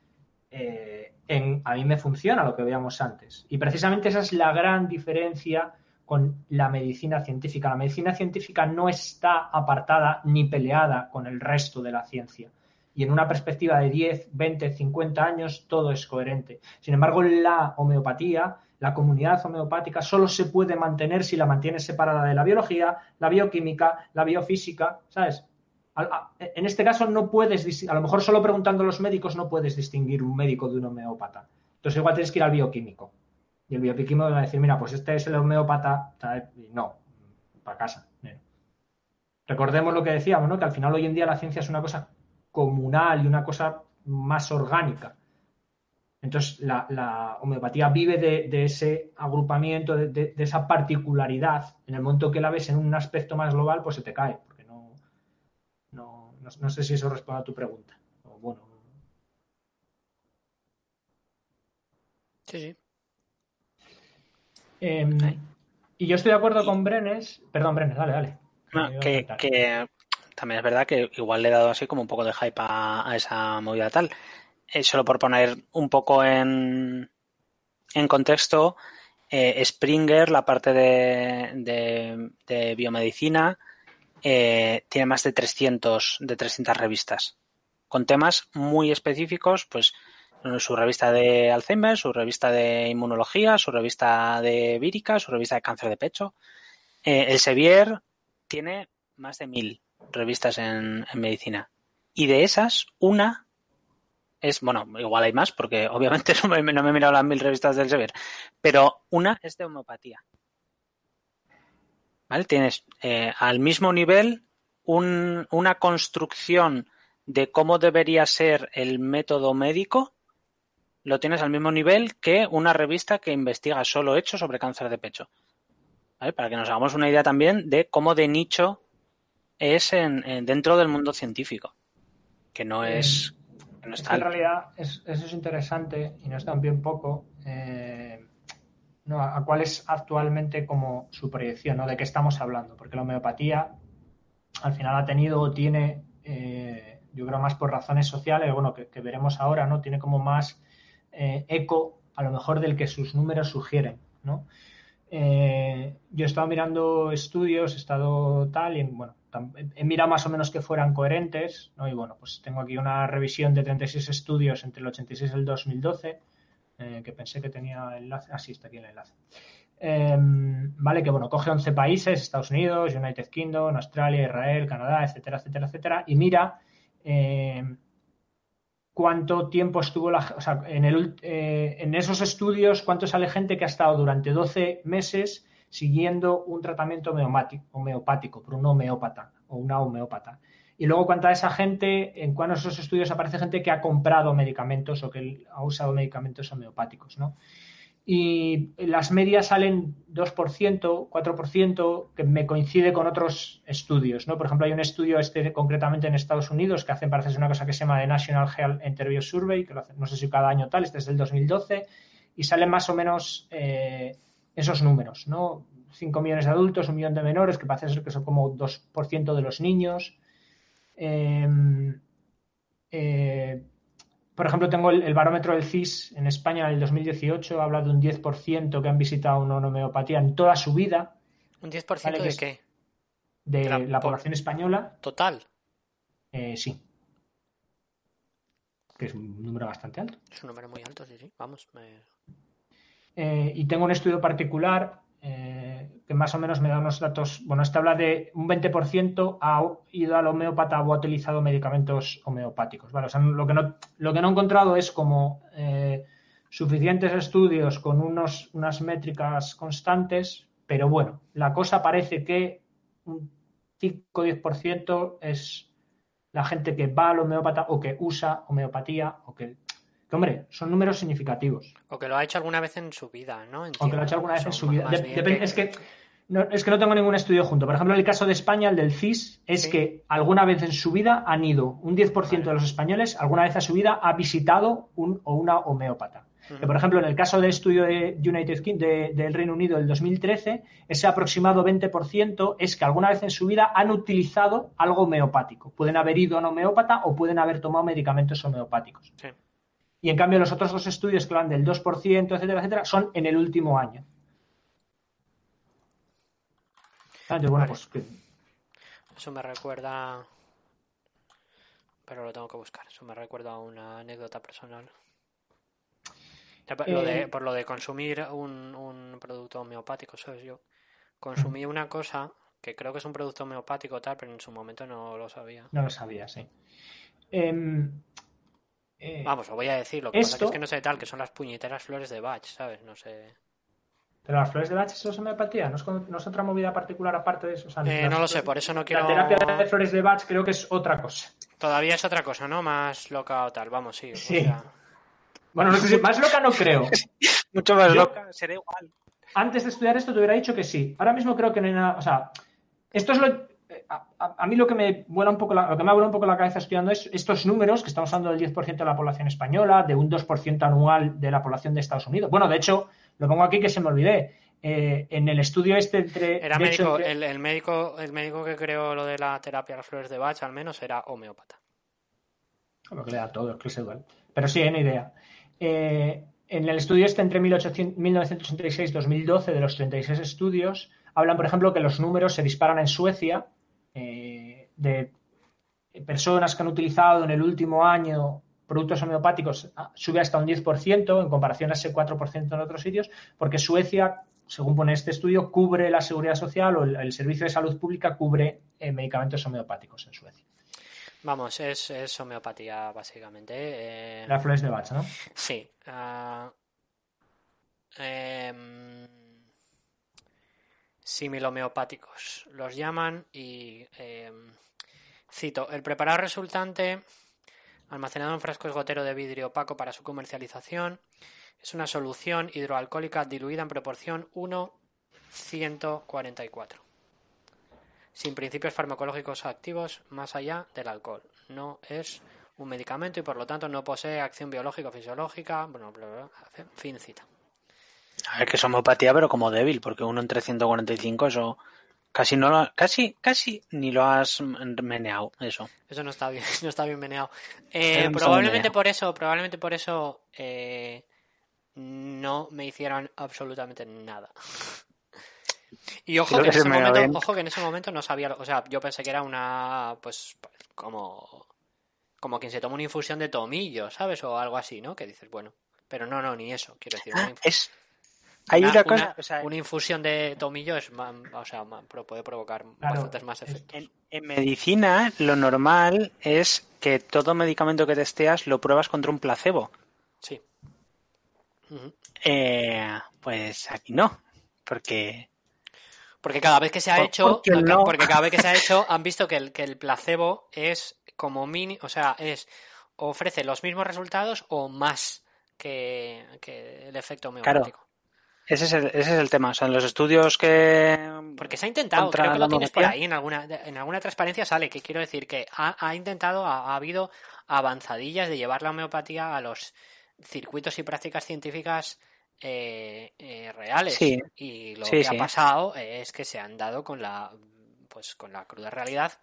[0.52, 3.48] Eh, en, a mí me funciona lo que veíamos antes.
[3.50, 5.74] Y precisamente esa es la gran diferencia
[6.06, 7.70] con la medicina científica.
[7.70, 12.52] La medicina científica no está apartada ni peleada con el resto de la ciencia.
[12.94, 16.60] Y en una perspectiva de 10, 20, 50 años, todo es coherente.
[16.80, 22.24] Sin embargo, la homeopatía, la comunidad homeopática, solo se puede mantener si la mantienes separada
[22.24, 25.46] de la biología, la bioquímica, la biofísica, ¿sabes?
[26.40, 29.76] En este caso no puedes, a lo mejor solo preguntando a los médicos no puedes
[29.76, 31.48] distinguir un médico de un homeópata.
[31.76, 33.12] Entonces igual tienes que ir al bioquímico.
[33.68, 36.14] Y el bioquímico va a decir, mira, pues este es el homeópata,
[36.56, 36.94] y no,
[37.64, 38.08] para casa.
[39.46, 40.58] Recordemos lo que decíamos, ¿no?
[40.58, 42.08] Que al final hoy en día la ciencia es una cosa
[42.52, 45.16] comunal y una cosa más orgánica.
[46.22, 51.76] Entonces, la, homeopatía vive de, ese agrupamiento, de, esa particularidad.
[51.88, 54.38] En el momento que la ves en un aspecto más global, pues se te cae,
[54.48, 54.94] porque no,
[55.92, 57.98] no, no, sé si eso responde a tu pregunta.
[58.42, 58.62] bueno.
[62.48, 62.76] Sí, sí.
[64.82, 65.18] Em,
[65.98, 67.42] y yo estoy de acuerdo con Brenes.
[67.52, 68.40] Perdón, Brenes, dale,
[68.72, 69.00] dale.
[69.00, 69.88] que,
[70.36, 73.12] también es verdad que igual le he dado así como un poco de hype a,
[73.16, 74.10] esa movida tal.
[74.72, 77.10] Eh, solo por poner un poco en,
[77.94, 78.76] en contexto,
[79.30, 83.58] eh, Springer, la parte de, de, biomedicina,
[84.22, 87.38] eh, tiene más de 300, de 300 revistas
[87.88, 89.94] con temas muy específicos, pues
[90.60, 95.62] su revista de Alzheimer, su revista de inmunología, su revista de vírica, su revista de
[95.62, 96.36] cáncer de pecho.
[97.04, 98.00] el Sevier
[98.48, 101.70] tiene más de mil revistas en, medicina.
[102.14, 103.48] Y de esas, una
[104.42, 107.90] es, bueno, igual hay más, porque obviamente no me, he mirado las mil revistas del
[107.90, 108.12] Sever,
[108.62, 110.24] pero una es de homeopatía.
[112.28, 112.44] ¿Vale?
[112.46, 114.46] Tienes eh, al mismo nivel
[114.84, 116.90] una construcción
[117.26, 120.16] de cómo debería ser el método médico,
[121.04, 124.98] lo tienes al mismo nivel que una revista que investiga solo hechos sobre cáncer de
[124.98, 125.30] pecho.
[126.18, 128.82] Para que nos hagamos una idea también de cómo de nicho
[129.60, 131.76] es en, dentro del mundo científico,
[132.52, 133.36] que no es...
[133.88, 137.26] no está en realidad eso es interesante y no es también poco.
[137.46, 138.26] Eh,
[139.06, 141.88] no, a, cuál es actualmente como su proyección, ¿no?
[141.88, 143.76] De qué estamos hablando, porque la homeopatía
[144.62, 149.02] al final ha tenido o tiene, eh, yo creo más por razones sociales, bueno, que,
[149.02, 149.82] veremos ahora, ¿no?
[149.82, 150.62] Tiene como más
[151.12, 154.46] eco a lo mejor del que sus números sugieren, ¿no?
[155.12, 159.16] yo he estado mirando estudios, he estado tal, y bueno,
[159.76, 161.88] he mirado más o menos que fueran coherentes, ¿no?
[161.88, 165.46] Y bueno, pues tengo aquí una revisión de 36 estudios entre el 86 y el
[165.46, 166.20] 2012,
[166.80, 168.32] eh, que pensé que tenía enlace.
[168.32, 169.14] Ah, sí, está aquí el enlace.
[169.80, 175.38] Em, vale, que bueno, coge 11 países, Estados Unidos, United Kingdom, Australia, Israel, Canadá, etcétera,
[175.38, 176.60] etcétera, etcétera, y mira
[177.04, 177.78] em,
[178.94, 183.58] cuánto tiempo estuvo la, o sea, en, el, eh, en esos estudios, cuánto sale gente
[183.58, 187.12] que ha estado durante 12 meses siguiendo un tratamiento
[187.72, 190.40] homeopático por un homeópata o una homeópata.
[190.78, 195.04] Y luego, cuánta esa gente, en cuáles esos estudios aparece gente que ha comprado medicamentos
[195.04, 197.36] o que ha usado medicamentos homeopáticos, ¿no?
[198.06, 204.38] Y las medias salen 2%, 4%, que me coincide con otros estudios, ¿no?
[204.38, 207.66] Por ejemplo, hay un estudio este concretamente en Estados Unidos que hacen, parece una cosa
[207.66, 210.48] que se llama The National Health Interview Survey, que lo hacen, no sé si cada
[210.48, 211.86] año tal, este es del 2012,
[212.36, 214.16] y salen más o menos eh,
[214.60, 215.66] esos números, ¿no?
[215.92, 219.36] 5 millones de adultos, un millón de menores, que parece ser que son como 2%
[219.36, 220.18] de los niños.
[220.96, 222.00] Em,
[222.92, 223.64] eh,
[224.36, 228.02] por ejemplo, tengo el, barómetro del CIS en España en el 2018, habla de un
[228.02, 231.16] 10% que han visitado una homeopatía en toda su vida.
[231.62, 232.62] ¿Un 10% de qué?
[233.44, 234.98] De, la, población española.
[235.02, 235.44] ¿Total?
[236.32, 236.80] Eh, sí.
[238.98, 240.18] Que es un número bastante alto.
[240.32, 241.32] Es un número muy alto, sí, sí.
[241.38, 241.68] Vamos.
[243.16, 247.42] Eh, y tengo un estudio particular eh, que más o menos me da unos datos.
[247.46, 252.92] Bueno, este habla de un 20% ha ido al homeópata o ha utilizado medicamentos homeopáticos.
[252.92, 256.06] Vale, o sea, lo que no, lo que no he encontrado es como eh,
[256.50, 262.64] suficientes estudios con unos, unas métricas constantes, pero bueno, la cosa parece que
[263.06, 263.32] un
[263.82, 265.72] 5-10% es
[266.32, 269.58] la gente que va al homeópata o que usa homeopatía o que
[270.10, 271.74] que, hombre, son números significativos.
[271.88, 273.64] O que lo ha hecho alguna vez en su vida, ¿no?
[273.80, 274.90] o que lo ha hecho alguna vez en su vida.
[274.92, 275.72] Es que
[276.30, 277.66] no, es que no tengo ningún estudio junto.
[277.66, 280.72] Por ejemplo, en el caso de España, el del CIS, es que alguna vez en
[280.72, 284.14] su vida han ido, un 10% de los españoles, alguna vez en su vida ha
[284.14, 286.26] visitado un o una homeópata.
[286.60, 289.88] Que, por ejemplo, en el caso del estudio de United Kingdom del Reino Unido del
[289.88, 295.70] 2013, ese aproximado 20% es que alguna vez en su vida han utilizado algo homeopático.
[295.72, 299.14] Pueden haber ido a un homeópata o pueden haber tomado medicamentos homeopáticos.
[299.16, 299.28] Sí.
[300.02, 303.26] Y en cambio los otros dos estudios que van del 2%, etcétera, etcétera, son en
[303.26, 304.06] el último año.
[307.30, 307.90] bueno, pues
[309.16, 310.26] Eso me recuerda...
[312.06, 312.88] Pero lo tengo que buscar.
[312.88, 314.90] Eso me recuerda a una anécdota personal.
[316.88, 320.44] Eh, por lo de consumir un, un producto homeopático, ¿sabes?
[320.44, 320.62] Yo
[321.20, 322.32] consumí una cosa
[322.62, 325.68] que creo que es un producto homeopático tal, pero en su momento no lo sabía.
[325.72, 326.48] No lo sabía, sí.
[327.32, 328.02] Em,
[329.00, 331.06] eh, Vamos, lo voy a decir, lo que pasa es que no sé tal, que
[331.06, 332.82] son las puñeteras flores de Bach, ¿sabes?
[332.84, 333.34] No sé.
[334.24, 335.70] Pero las flores de Bach, ¿eso es homeopatía?
[335.70, 335.78] ¿No
[336.18, 337.68] es, otra movida particular aparte de eso?
[337.86, 339.08] Eh, no lo sé, por eso no quiero...
[339.08, 341.32] La terapia de flores de Bach creo que es otra cosa.
[341.58, 342.62] Todavía es otra cosa, ¿no?
[342.62, 344.16] Más loca o tal, vamos, sí.
[344.16, 344.46] Sí.
[345.54, 346.88] Bueno, no sé si más loca no creo.
[347.54, 348.92] Mucho más loca, será igual.
[349.34, 350.96] Antes de estudiar esto te hubiera dicho que sí.
[351.00, 351.98] Ahora mismo creo que no hay nada...
[351.98, 352.32] O sea,
[352.92, 353.49] esto es lo
[354.20, 356.26] a, mí lo que me vuela un poco la, lo que me vuela un poco
[356.26, 359.84] la cabeza estudiando es estos números que estamos hablando del 10% de la población española,
[359.84, 362.32] de un 2% anual de la población de Estados Unidos.
[362.32, 364.38] Bueno, de hecho, lo pongo aquí que se me olvidé.
[364.62, 366.46] Eh, en el estudio este entre.
[366.46, 370.10] Era médico, el, médico, el médico que creó lo de la terapia de las flores
[370.10, 371.60] de Bach, al menos, era homeópata.
[372.92, 374.04] Lo que le da todo, es que es igual.
[374.34, 375.14] Pero sí, hay una idea.
[375.60, 381.46] Eh, en el estudio este entre 1986 y 2012, de los 36 estudios, hablan, por
[381.46, 383.46] ejemplo, que los números se disparan en Suecia
[383.94, 385.12] eh, de
[386.06, 391.22] personas que han utilizado en el último año productos homeopáticos ah, sube hasta un 10%
[391.22, 395.90] en comparación a ese 4% en otros sitios, porque Suecia, según pone este estudio, cubre
[395.90, 400.46] la seguridad social o el, servicio de salud pública cubre eh, medicamentos homeopáticos en Suecia.
[401.24, 403.54] Vamos, es, homeopatía básicamente.
[403.58, 404.26] Eh...
[404.28, 405.04] Las flores de Bach, ¿no?
[405.34, 405.70] Sí.
[405.88, 406.50] Uh,
[411.10, 412.48] similomeopáticos.
[412.52, 414.48] Los llaman y em,
[415.32, 417.02] cito, el preparado resultante,
[417.90, 421.00] almacenado en frascos gotero de vidrio opaco para su comercialización,
[421.62, 426.76] es una solución hidroalcohólica diluida en proporción 1-144,
[428.14, 431.24] sin principios farmacológicos activos más allá del alcohol.
[431.48, 432.22] No es
[432.58, 435.66] un medicamento y por lo tanto no posee acción biológica o fisiológica.
[435.66, 435.92] Bueno,
[436.76, 437.26] fin cita.
[438.28, 441.58] A ver, que es homeopatía, pero como débil, porque uno entre 145, eso
[442.12, 445.70] casi no lo, casi, casi ni lo has meneado, eso.
[445.88, 447.30] Eso no está bien, no está bien meneado.
[447.72, 451.04] Eh, probablemente por eso, probablemente por eso eh,
[451.76, 454.30] no me hicieron absolutamente nada.
[456.06, 458.64] Y ojo que, en ese momento, ojo que en ese momento no sabía, o sea,
[458.70, 460.36] yo pensé que era una, pues,
[460.74, 461.46] como,
[462.20, 464.24] como quien se toma una infusión de tomillo, ¿sabes?
[464.24, 464.96] O algo así, ¿no?
[464.96, 465.54] Que dices, bueno,
[465.88, 467.14] pero no, no, ni eso, quiero decir.
[467.16, 467.70] Ah, es,
[468.50, 469.42] hay una, cosa.
[469.44, 473.90] Una, infusión de tomillo es o sea, puede provocar bastantes más efectos.
[474.10, 479.72] En, medicina, lo normal es que todo medicamento que testeas lo pruebas contra un placebo.
[480.20, 480.42] Sí.
[482.24, 484.22] Eh, pues aquí no,
[484.64, 485.30] porque.
[486.22, 487.42] Porque cada vez que se ha hecho,
[487.86, 491.00] porque cada vez que se ha hecho, han visto que el, que el placebo es
[491.16, 492.48] como mini, o sea, es
[492.98, 495.24] ofrece los mismos resultados o más
[495.58, 496.26] que,
[496.88, 497.89] el efecto homeopático.
[498.50, 499.52] Ese es, el, ese es el tema.
[499.52, 500.98] O sea, en los estudios que.
[501.38, 504.44] Porque se ha intentado, creo que lo tienes por ahí, en alguna, en alguna transparencia
[504.44, 507.12] sale, que quiero decir que ha, intentado, ha, habido
[507.46, 509.76] avanzadillas de llevar la homeopatía a los
[510.24, 512.00] circuitos y prácticas científicas
[512.42, 514.02] eh, eh, reales.
[514.02, 517.32] Y lo que ha pasado es que se han dado con la,
[517.88, 519.14] pues, con la cruda realidad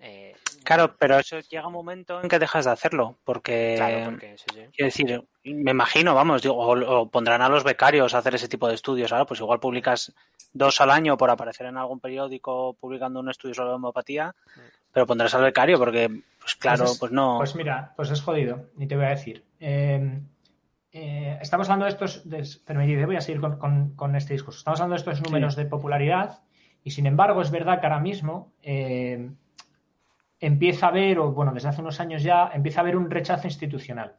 [0.00, 3.74] eh, claro, pero eso llega un momento en que dejas de hacerlo, porque,
[4.18, 8.68] quiero decir, me imagino, vamos, digo, o, pondrán a los becarios a hacer ese tipo
[8.68, 10.14] de estudios, ahora pues igual publicas
[10.52, 14.60] dos al año por aparecer en algún periódico publicando un estudio sobre homeopatía, mm.
[14.92, 17.38] pero pondrás al becario porque, pues claro, pues, pues, no.
[17.38, 19.44] Pues mira, pues es jodido, ni te voy a decir.
[19.58, 20.28] Em,
[20.92, 25.10] eh, estamos hablando de estos, de, voy a seguir con, este discurso, estamos hablando de
[25.10, 26.40] estos números de popularidad
[26.84, 28.52] y sin embargo es verdad que ahora mismo...
[30.40, 33.10] Eh, empieza a haber, o bueno, desde hace unos años ya, empieza a haber un
[33.10, 34.16] rechazo institucional.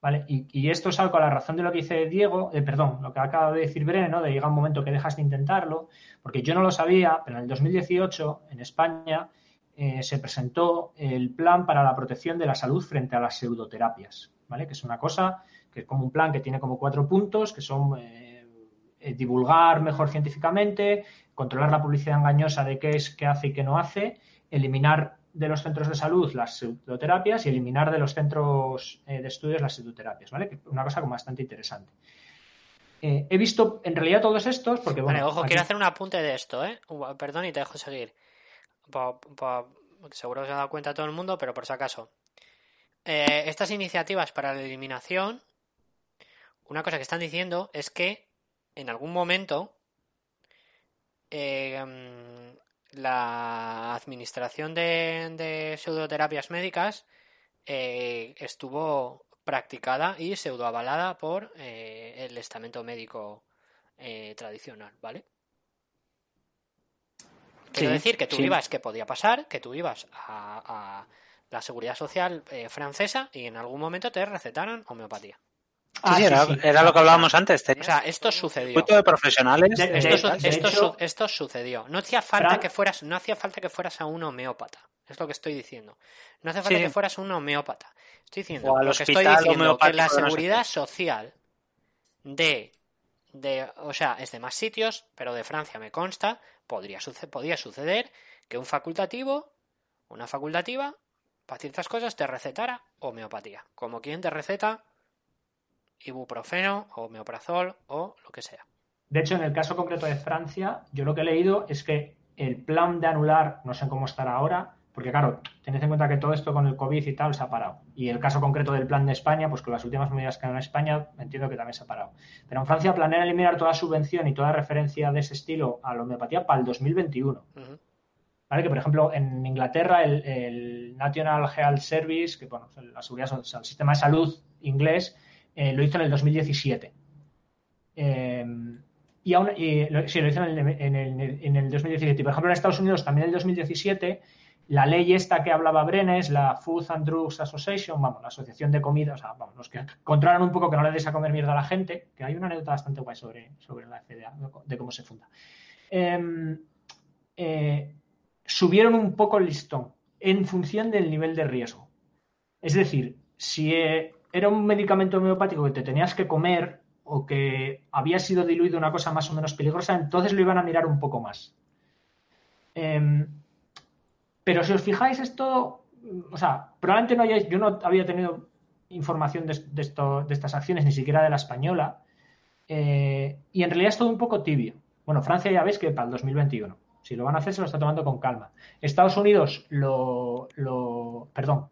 [0.00, 0.24] ¿Vale?
[0.26, 3.12] Y, esto es algo a la razón de lo que dice Diego, eh, perdón, lo
[3.12, 4.20] que acaba de decir Brene, ¿no?
[4.20, 5.90] De llega un momento que dejas de intentarlo,
[6.22, 9.28] porque yo no lo sabía, pero en el 2018 en España
[9.76, 14.32] eh, se presentó el plan para la protección de la salud frente a las pseudoterapias,
[14.48, 14.66] ¿vale?
[14.66, 17.60] Que es una cosa que es como un plan que tiene como cuatro puntos, que
[17.60, 23.52] son eh, divulgar mejor científicamente, controlar la publicidad engañosa de qué es, qué hace y
[23.52, 24.20] qué no hace,
[24.52, 29.28] eliminar de los centros de salud las pseudoterapias y eliminar de los centros eh, de
[29.28, 30.60] estudios las pseudoterapias, ¿vale?
[30.66, 31.90] Una cosa como bastante interesante.
[33.00, 35.18] Eh, he visto en realidad todos estos porque, bueno...
[35.18, 36.78] Vale, ojo, quiero hacer un apunte de esto, ¿eh?
[37.18, 38.14] Perdón y te dejo seguir.
[40.12, 42.10] seguro que se ha dado cuenta todo el mundo, pero por si acaso.
[43.04, 45.42] Eh, estas iniciativas para la eliminación,
[46.66, 48.28] una cosa que están diciendo es que
[48.76, 49.74] en algún momento
[51.30, 52.54] eh,
[52.92, 57.06] la administración de, de pseudoterapias médicas
[57.66, 63.44] eh, estuvo practicada y pseudoavalada por eh, el estamento médico
[63.98, 65.24] eh, tradicional, ¿vale?
[67.72, 68.42] Quiero Sí, decir que tú sí.
[68.44, 70.62] ibas, que podía pasar, que tú ibas a,
[71.02, 71.06] a
[71.50, 75.38] la seguridad social eh, francesa y en algún momento te recetaran homeopatía.
[76.02, 76.58] Ah, sí, era, sí.
[76.62, 77.62] era lo que hablábamos antes.
[77.78, 78.78] O sea, esto sucedió.
[78.78, 79.76] un de profesionales.
[79.76, 81.84] De- de- Esto, de- su- de esto hecho- su- esto sucedió.
[81.88, 84.80] No hacía falta que fueras, no hacía falta que fueras a un homeópata.
[85.06, 85.98] Es lo que estoy diciendo.
[86.42, 86.84] No hace falta Sí.
[86.84, 87.92] que fueras a un homeópata.
[88.24, 91.34] Estoy diciendo, lo que estoy hospital diciendo que la de no sé seguridad social
[92.24, 92.72] de,
[93.32, 97.56] de, o sea, es de más sitios, pero de Francia me consta, podría suce- podía
[97.56, 98.10] suceder
[98.48, 99.52] que un facultativo,
[100.08, 100.94] una facultativa,
[101.46, 103.64] para ciertas cosas te recetara homeopatía.
[103.74, 104.84] Como quien te receta
[106.04, 108.66] ibuprofeno, o homeoprazol o lo que sea.
[109.08, 112.16] De hecho, en el caso concreto de Francia, yo lo que he leído es que
[112.36, 116.18] el plan de anular, no sé cómo estará ahora, porque claro, tened en cuenta que
[116.18, 117.80] todo esto con el COVID y tal se ha parado.
[117.94, 120.52] Y el caso concreto del plan de España, pues con las últimas medidas que han
[120.52, 122.12] en España, entiendo que también se ha parado.
[122.48, 126.02] Pero en Francia planean eliminar toda subvención y toda referencia de ese estilo a la
[126.02, 127.44] homeopatía para el 2021.
[127.56, 127.78] Ujú.
[128.50, 128.62] ¿Vale?
[128.62, 133.44] Que, por ejemplo, en Inglaterra el, el National Health Service, que bueno, la seguridad, o
[133.44, 135.16] sea, el sistema de salud inglés,
[135.54, 136.92] eh, lo hizo en el 2017.
[137.96, 138.44] Eh,
[139.24, 142.20] y aún, lo- sí, lo hizo en el, en, el, en el 2017.
[142.20, 144.20] Y, por ejemplo, en Estados Unidos también en el 2017,
[144.68, 148.80] la ley esta que hablaba Brenes, la Food and Drugs Association, vamos, la asociación de
[148.80, 151.32] comida, o sea, vamos, los que controlan un poco que no le des a comer
[151.32, 154.32] mierda a la gente, que hay una anécdota bastante guay sobre, sobre la FDA,
[154.64, 155.28] de cómo se funda.
[155.90, 156.58] Em,
[157.36, 157.94] eh,
[158.44, 161.88] subieron un poco el listón en función del nivel de riesgo.
[162.60, 167.84] Es decir, si eh, era un medicamento homeopático que te tenías que comer o que
[167.92, 170.98] había sido diluido una cosa más o menos peligrosa, entonces lo iban a mirar un
[170.98, 171.54] poco más.
[172.74, 173.26] Em,
[174.44, 175.84] pero si os fijáis, esto,
[176.30, 178.48] o sea, probablemente no hayáis, yo no había tenido
[178.88, 179.52] información de,
[179.82, 182.02] esto- de estas acciones, ni siquiera de la española,
[182.68, 184.74] eh, y en realidad es todo un poco tibio.
[185.04, 186.76] Bueno, Francia ya veis que para el 2021.
[187.02, 188.52] Si lo van a hacer, se lo está tomando con calma.
[188.80, 191.68] Estados Unidos lo, lo- perdón,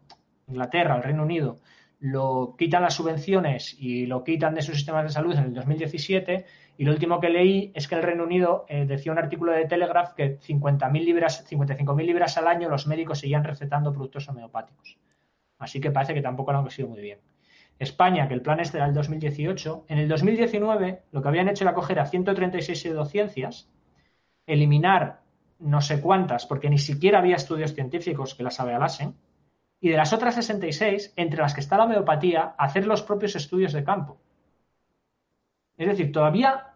[0.47, 1.59] Inglaterra, el Reino Unido,
[2.01, 6.45] lo quitan las subvenciones y lo quitan de sus sistemas de salud en el 2017.
[6.77, 9.65] Y lo último que leí es que el Reino Unido eh, decía un artículo de
[9.65, 14.97] Telegraph que 50.000 libras, 55.000 libras al año los médicos seguían recetando productos homeopáticos.
[15.59, 17.19] Así que parece que tampoco lo han conseguido muy bien.
[17.77, 21.65] España, que el plan este era el 2018, en el 2019 lo que habían hecho
[21.65, 23.69] era coger a 136 pseudociencias,
[24.47, 25.21] eliminar
[25.59, 29.13] no sé cuántas, porque ni siquiera había estudios científicos que las avalasen,
[29.81, 33.73] y de las otras 66, entre las que está la homeopatía, hacer los propios estudios
[33.73, 34.19] de campo.
[35.77, 36.67] Es decir, todavía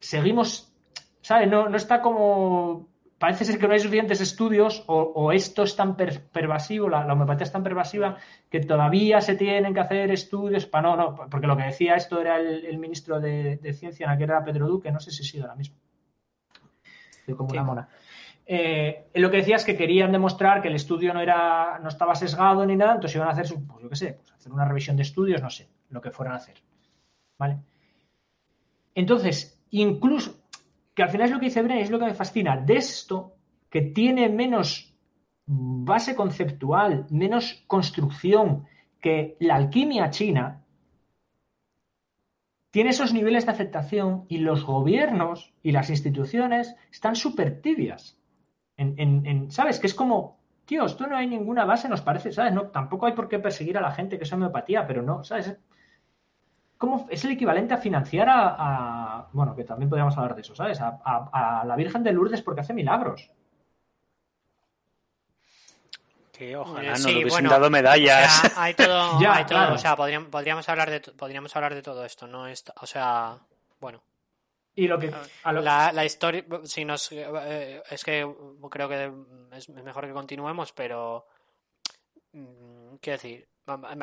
[0.00, 0.72] seguimos,
[1.20, 1.48] ¿sabes?
[1.48, 2.88] No, no está como...
[3.18, 7.04] Parece ser que no hay suficientes estudios o, o esto es tan per- pervasivo, la,
[7.04, 8.16] la homeopatía es tan pervasiva
[8.48, 10.90] que todavía se tienen que hacer estudios para...
[10.90, 14.10] No, no, porque lo que decía esto era el, el ministro de, de Ciencia en
[14.12, 15.76] aquel era Pedro Duque, no sé si sigue ahora mismo.
[17.20, 17.56] Estoy como Sí.
[17.56, 17.88] una mona.
[18.50, 22.14] Eh, lo que decía es que querían demostrar que el estudio no era no estaba
[22.14, 24.96] sesgado ni nada, entonces iban a hacer, pues yo qué sé, pues hacer una revisión
[24.96, 26.56] de estudios, no sé, lo que fueran a hacer.
[27.36, 27.58] ¿Vale?
[28.94, 30.34] Entonces, incluso,
[30.94, 33.34] que al final es lo que dice Bren, es lo que me fascina, de esto
[33.68, 34.96] que tiene menos
[35.44, 38.66] base conceptual, menos construcción
[38.98, 40.64] que la alquimia china,
[42.70, 48.17] tiene esos niveles de aceptación y los gobiernos y las instituciones están súper tibias.
[48.78, 49.78] En, en- en- ¿Sabes?
[49.78, 52.52] Que es como, tío, esto no hay ninguna base, nos parece, ¿sabes?
[52.54, 55.54] No, tampoco hay por qué perseguir a la gente que es homeopatía, pero no, ¿sabes?
[56.78, 60.54] ¿Cómo es el equivalente a financiar a, a- bueno, que también podríamos hablar de eso,
[60.54, 60.80] ¿sabes?
[60.80, 63.30] A, a- a la Virgen de Lourdes porque hace milagros.
[66.32, 68.44] Que ojalá Eh, nos sí, hubiesen bueno, dado medallas.
[68.44, 69.74] O sea, hay todo, Ya, hay todo, claro.
[69.74, 73.34] o sea, podríamos, podríamos hablar de podríamos hablar de todo esto, no es, o sea,
[73.80, 74.00] bueno,
[74.78, 75.12] Y lo que...
[75.42, 78.24] a lo- la, la historia, si nos, eh, es que
[78.70, 79.12] creo que
[79.56, 81.26] es mejor que continuemos, pero
[82.32, 83.48] mm, quiero decir,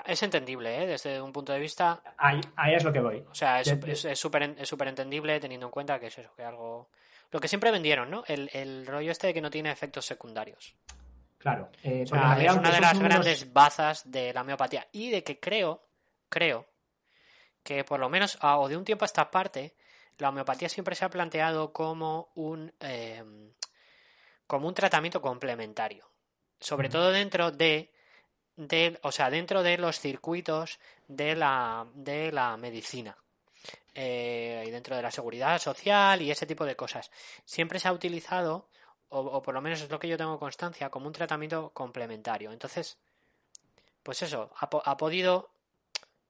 [0.06, 0.86] es entendible, ¿eh?
[0.86, 3.24] Desde un punto de vista, ahí, ahí es lo que voy.
[3.30, 6.34] o sea, es es- es súper es súper entendible teniendo en cuenta que es eso,
[6.36, 6.90] que algo,
[7.32, 8.24] lo que siempre vendieron, ¿no?
[8.28, 10.76] El, el rollo este de que no tiene efectos secundarios.
[11.38, 11.70] Claro.
[11.84, 14.88] eh, O sea, es una de las grandes bazas de la homeopatía.
[14.92, 15.84] Y de que creo,
[16.28, 16.66] creo,
[17.64, 19.76] que por lo menos, o de un tiempo a esta parte,
[20.18, 23.24] la homeopatía siempre se ha planteado como un, eh,
[24.48, 26.10] como un tratamiento complementario.
[26.60, 27.92] Sobre todo dentro de,
[28.56, 33.18] de, o sea, dentro de los circuitos de la, de la medicina.
[33.94, 37.12] Eh, y dentro de la seguridad social y ese tipo de cosas.
[37.46, 38.70] Siempre se ha utilizado,
[39.10, 42.52] o, por lo menos es lo que yo tengo constancia, como un tratamiento complementario.
[42.52, 42.98] Entonces,
[44.04, 45.50] pues eso, ha, ha podido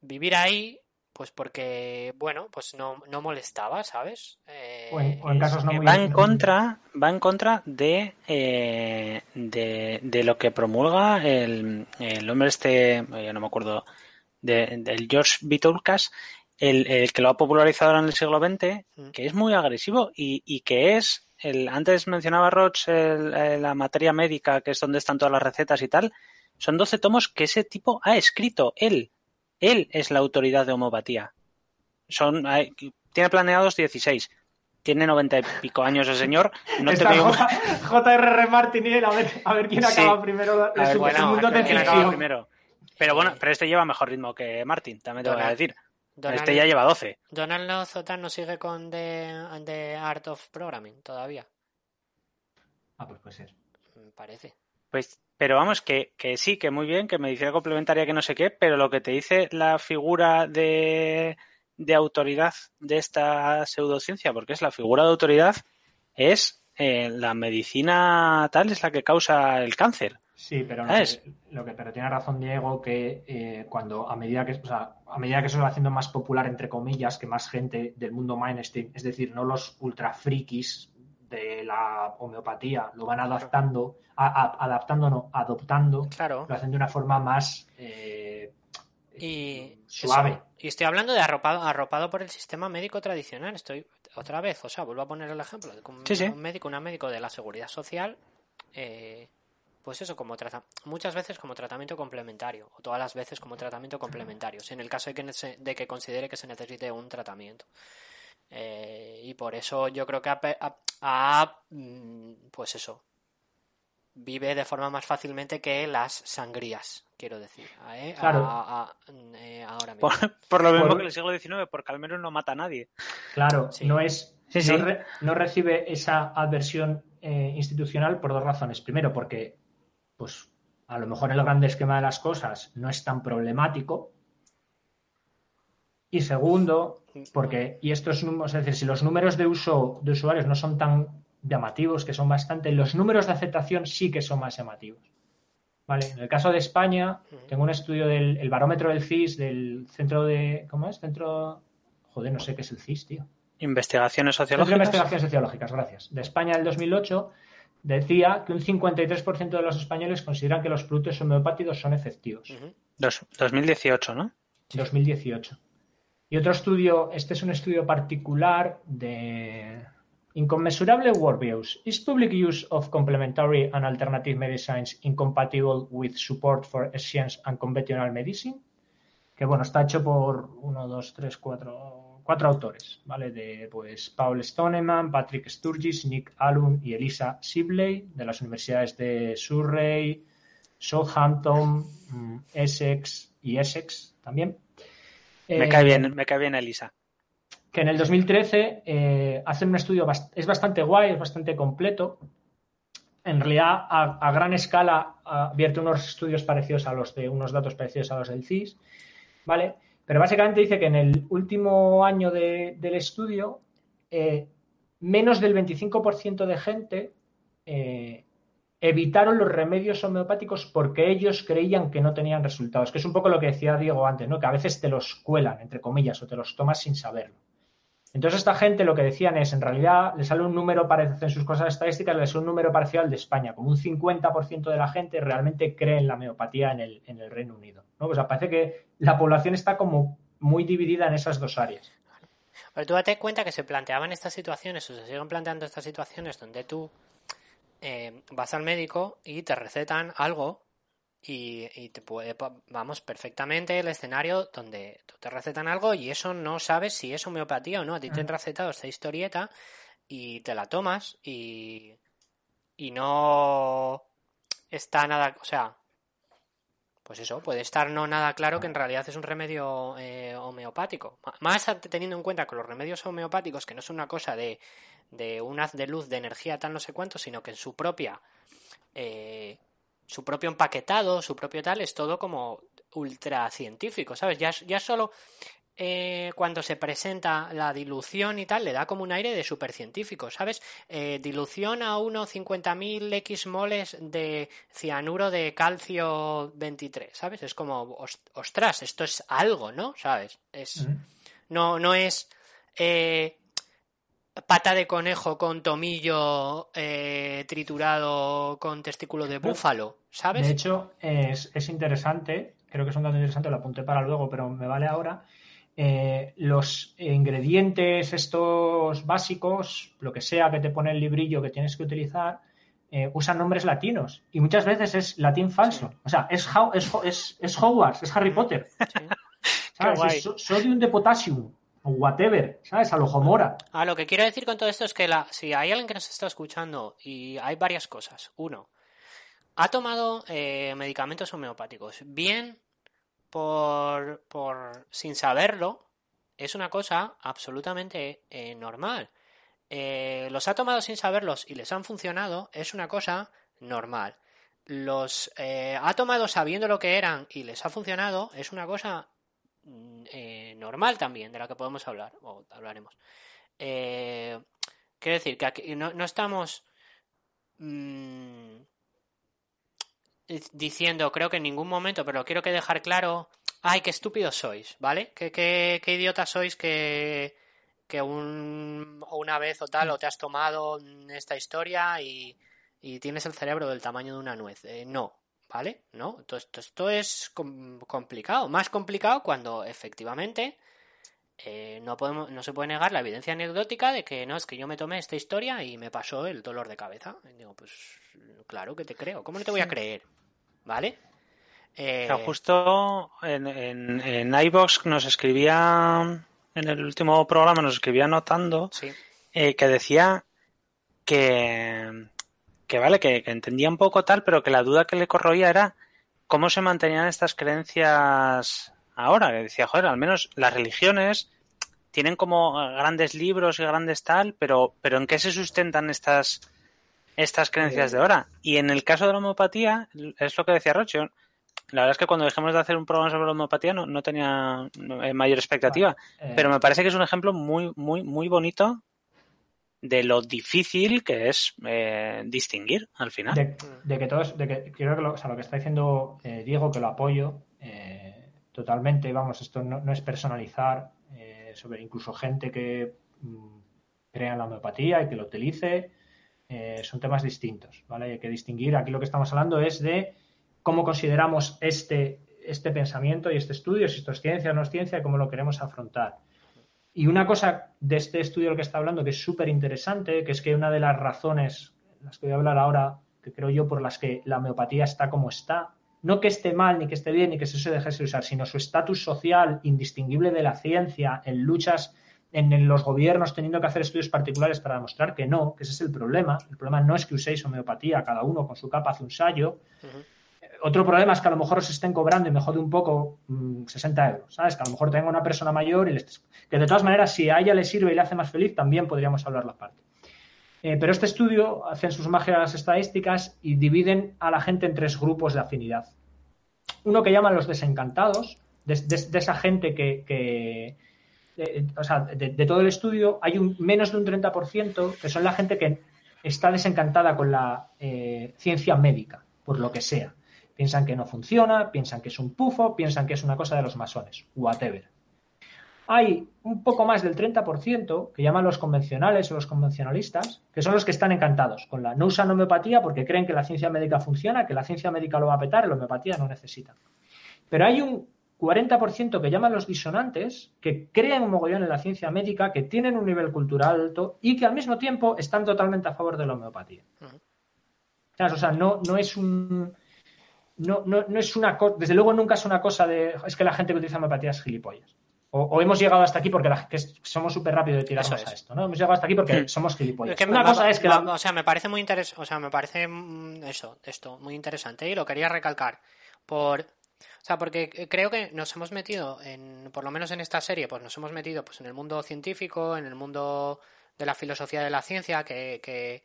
[0.02, 0.80] vivir ahí
[1.16, 4.38] pues porque, bueno, pues no, no molestaba, ¿sabes?
[4.48, 5.00] Eh, o,
[5.32, 5.86] en, casos no muy...
[5.86, 12.50] Va en contra, va en contra de, eh, de, lo que promulga el, el hombre
[12.50, 13.86] este, ya no me acuerdo,
[14.42, 16.12] del de, George Vitulcas,
[16.58, 19.12] el, el, que lo ha popularizado ahora en el siglo XX, mm.
[19.12, 24.60] que es muy agresivo y, y que es, el antes mencionaba Roch la materia médica,
[24.60, 26.12] que es donde están todas las recetas y tal,
[26.58, 29.14] son 12 tomos que ese tipo ha escrito él
[29.60, 31.34] él es la autoridad de homopatía.
[32.08, 32.44] Son,
[33.14, 34.30] tiene planeados 16.
[34.84, 36.52] Tiene 90 y pico años el señor.
[36.82, 37.34] No te veo...
[37.34, 38.48] J.R.R.
[38.48, 40.72] Martin y él, a ver, a ver quién acaba primero.
[42.10, 42.50] primero.
[42.98, 45.76] Pero bueno, pero este lleva mejor ritmo que Martin, también te voy a decir.
[46.16, 47.20] este ya lleva 12.
[47.30, 51.48] Donald Nozotan no sigue con the, Art of Programming todavía.
[52.98, 53.54] Ah, pues puede ser.
[53.96, 54.56] Me parece.
[54.92, 58.36] Pues pero vamos, que, que sí, que muy bien, que medicina complementaria, que no sé
[58.36, 61.38] qué, pero lo que te dice la figura de,
[61.78, 65.56] de autoridad de esta pseudociencia, porque es la figura de autoridad,
[66.14, 70.20] es eh, la medicina tal es la que causa el cáncer.
[70.36, 70.94] Sí, pero, no
[71.52, 75.18] lo que, pero tiene razón Diego que eh, cuando a medida que, o sea, a
[75.18, 78.92] medida que se va haciendo más popular, entre comillas, que más gente del mundo mainstream,
[78.94, 80.92] es decir, no los ultra frikis
[81.36, 86.46] de la homeopatía lo van adaptando, adaptando no, adoptando, claro.
[86.48, 88.52] lo hacen de una forma más eh,
[89.18, 90.42] y suave.
[90.58, 93.56] Y estoy hablando de arropado, arropado por el sistema médico tradicional.
[93.56, 93.86] Estoy
[94.16, 97.20] otra vez, o sea, vuelvo a poner el ejemplo de un, médico, una médico de
[97.20, 98.18] la seguridad social,
[98.74, 99.30] eh,
[99.84, 104.00] pues eso, como trata, muchas veces como tratamiento complementario, o todas las veces como tratamiento
[104.00, 107.66] complementario, en el caso de que, de que considere que se necesite un tratamiento.
[108.50, 110.30] Eh, y por eso yo creo que
[111.02, 113.04] a, mm, pues eso,
[114.16, 117.68] vive de forma más fácilmente que las sangrías, quiero decir.
[117.94, 118.16] ¿eh?
[119.36, 120.10] eh ahora mismo.
[120.50, 122.90] Por, lo mismo que el siglo XIX, porque al menos no mata a nadie.
[123.34, 124.38] Claro, no es.
[125.22, 128.82] no, recibe esa adversión eh, institucional por dos razones.
[128.82, 129.58] Primero, porque,
[130.16, 130.50] pues,
[130.88, 134.14] a lo mejor el grande esquema de las cosas no es tan problemático.
[136.16, 140.46] Y segundo, porque, y estos números, es decir, si los números de uso de usuarios
[140.46, 141.08] no son tan
[141.44, 145.02] llamativos, que son bastante, los números de aceptación sí que son más llamativos.
[145.86, 147.20] Vale, en el caso de España,
[147.50, 150.68] tengo un estudio del barómetro del CIS, del centro de.
[150.70, 151.02] ¿Cómo es?
[151.02, 151.62] Centro.
[152.14, 153.28] Joder, no sé qué es el CIS, tío.
[153.60, 154.70] Investigaciones sociológicas.
[154.70, 156.14] Centro de Investigaciones sociológicas, gracias.
[156.16, 157.32] De España del 2008
[157.84, 162.54] decía que un 53% de los españoles consideran que los productos homeopáticos son efectivos.
[163.00, 164.32] 2018, ¿no?
[164.74, 165.58] 2018.
[166.28, 169.86] Y otro estudio, este es un estudio particular de
[170.34, 171.82] Incommensurable Worldviews.
[171.86, 178.12] Is public use of complementary and alternative medicines incompatible with support for science and conventional
[178.12, 178.60] medicine?
[179.36, 183.32] Que bueno, está hecho por uno, dos, tres, cuatro, cuatro autores, ¿vale?
[183.32, 189.36] De pues Paul Stoneman, Patrick Sturgis, Nick Allen y Elisa Sibley, de las universidades de
[189.38, 190.26] Surrey,
[190.80, 194.58] Southampton, mm, Essex y Essex también.
[195.48, 196.94] Me cae bien, me cae bien Elisa.
[197.72, 202.20] Que en el 2013 eh, hacen un estudio, es bastante guay, es bastante completo.
[203.24, 205.16] En realidad, a, gran escala,
[205.56, 208.78] vierte unos estudios parecidos a los de unos datos parecidos a los del CIS,
[209.46, 209.76] ¿vale?
[210.06, 213.62] Pero básicamente dice que en el último año del estudio,
[214.12, 214.48] eh,
[215.00, 217.14] menos del 25% de gente
[217.66, 218.25] eh,
[218.90, 223.30] evitaron los remedios homeopáticos porque ellos creían que no tenían resultados, que es un poco
[223.30, 224.40] lo que decía Diego antes, ¿no?
[224.40, 227.36] que a veces te los cuelan, entre comillas, o te los tomas sin saberlo.
[228.14, 231.30] Entonces esta gente lo que decían es, en realidad, le sale un número parecido en
[231.30, 234.78] sus cosas estadísticas, le sale un número parecido al de España, como un 50% de
[234.78, 237.84] la gente realmente cree en la homeopatía en el, en el Reino Unido.
[238.00, 238.08] ¿no?
[238.08, 241.92] O sea, parece que la población está como muy dividida en esas dos áreas.
[242.74, 246.40] Pero tú date cuenta que se planteaban estas situaciones, o se siguen planteando estas situaciones
[246.40, 246.90] donde tú
[247.82, 250.66] eh, vas al médico y te recetan algo
[251.28, 252.36] y, te puede,
[252.68, 257.82] vamos, perfectamente el escenario donde te recetan algo y eso no sabes si es homeopatía
[257.82, 257.96] o no.
[257.96, 259.50] A ti te han recetado esta historieta
[260.08, 261.98] y te la tomas y,
[262.78, 264.04] y no
[264.70, 265.76] está nada, o sea,
[267.06, 271.20] pues eso, puede estar no nada claro que en realidad es un remedio eh, homeopático.
[271.40, 274.60] Más teniendo en cuenta que los remedios homeopáticos, que no es una cosa de
[275.12, 277.74] de un haz de luz de energía tal no sé cuánto, sino que en su
[277.76, 278.20] propia
[278.94, 279.58] eh,
[280.08, 282.62] su propio empaquetado, su propio tal, es todo como
[282.94, 284.38] ultra científico, ¿sabes?
[284.38, 285.12] Ya, ya solo
[285.78, 290.32] eh, cuando se presenta la dilución y tal, le da como un aire de supercientífico,
[290.32, 290.62] ¿sabes?
[290.88, 297.44] Eh, dilución a 1,50.000 X moles de cianuro de calcio 23, ¿sabes?
[297.44, 297.98] Es como,
[298.34, 299.94] ostras, esto es algo, ¿no?
[299.98, 300.40] ¿Sabes?
[300.54, 300.88] Es,
[301.50, 302.30] no, no es
[302.78, 303.38] eh,
[304.48, 306.70] pata de conejo con tomillo
[307.48, 310.48] triturado con testículo de búfalo, ¿sabes?
[310.48, 314.30] De hecho, es, es interesante, creo que es un dato interesante, lo apunté para luego,
[314.30, 315.24] pero me vale ahora
[315.78, 321.76] eh, los ingredientes estos básicos, lo que sea que te pone el librillo que tienes
[321.76, 322.40] que utilizar,
[322.92, 325.94] eh, usan nombres latinos y muchas veces es latín falso.
[326.06, 326.48] O sea, es,
[327.04, 328.68] es, es, Hogwarts, es Harry Potter.
[329.74, 330.30] ¿Sabes?
[330.38, 331.52] sodium de potassium
[331.86, 332.92] whatever, ¿sabes?
[332.94, 333.58] A lo Homora.
[333.72, 335.94] Ah, lo que quiero decir con todo esto es que la, si hay alguien que
[335.94, 338.32] nos está escuchando y hay varias cosas.
[338.36, 338.70] Uno,
[339.56, 342.00] ha tomado eh, medicamentos homeopáticos.
[342.06, 342.60] Bien
[343.30, 345.88] por, por sin saberlo,
[346.38, 349.10] es una cosa absolutamente eh, normal.
[349.70, 354.16] Eh, los ha tomado sin saberlos y les han funcionado, es una cosa normal.
[354.66, 359.10] Los ha tomado sabiendo lo que eran y les ha funcionado, es una cosa
[359.66, 362.96] mm, normal también, de la que podemos hablar, o hablaremos.
[363.58, 364.44] quiero
[365.02, 366.64] decir que aquí no, no estamos
[367.58, 368.58] mm,
[370.54, 373.30] diciendo, creo que en ningún momento, pero quiero que dejar claro,
[373.62, 375.12] ay, qué estúpidos sois, ¿vale?
[375.16, 377.36] Qué, qué, qué sois que,
[377.88, 380.80] que un, una vez o tal, o te has tomado
[381.10, 382.38] esta historia y,
[382.82, 384.66] y tienes el cerebro del tamaño de una nuez.
[384.66, 385.14] Eh, no,
[385.50, 385.82] ¿vale?
[385.94, 387.32] No, esto, esto, es
[387.88, 390.58] complicado, más complicado cuando efectivamente
[391.38, 394.58] eh, no, podemos, no se puede negar la evidencia anecdótica de que no, es que
[394.58, 397.18] yo me tomé esta historia y me pasó el dolor de cabeza.
[397.38, 397.72] digo, pues
[398.48, 400.02] claro que te creo, ¿cómo no te voy a creer?
[400.64, 400.98] ¿Vale?
[401.78, 402.08] Eh...
[402.26, 408.72] justo en, en, en iVox nos escribía, en el último programa nos escribía notando
[409.34, 410.24] eh, que decía
[411.04, 412.08] que,
[412.68, 415.50] que vale, que, que, entendía un poco tal, pero que la duda que le corroía
[415.50, 415.76] era
[416.28, 421.30] cómo se mantenían estas creencias ahora, que decía, joder, al menos las religiones
[421.92, 426.42] tienen como grandes libros y grandes tal, pero, pero ¿en qué se sustentan estas,
[427.16, 428.28] estas creencias de ahora?
[428.42, 429.88] Y en el caso de la homeopatía,
[430.20, 431.00] es lo que decía Roche,
[431.70, 434.02] la verdad es que cuando dejemos de hacer un programa sobre la homeopatía no, no
[434.02, 434.70] tenía
[435.14, 438.82] mayor expectativa, eh, pero me parece que es un ejemplo muy, muy, muy bonito
[439.82, 443.36] de lo difícil que es eh, distinguir al final.
[443.36, 446.44] De, que todos, de que creo que lo, o sea, lo que está diciendo eh,
[446.44, 447.42] Diego, que lo apoyo,
[448.56, 453.58] totalmente, vamos, esto no, es personalizar eh, sobre incluso gente que mm,
[454.14, 455.92] crea la homeopatía y que lo utilice,
[456.48, 458.14] eh, son temas distintos, ¿vale?
[458.14, 460.16] Hay que distinguir, aquí lo que estamos hablando es de
[460.64, 464.70] cómo consideramos este, este pensamiento y este estudio, si esto es ciencia o no es
[464.70, 466.16] ciencia, cómo lo queremos afrontar.
[466.98, 470.32] Y una cosa de este estudio lo que está hablando que es súper interesante, que
[470.32, 473.68] es que una de las razones, las que voy a hablar ahora, que creo yo
[473.68, 475.74] por las que la homeopatía está como está,
[476.04, 478.46] no que esté mal, ni que esté bien, ni que se dejase de usar, sino
[478.46, 481.94] su estatus social indistinguible de la ciencia, en luchas
[482.32, 485.82] en, los gobiernos teniendo que hacer estudios particulares para demostrar que no, que ese es
[485.82, 486.38] el problema.
[486.50, 489.60] El problema no es que uséis homeopatía, cada uno con su capa hace un sallo.
[490.68, 493.20] Otro problema es que a lo mejor os estén cobrando y me jode un poco
[493.68, 494.56] 60 mm, euros, ¿sabes?
[494.56, 496.24] Que a lo mejor tenga una persona mayor y les...
[496.50, 498.88] que de todas maneras si a ella le sirve y le hace más feliz, también
[498.88, 499.84] podríamos hablar la parte.
[500.64, 505.00] Eh, pero este estudio hacen sus magias estadísticas y dividen a la gente en tres
[505.00, 505.86] grupos de afinidad.
[506.84, 510.78] Uno que llaman los desencantados, de, esa gente que,
[511.78, 515.34] o sea, de, todo el estudio, hay un, menos de un 30% que son la
[515.34, 515.84] gente que
[516.24, 520.16] está desencantada con la eh, ciencia médica, por lo que sea.
[520.56, 523.62] Piensan que no funciona, piensan que es un pufo, piensan que es una cosa de
[523.62, 524.90] los masones, whatever
[525.88, 530.74] hay un poco más del 30% que llaman los convencionales o los convencionalistas, que son
[530.74, 534.00] los que están encantados con la no usan homeopatía porque creen que la ciencia médica
[534.00, 536.76] funciona, que la ciencia médica lo va a petar y la homeopatía no necesita.
[537.50, 538.08] Pero hay un
[538.40, 542.98] 40% que llaman los disonantes, que creen un mogollón en la ciencia médica, que tienen
[542.98, 546.34] un nivel cultural alto y que al mismo tiempo están totalmente a favor de la
[546.34, 546.84] homeopatía.
[548.20, 549.74] O sea, no, no es un.
[550.58, 553.54] No, no, no es una desde luego nunca es una cosa de es que la
[553.54, 554.96] gente que utiliza homeopatía es gilipollas.
[555.38, 556.50] O, hemos llegado hasta aquí porque
[557.04, 558.66] somos súper rápidos de tirarnos a esto, ¿no?
[558.66, 559.48] Hemos llegado hasta aquí porque hmm.
[559.50, 560.18] somos gilipollas.
[560.26, 563.44] Una cosa es que O sea, me parece muy interesante, o sea, me parece mm,
[563.44, 565.82] eso, esto, muy interesante y lo quería recalcar
[566.26, 566.62] por...
[566.62, 570.70] O sea, porque creo que nos hemos metido, en, por lo menos en esta serie,
[570.70, 573.60] pues nos hemos metido pues en el mundo científico, en el mundo
[573.98, 576.04] de la filosofía de la ciencia, que, que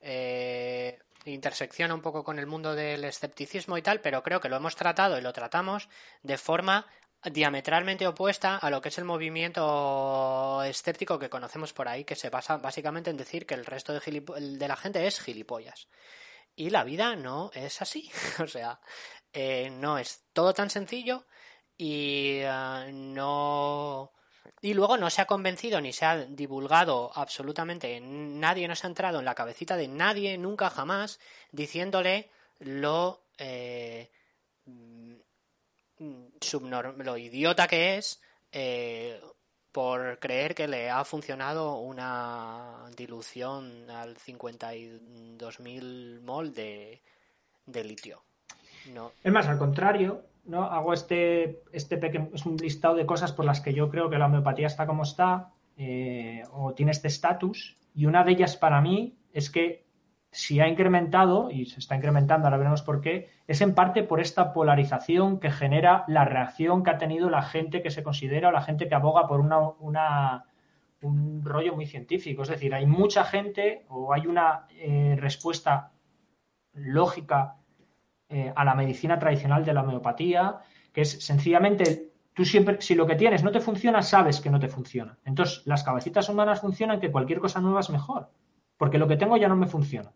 [0.00, 4.56] eh, intersecciona un poco con el mundo del escepticismo y tal, pero creo que lo
[4.56, 5.88] hemos tratado y lo tratamos
[6.22, 6.86] de forma
[7.24, 12.30] diametralmente opuesta a lo que es el movimiento escéptico que conocemos por ahí, que se
[12.30, 15.88] basa básicamente en decir que el resto de, de la gente es gilipollas.
[16.56, 18.10] Y la vida no es así.
[18.42, 18.80] o sea,
[19.32, 21.26] eh, no es todo tan sencillo
[21.76, 24.12] y eh, no.
[24.60, 29.18] Y luego no se ha convencido ni se ha divulgado absolutamente, nadie nos ha entrado
[29.18, 31.18] en la cabecita de nadie, nunca jamás,
[31.52, 32.30] diciéndole
[32.60, 34.10] lo eh,
[35.98, 38.20] lo idiota que es
[38.52, 39.20] eh,
[39.72, 47.02] por creer que le ha funcionado una dilución al 52.000 mol de,
[47.66, 48.22] de litio.
[48.92, 49.12] No.
[49.22, 50.64] Es más, al contrario, ¿no?
[50.64, 54.18] Hago este, este pequeño, es un listado de cosas por las que yo creo que
[54.18, 58.80] la homeopatía está como está, eh, o tiene este estatus, y una de ellas para
[58.80, 59.84] mí es que
[60.30, 64.20] si ha incrementado, y se está incrementando, ahora veremos por qué, es en parte por
[64.20, 68.52] esta polarización que genera la reacción que ha tenido la gente que se considera o
[68.52, 70.44] la gente que aboga por una,
[71.02, 72.42] un rollo muy científico.
[72.42, 75.92] Es decir, hay mucha gente o hay una eh, respuesta
[76.72, 77.54] lógica
[78.34, 80.58] eh, a la medicina tradicional de la homeopatía,
[80.92, 84.58] que es sencillamente tú siempre, si lo que tienes no te funciona, sabes que no
[84.58, 85.16] te funciona.
[85.24, 88.28] Entonces, las cabecitas humanas funcionan que cualquier cosa nueva es mejor,
[88.76, 90.10] porque lo que tengo ya no me funciona.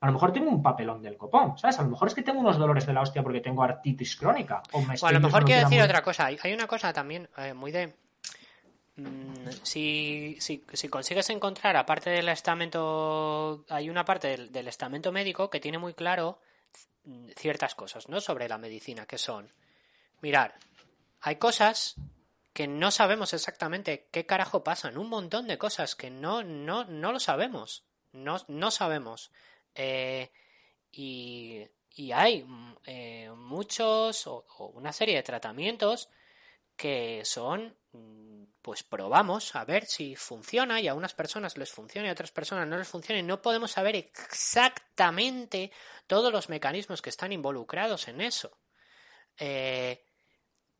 [0.00, 1.78] A lo mejor tengo un papelón del copón, ¿sabes?
[1.78, 4.62] A lo mejor es que tengo unos dolores de la hostia porque tengo artritis crónica.
[4.72, 6.26] O, a lo mejor quiero decir otra cosa.
[6.26, 7.94] Hay una cosa también eh, muy de...
[8.96, 15.60] Mm, si, si, consigues encontrar, aparte del estamento, hay una parte del, estamento médico que
[15.60, 16.40] tiene muy claro
[17.36, 18.20] ciertas cosas, ¿no?
[18.20, 19.52] Sobre la medicina, que son,
[20.20, 20.58] mirar,
[21.20, 21.96] hay cosas
[22.52, 27.12] que no sabemos exactamente qué carajo pasan, un montón de cosas que no, no, no
[27.12, 29.30] lo sabemos, no, no sabemos.
[29.74, 30.30] Eh,
[30.92, 31.66] y,
[32.12, 34.44] hay mm, eh, muchos o,
[34.74, 36.08] una serie de tratamientos
[36.76, 37.76] que son,
[38.62, 42.30] pues probamos a ver si funciona y a unas personas les funciona y a otras
[42.30, 45.72] personas no les funciona y no podemos saber exactamente
[46.06, 48.58] todos los mecanismos que están involucrados en eso.
[49.38, 50.04] Eh,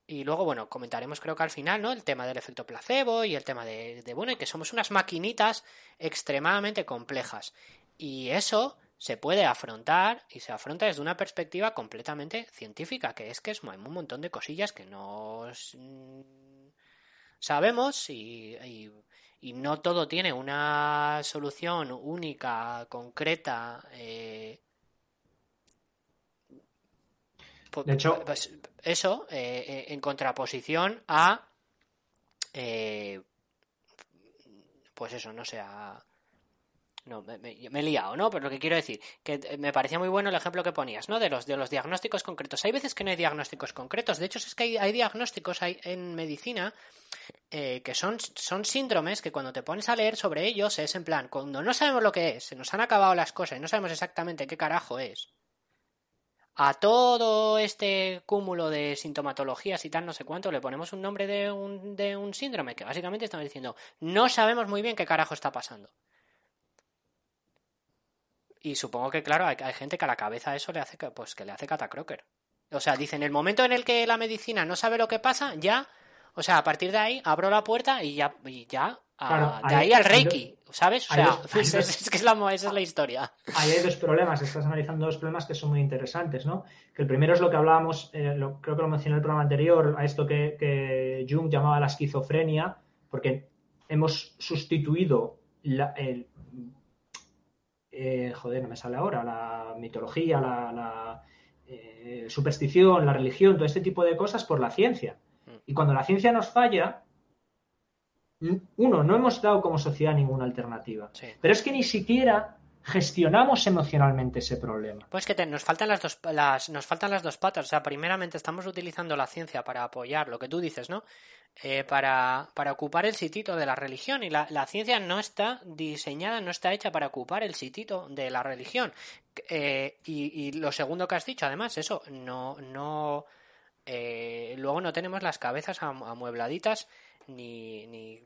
[0.06, 1.92] y luego, bueno, comentaremos creo que al final, ¿no?
[1.92, 5.64] El tema del efecto placebo y el tema de, bueno, que somos unas maquinitas
[5.98, 7.54] extremadamente complejas.
[7.96, 13.40] Y eso se puede afrontar y se afronta desde una perspectiva completamente científica, que es
[13.40, 15.48] que es, un montón de cosillas que no
[17.40, 18.92] sabemos y,
[19.42, 23.82] no todo tiene una solución única, concreta.
[23.92, 24.60] Eh,
[27.84, 28.50] de hecho, pues,
[28.82, 31.46] eso eh, eh, en contraposición a
[34.94, 35.98] pues eso, no sé, a,
[37.04, 38.30] no, me, he liado, ¿no?
[38.30, 41.18] Pero lo que quiero decir, que me parecía muy bueno el ejemplo que ponías, ¿no?
[41.18, 42.64] De los, de los diagnósticos concretos.
[42.64, 44.18] Hay veces que no hay diagnósticos concretos.
[44.18, 46.74] De hecho, es que hay, diagnósticos hay, en medicina
[47.50, 51.04] eh, que son, son síndromes que cuando te pones a leer sobre ellos es en
[51.04, 53.68] plan, cuando no sabemos lo que es, se nos han acabado las cosas y no
[53.68, 55.28] sabemos exactamente qué carajo es.
[56.56, 61.26] A todo este cúmulo de sintomatologías y tal, no sé cuánto, le ponemos un nombre
[61.26, 65.32] de un, de un síndrome que básicamente estamos diciendo, no sabemos muy bien qué carajo
[65.32, 65.90] está pasando.
[68.60, 71.44] Y supongo que, claro, hay, gente que a la cabeza eso le hace, pues, que
[71.44, 72.24] le hace catacroker.
[72.72, 75.18] O sea, dice, en el momento en el que la medicina no sabe lo que
[75.18, 75.88] pasa, ya,
[76.34, 79.00] o sea, a partir de ahí abro la puerta y ya, y ya
[79.68, 81.10] de ahí al Reiki, ¿sabes?
[81.10, 83.32] O sea, es, que es la, esa es la historia.
[83.54, 86.64] Ahí hay dos problemas, estás analizando dos problemas que son muy interesantes, ¿no?
[86.94, 89.42] Que el primero es lo que hablábamos, eh, creo que lo mencioné en el programa
[89.42, 92.78] anterior, a esto que, que Jung llamaba la esquizofrenia,
[93.10, 93.48] porque
[93.88, 96.28] hemos sustituido la, el,
[97.92, 101.22] eh, joder, no me sale ahora, la mitología, la,
[101.66, 105.18] eh, superstición, la religión, todo este tipo de cosas por la ciencia.
[105.46, 105.56] Mm.
[105.66, 107.02] Y cuando la ciencia nos falla,
[108.76, 111.10] uno, no hemos dado como sociedad ninguna alternativa.
[111.40, 112.56] Pero es que ni siquiera
[112.90, 115.06] gestionamos emocionalmente ese problema.
[115.08, 117.66] Pues que nos faltan las dos las, nos faltan las dos patas.
[117.66, 121.04] O sea, primeramente estamos utilizando la ciencia para apoyar lo que tú dices, ¿no?
[121.62, 124.22] Eh, para, para, ocupar el sitito de la religión.
[124.22, 128.30] Y la, la, ciencia no está diseñada, no está hecha para ocupar el sitito de
[128.30, 128.92] la religión.
[129.48, 133.26] Eh, y, y, lo segundo que has dicho, además, eso, no, no,
[133.84, 136.88] eh, luego no tenemos las cabezas amuebladitas
[137.28, 138.22] ni, ni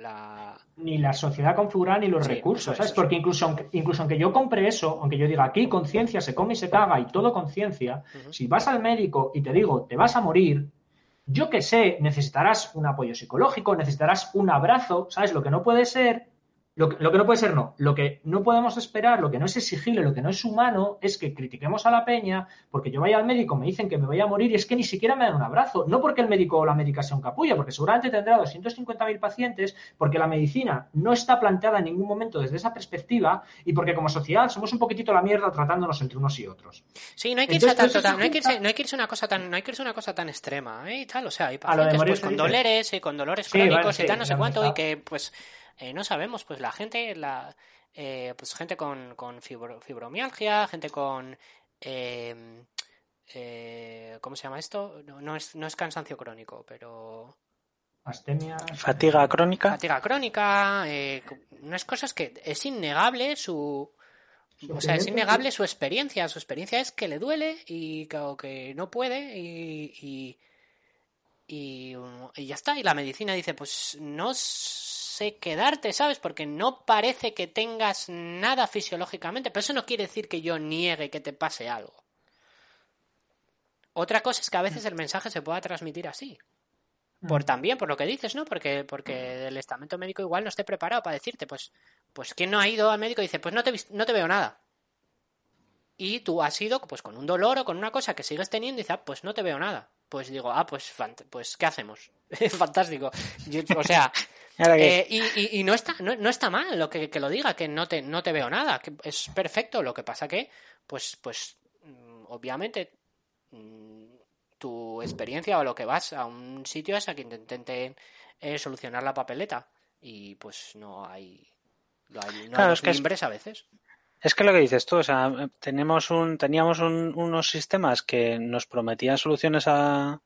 [0.00, 0.56] la...
[0.76, 2.92] Ni la sociedad configurada ni los recursos, ¿sabes?
[2.92, 6.52] Porque incluso aunque, incluso aunque yo compre eso, aunque yo diga aquí conciencia se come
[6.52, 10.16] y se caga y todo conciencia, si vas al médico y te digo te vas
[10.16, 10.68] a morir,
[11.24, 15.32] yo que sé, necesitarás un apoyo psicológico, necesitarás un abrazo, ¿sabes?
[15.32, 16.28] Lo que no puede ser
[16.76, 17.74] lo que, no puede ser no.
[17.78, 20.98] Lo que no podemos esperar, lo que no es exigible, lo que no es humano,
[21.00, 24.06] es que critiquemos a la peña porque yo vaya al médico, me dicen que me
[24.06, 25.86] voy a morir y es que ni siquiera me dan un abrazo.
[25.88, 29.74] No porque el médico o la médica sea un capullo, porque seguramente tendrá 250.000 pacientes,
[29.96, 34.10] porque la medicina no está planteada en ningún momento desde esa perspectiva y porque como
[34.10, 36.84] sociedad somos un poquitito la mierda tratándonos entre unos y otros.
[37.14, 39.08] Sí, no hay que irse, tanto, no hay que irse, no hay que irse una
[39.08, 41.00] cosa tan, no hay que irse una cosa tan extrema, ¿eh?
[41.00, 44.18] Y tal, o sea, hay pacientes pues, con dolores y con dolores crónicos y tal,
[44.18, 45.32] no sé cuánto, y que pues
[45.78, 47.54] eh, no sabemos, pues la gente, la,
[47.94, 51.36] eh, pues gente con, con fibromialgia, gente con...
[51.80, 52.64] Em,
[53.34, 55.02] eh, ¿Cómo se llama esto?
[55.04, 57.36] No, no, es, no es cansancio crónico, pero...
[58.04, 58.56] Astemia.
[58.76, 59.70] Fatiga crónica.
[59.70, 60.84] Fatiga crónica.
[60.86, 61.24] Eh,
[61.62, 63.90] unas cosas que es innegable su.
[64.70, 66.28] O sea, es innegable su experiencia.
[66.28, 70.38] Su experiencia es que le duele y que, que no puede y, y,
[71.48, 71.96] y,
[72.36, 72.78] y, ya está.
[72.78, 74.32] Y la medicina dice, pues no
[75.16, 76.18] sé quedarte, ¿sabes?
[76.18, 81.10] Porque no parece que tengas nada fisiológicamente, pero eso no quiere decir que yo niegue
[81.10, 82.04] que te pase algo.
[83.94, 86.38] Otra cosa es que a veces el mensaje se pueda transmitir así.
[87.26, 87.46] Por mm.
[87.46, 88.44] también, por lo que dices, ¿no?
[88.44, 91.72] Porque, porque el estamento médico igual no esté preparado para decirte, pues,
[92.12, 94.28] pues ¿quién no ha ido al médico y dice, pues no te, no te veo
[94.28, 94.60] nada?
[95.96, 98.80] Y tú has ido pues con un dolor o con una cosa que sigues teniendo
[98.80, 99.88] y dices, ah, pues no te veo nada.
[100.10, 100.92] Pues digo, ah, pues,
[101.30, 102.10] pues ¿qué hacemos?
[102.50, 103.10] Fantástico.
[103.76, 104.12] o sea,
[104.58, 107.68] eh, y, y, no está no, no, está mal lo que, que, lo diga, que
[107.68, 109.82] no te, no te veo nada, que es perfecto.
[109.82, 110.50] Lo que pasa que,
[110.86, 112.92] pues, pues, mm, obviamente,
[113.50, 114.04] mm,
[114.58, 117.96] tu experiencia o lo que vas a un sitio es a que intenten
[118.40, 119.68] eh, solucionar la papeleta.
[120.00, 121.46] Y pues no hay,
[122.08, 123.66] no hay, no a veces.
[124.20, 128.66] Es que lo que dices tú, o sea, tenemos un, teníamos unos sistemas que nos
[128.66, 130.20] prometían soluciones a,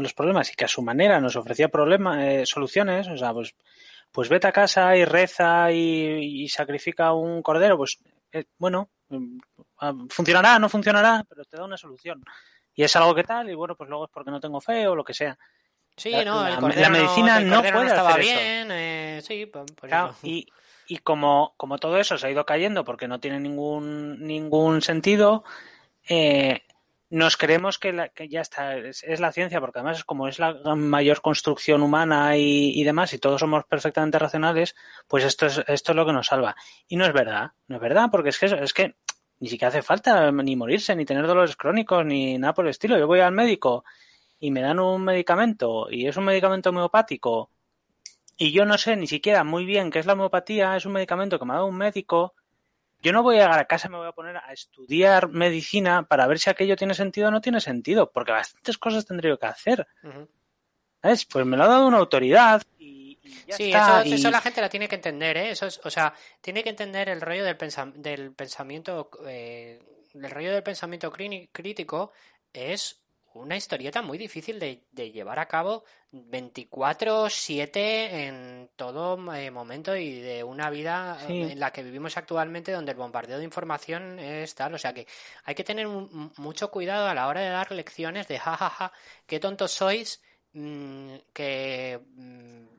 [0.00, 3.32] a los problemas y que a su manera nos ofrecía problemas, eh, soluciones, o sea,
[3.32, 3.54] pues,
[4.10, 7.98] pues vete a casa y reza y, sacrifica un cordero, pues
[8.32, 9.38] eh, bueno, mm,
[9.78, 12.22] ah, funcionará, no funcionará, pero te da una solución.
[12.74, 14.94] Y es algo que tal, y bueno, pues luego es porque no tengo fe o
[14.94, 15.38] lo que sea.
[15.96, 19.66] Sí, no, la, medicina no, puede estaba hacer bien, eh, sí, por,
[20.22, 20.46] y,
[20.86, 25.44] y como, como todo eso se ha ido cayendo porque no tiene ningún, ningún sentido,
[26.08, 26.62] eh,
[27.10, 31.20] nos creemos que, ya está, es, la ciencia, porque además es como es la mayor
[31.20, 34.76] construcción humana y, demás, y todos somos perfectamente racionales,
[35.08, 36.54] pues esto es, esto es lo que nos salva.
[36.86, 38.94] Y no es verdad, no es verdad, porque es que, es que
[39.40, 42.96] ni siquiera hace falta ni morirse, ni tener dolores crónicos, ni nada por el estilo.
[42.96, 43.84] Yo voy al médico
[44.38, 47.50] y me dan un medicamento, y es un medicamento homeopático,
[48.36, 51.38] y yo no sé ni siquiera muy bien qué es la homeopatía, es un medicamento
[51.38, 52.34] que me ha dado un médico,
[53.02, 56.26] yo no voy a llegar a casa me voy a poner a estudiar medicina para
[56.26, 59.86] ver si aquello tiene sentido o no tiene sentido, porque bastantes cosas tendría que hacer.
[61.02, 61.24] ¿Sabes?
[61.24, 64.02] Pues me lo ha dado una autoridad y, ya sí, está.
[64.02, 65.50] Eso, eso, la gente la tiene que entender, ¿eh?
[65.50, 67.56] Eso es, o sea, tiene que entender el rollo del,
[67.94, 69.80] del pensamiento, eh,
[70.12, 72.12] el rollo del pensamiento crítico
[72.52, 72.99] es
[73.34, 80.44] una historieta muy difícil de, llevar a cabo 24/7 en todo eh, momento y de
[80.44, 84.74] una vida eh, en la que vivimos actualmente donde el bombardeo de información es tal.
[84.74, 85.06] O sea que
[85.44, 88.92] hay que tener mucho cuidado a la hora de dar lecciones de jajaja, ja, ja,
[89.26, 92.69] qué tontos sois, mm, que mm,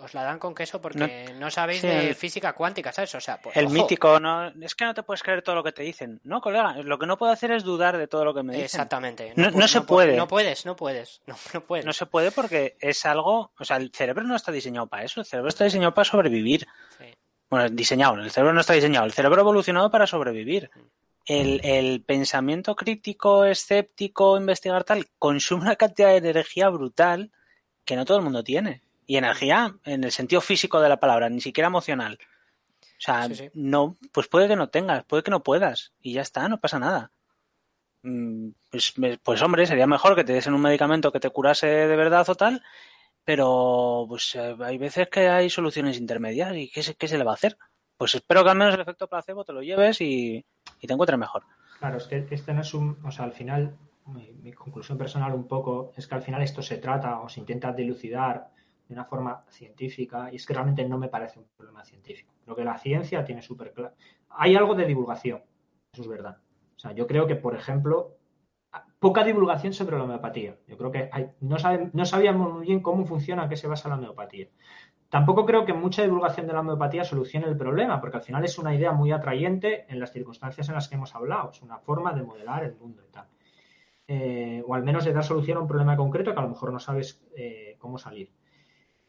[0.00, 3.14] os la dan con queso porque no, sabéis de física cuántica, ¿sabes?
[3.14, 5.72] O sea, pues, el mítico, no, es que no te puedes creer todo lo que
[5.72, 6.20] te dicen.
[6.24, 8.64] No, colega, lo que no puedo hacer es dudar de todo lo que me dicen.
[8.64, 9.32] Exactamente.
[9.36, 10.16] No, se puede.
[10.16, 11.20] No puedes, no puedes.
[11.54, 11.84] No, puedes.
[11.84, 15.20] No se puede porque es algo, o sea, el cerebro no está diseñado para eso,
[15.20, 16.66] el cerebro está diseñado para sobrevivir.
[17.50, 20.70] Bueno, diseñado, el cerebro no está diseñado, el cerebro ha evolucionado para sobrevivir.
[20.74, 20.80] Mm.
[21.26, 27.30] El, el, pensamiento crítico, escéptico, investigar tal, consume una cantidad de energía brutal
[27.84, 28.82] que no todo el mundo tiene.
[29.06, 32.18] Y energía en el sentido físico de la palabra, ni siquiera emocional.
[32.82, 35.92] O sea, no, pues puede que no tengas, puede que no puedas.
[36.00, 37.10] Y ya está, no pasa nada.
[38.02, 41.96] Mm, pues, pues hombre, sería mejor que te des un medicamento que te curase de
[41.96, 42.62] verdad o tal,
[43.24, 47.24] pero pues eh, hay veces que hay soluciones intermedias y ¿qué se, qué se le
[47.24, 47.56] va a hacer?
[47.96, 50.44] Pues espero que al menos el efecto placebo te lo lleves y,
[50.80, 51.44] te encuentres mejor.
[51.78, 53.74] Claro, es que este no es un, o sea, al final,
[54.06, 57.40] mi, mi conclusión personal un poco es que al final esto se trata o se
[57.40, 58.50] intenta dilucidar
[58.94, 62.32] una forma científica y es que realmente no me parece un problema científico.
[62.46, 63.94] Lo que la ciencia tiene súper claro.
[64.30, 65.42] Hay algo de divulgación,
[65.92, 66.38] eso es verdad.
[66.76, 68.16] O sea, yo creo que, por ejemplo,
[68.98, 70.56] poca divulgación sobre la homeopatía.
[70.66, 71.10] Yo creo que
[71.40, 71.56] no,
[71.92, 74.48] no sabíamos muy bien cómo funciona, qué se basa la homeopatía.
[75.08, 78.58] Tampoco creo que mucha divulgación de la homeopatía solucione el problema, porque al final es
[78.58, 81.50] una idea muy atrayente en las circunstancias en las que hemos hablado.
[81.50, 83.28] Es una forma de modelar el mundo y tal.
[84.08, 86.72] Eh, o al menos de dar solución a un problema concreto que a lo mejor
[86.72, 88.30] no sabes eh, cómo salir.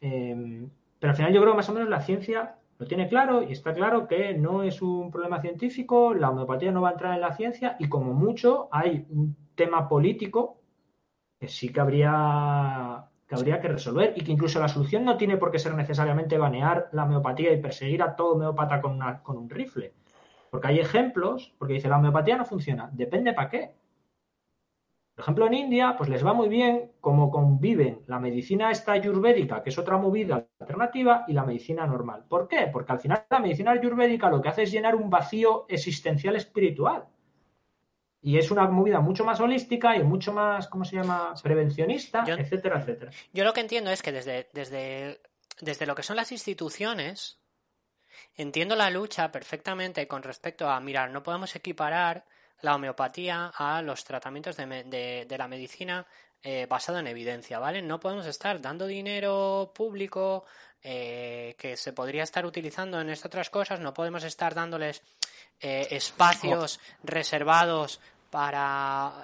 [0.00, 3.42] Em, pero al final yo creo que más o menos la ciencia Lo tiene claro
[3.42, 7.14] y está claro que no es un problema científico, la homeopatía no va a entrar
[7.14, 10.60] en la ciencia y como mucho hay un tema político
[11.40, 15.36] que sí que habría que habría que resolver y que incluso la solución no tiene
[15.38, 19.50] por qué ser necesariamente banear la homeopatía y perseguir a todo homeópata con, con un
[19.50, 19.94] rifle.
[20.50, 23.74] Porque hay ejemplos, porque dice la homeopatía no funciona, depende para qué.
[25.16, 29.62] Por ejemplo, en India, pues les va muy bien cómo conviven la medicina esta ayurvédica,
[29.62, 32.26] que es otra movida alternativa, y la medicina normal.
[32.28, 32.68] ¿Por qué?
[32.70, 37.06] Porque al final la medicina ayurvédica lo que hace es llenar un vacío existencial espiritual.
[38.20, 41.32] Y es una movida mucho más holística y mucho más, ¿cómo se llama?
[41.42, 43.10] Prevencionista, etcétera, etcétera.
[43.32, 45.22] Yo lo que entiendo es que desde, desde,
[45.62, 47.40] desde lo que son las instituciones,
[48.34, 52.26] entiendo la lucha perfectamente con respecto a, mirar, no podemos equiparar
[52.62, 56.06] la homeopatía a los tratamientos de, la medicina
[56.42, 57.82] eh, basado en evidencia, ¿vale?
[57.82, 60.44] No podemos estar dando dinero público
[60.82, 65.02] eh, que se podría estar utilizando en estas otras cosas, no podemos estar dándoles
[65.60, 68.00] eh, espacios reservados
[68.30, 69.22] para,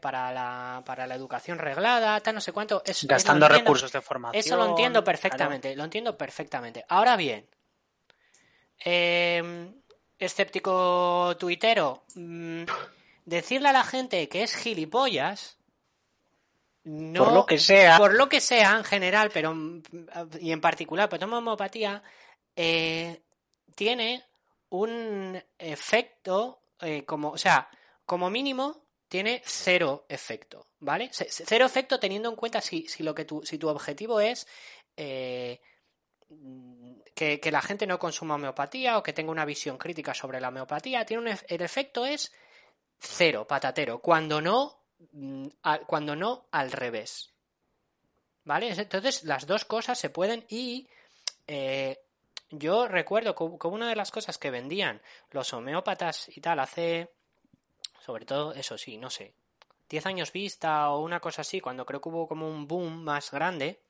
[0.00, 2.82] para, la, para la educación reglada, tal, no sé cuánto.
[3.02, 4.40] Gastando recursos de formación.
[4.40, 6.84] Eso lo entiendo perfectamente, lo entiendo perfectamente.
[6.88, 7.46] Ahora bien,
[8.84, 9.72] eh,
[10.18, 12.64] escéptico tuitero, mm,
[13.24, 15.58] decirle a la gente que es gilipollas.
[16.84, 17.98] No, por lo que sea.
[17.98, 19.54] Por lo que sea en general, pero
[20.40, 22.02] y en particular, pero toma homopatía,
[22.54, 23.22] eh,
[23.74, 24.24] tiene
[24.70, 27.68] un efecto eh, como, o sea,
[28.04, 31.10] como mínimo tiene cero efecto, ¿vale?
[31.12, 34.46] Cero efecto teniendo en cuenta si, si lo que tu, si tu objetivo es
[34.96, 35.60] eh,
[37.16, 41.06] que, la gente no consuma homeopatía o que tenga una visión crítica sobre la homeopatía,
[41.06, 42.30] tiene un, el efecto es
[42.98, 44.78] cero, patatero, cuando no,
[45.12, 45.46] mm,
[45.86, 47.32] cuando no al revés.
[48.44, 48.68] ¿Vale?
[48.70, 50.88] Entonces las dos cosas se pueden y
[51.46, 51.98] eh,
[52.50, 57.10] yo recuerdo como una de las cosas que vendían los homeópatas y tal hace,
[58.04, 59.32] sobre todo, eso sí, no sé,
[59.88, 63.30] 10 años vista o una cosa así, cuando creo que hubo como un boom más
[63.30, 63.80] grande,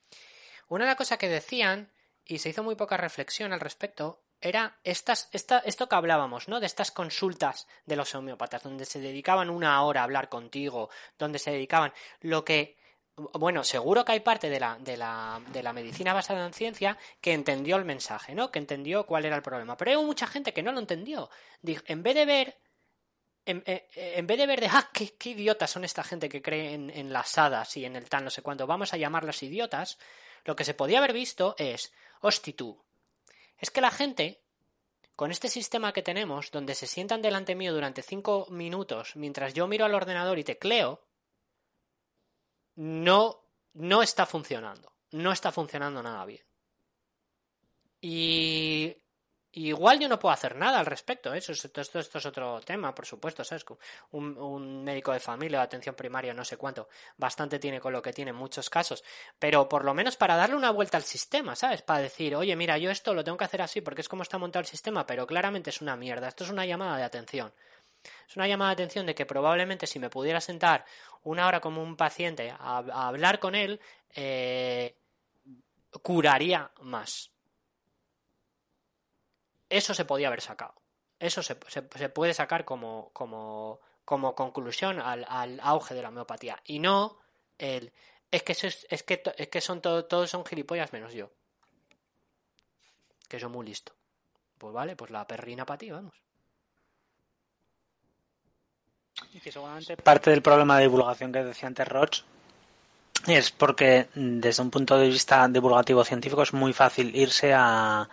[0.69, 1.91] una de las cosas que decían
[2.27, 6.59] y se hizo muy poca reflexión al respecto, era estas, esta, esto que hablábamos, ¿no?
[6.59, 11.39] De estas consultas de los homeópatas, donde se dedicaban una hora a hablar contigo, donde
[11.39, 12.77] se dedicaban lo que
[13.33, 16.97] bueno, seguro que hay parte de la, de la, de la medicina basada en ciencia
[17.19, 18.51] que entendió el mensaje, ¿no?
[18.51, 19.75] Que entendió cuál era el problema.
[19.75, 21.27] Pero hay mucha gente que no lo entendió.
[21.63, 22.57] En vez de ver
[23.47, 26.41] en, eh, en, vez de ver de, ah, qué, qué, idiotas son esta gente que
[26.41, 29.97] cree en, las hadas y en el tal no sé cuánto, vamos a llamarlas idiotas,
[30.45, 32.83] lo que se podía haber visto es, hosti tú,
[33.57, 34.41] es que la gente,
[35.15, 39.67] con este sistema que tenemos, donde se sientan delante mío durante cinco minutos mientras yo
[39.67, 41.01] miro al ordenador y tecleo,
[42.75, 44.93] no, no está funcionando.
[45.11, 46.43] No está funcionando nada bien.
[48.01, 48.95] Y
[49.65, 51.33] igual yo no puedo hacer nada al respecto.
[51.33, 51.39] ¿eh?
[51.39, 53.43] Eso, esto, esto, es otro tema, por supuesto.
[53.43, 53.65] ¿sabes?
[54.11, 58.01] Un, un, médico de familia de atención primaria, no sé cuánto, bastante tiene con lo
[58.01, 59.03] que tiene en muchos casos.
[59.39, 61.81] Pero por lo menos para darle una vuelta al sistema, ¿sabes?
[61.81, 64.37] Para decir, oye, mira, yo esto lo tengo que hacer así porque es como está
[64.37, 66.27] montado el sistema, pero claramente es una mierda.
[66.27, 67.51] Esto es una llamada de atención.
[68.27, 70.85] Es una llamada de atención de que probablemente si me pudiera sentar
[71.23, 73.79] una hora como un paciente a, hablar con él,
[74.15, 74.95] eh,
[76.01, 77.31] curaría más.
[79.69, 80.75] Eso se podía haber sacado.
[81.19, 86.61] Eso se, puede sacar como, como, como conclusión al, al, auge de la homeopatía.
[86.65, 87.17] Y no
[87.57, 87.91] el.
[88.29, 91.31] Es que, es, que, es que son todos son gilipollas menos yo.
[93.27, 93.93] Que soy muy listo.
[94.57, 96.15] Pues vale, pues la perrina para ti, vamos.
[99.33, 102.21] Y que seguramente parte del problema de divulgación que decía antes Roch
[103.25, 108.07] es porque desde un punto de vista divulgativo científico es muy fácil irse a,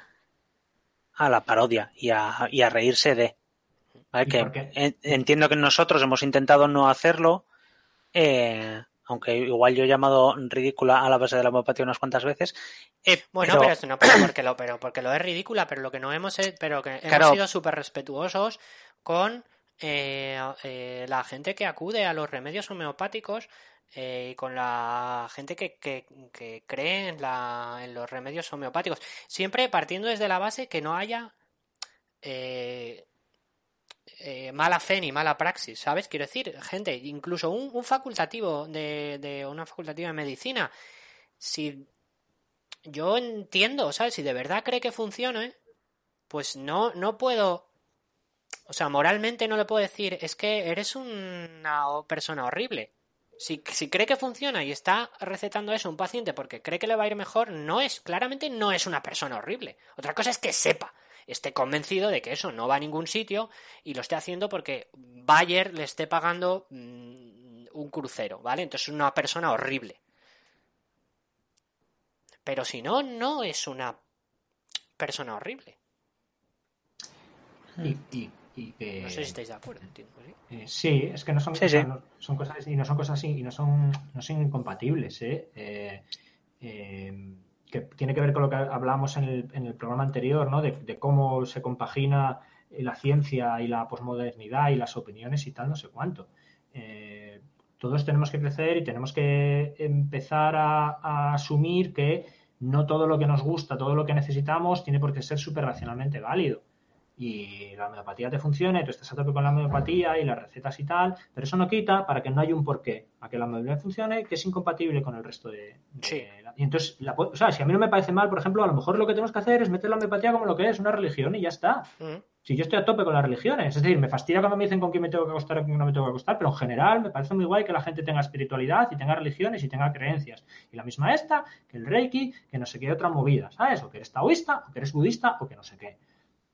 [1.15, 3.37] a la parodia y a, y a reírse de.
[4.29, 7.47] Que entiendo que nosotros hemos intentado no hacerlo,
[8.13, 12.25] eh, aunque igual yo he llamado ridícula a la base de la homeopatía unas cuantas
[12.25, 12.55] veces.
[13.05, 15.99] Eh, bueno, pero, no, pero porque lo, pero porque lo es ridícula, pero lo que
[15.99, 18.61] no hemos, pero que hemos sido súper respetuosos
[19.03, 19.45] con
[19.81, 23.49] eh, la gente que acude a los remedios homeopáticos
[23.95, 29.01] eh, con la gente que, que, cree en, la, en, los remedios homeopáticos.
[29.29, 31.33] Siempre partiendo desde la base que no haya
[32.21, 33.07] eh,
[34.19, 36.09] eh, mala fe ni mala praxis, ¿sabes?
[36.09, 40.73] Quiero decir, gente, incluso un, facultativo de, de, una facultativa de medicina,
[41.39, 41.87] si
[42.83, 44.15] yo entiendo, ¿sabes?
[44.15, 45.53] Si de verdad cree que funciona,
[46.27, 47.71] pues no, no puedo
[48.67, 52.94] o sea, moralmente no le puedo decir, es que eres una persona horrible
[53.39, 56.87] Si, si, cree que funciona y está recetando eso a un paciente porque cree que
[56.87, 59.77] le va a ir mejor, no es, claramente no es una persona horrible.
[59.97, 60.95] Otra cosa es que sepa,
[61.27, 63.51] esté convencido de que eso no va a ningún sitio
[63.83, 68.63] y lo esté haciendo porque Bayer le esté pagando mmm, un crucero, ¿vale?
[68.63, 70.01] Entonces es una persona horrible.
[72.45, 73.97] Pero si no, no es una
[74.97, 75.79] persona horrible.
[78.57, 79.03] Y que...
[79.03, 80.13] No sé si estáis de acuerdo, entiendo.
[80.25, 80.35] ¿sí?
[80.57, 81.79] Eh, sí, es que no son, Sí, sí.
[81.87, 85.51] no- son cosas y no son cosas y no son no son incompatibles, ¿eh?
[85.55, 86.03] Eh,
[86.61, 87.35] eh,
[87.71, 90.63] que tiene que ver con lo que hablábamos en el, en el programa anterior, ¿no?
[90.63, 92.41] De, de cómo se compagina
[92.71, 96.29] la ciencia y la posmodernidad y las opiniones y tal, no sé cuánto.
[96.73, 97.41] Eh,
[97.79, 102.27] todos tenemos que crecer y tenemos que empezar a, a asumir que
[102.61, 105.65] no todo lo que nos gusta, todo lo que necesitamos, tiene por qué ser súper
[105.65, 106.63] racionalmente válido
[107.17, 110.79] y la homeopatía te funcione, tú estás a tope con la homeopatía y las recetas
[110.81, 113.45] y tal, pero eso no quita para que no haya un porqué, a que la
[113.45, 115.77] homeopatía funcione, que es incompatible con el resto de...
[115.93, 116.23] de Sí.
[116.43, 118.63] la- y entonces, la o sea, si a mí no me parece mal, por ejemplo,
[118.65, 120.69] a lo mejor lo que tenemos que hacer es meter la homeopatía como lo que
[120.69, 121.83] es, una religión y ya está.
[121.99, 122.23] Mm.
[122.43, 124.79] Si yo estoy a tope con las religiones, es decir, me fastidia cuando me dicen
[124.79, 126.51] con quién me tengo que acostar o con quién no me tengo que acostar, pero
[126.51, 129.69] en general me parece muy guay que la gente tenga espiritualidad y tenga religiones y
[129.69, 130.45] tenga creencias.
[130.71, 133.83] Y la misma esta, que el Reiki, que no sé qué otra movida, ¿sabes?
[133.83, 135.97] O que eres taoísta, o que eres budista, o que no sé qué.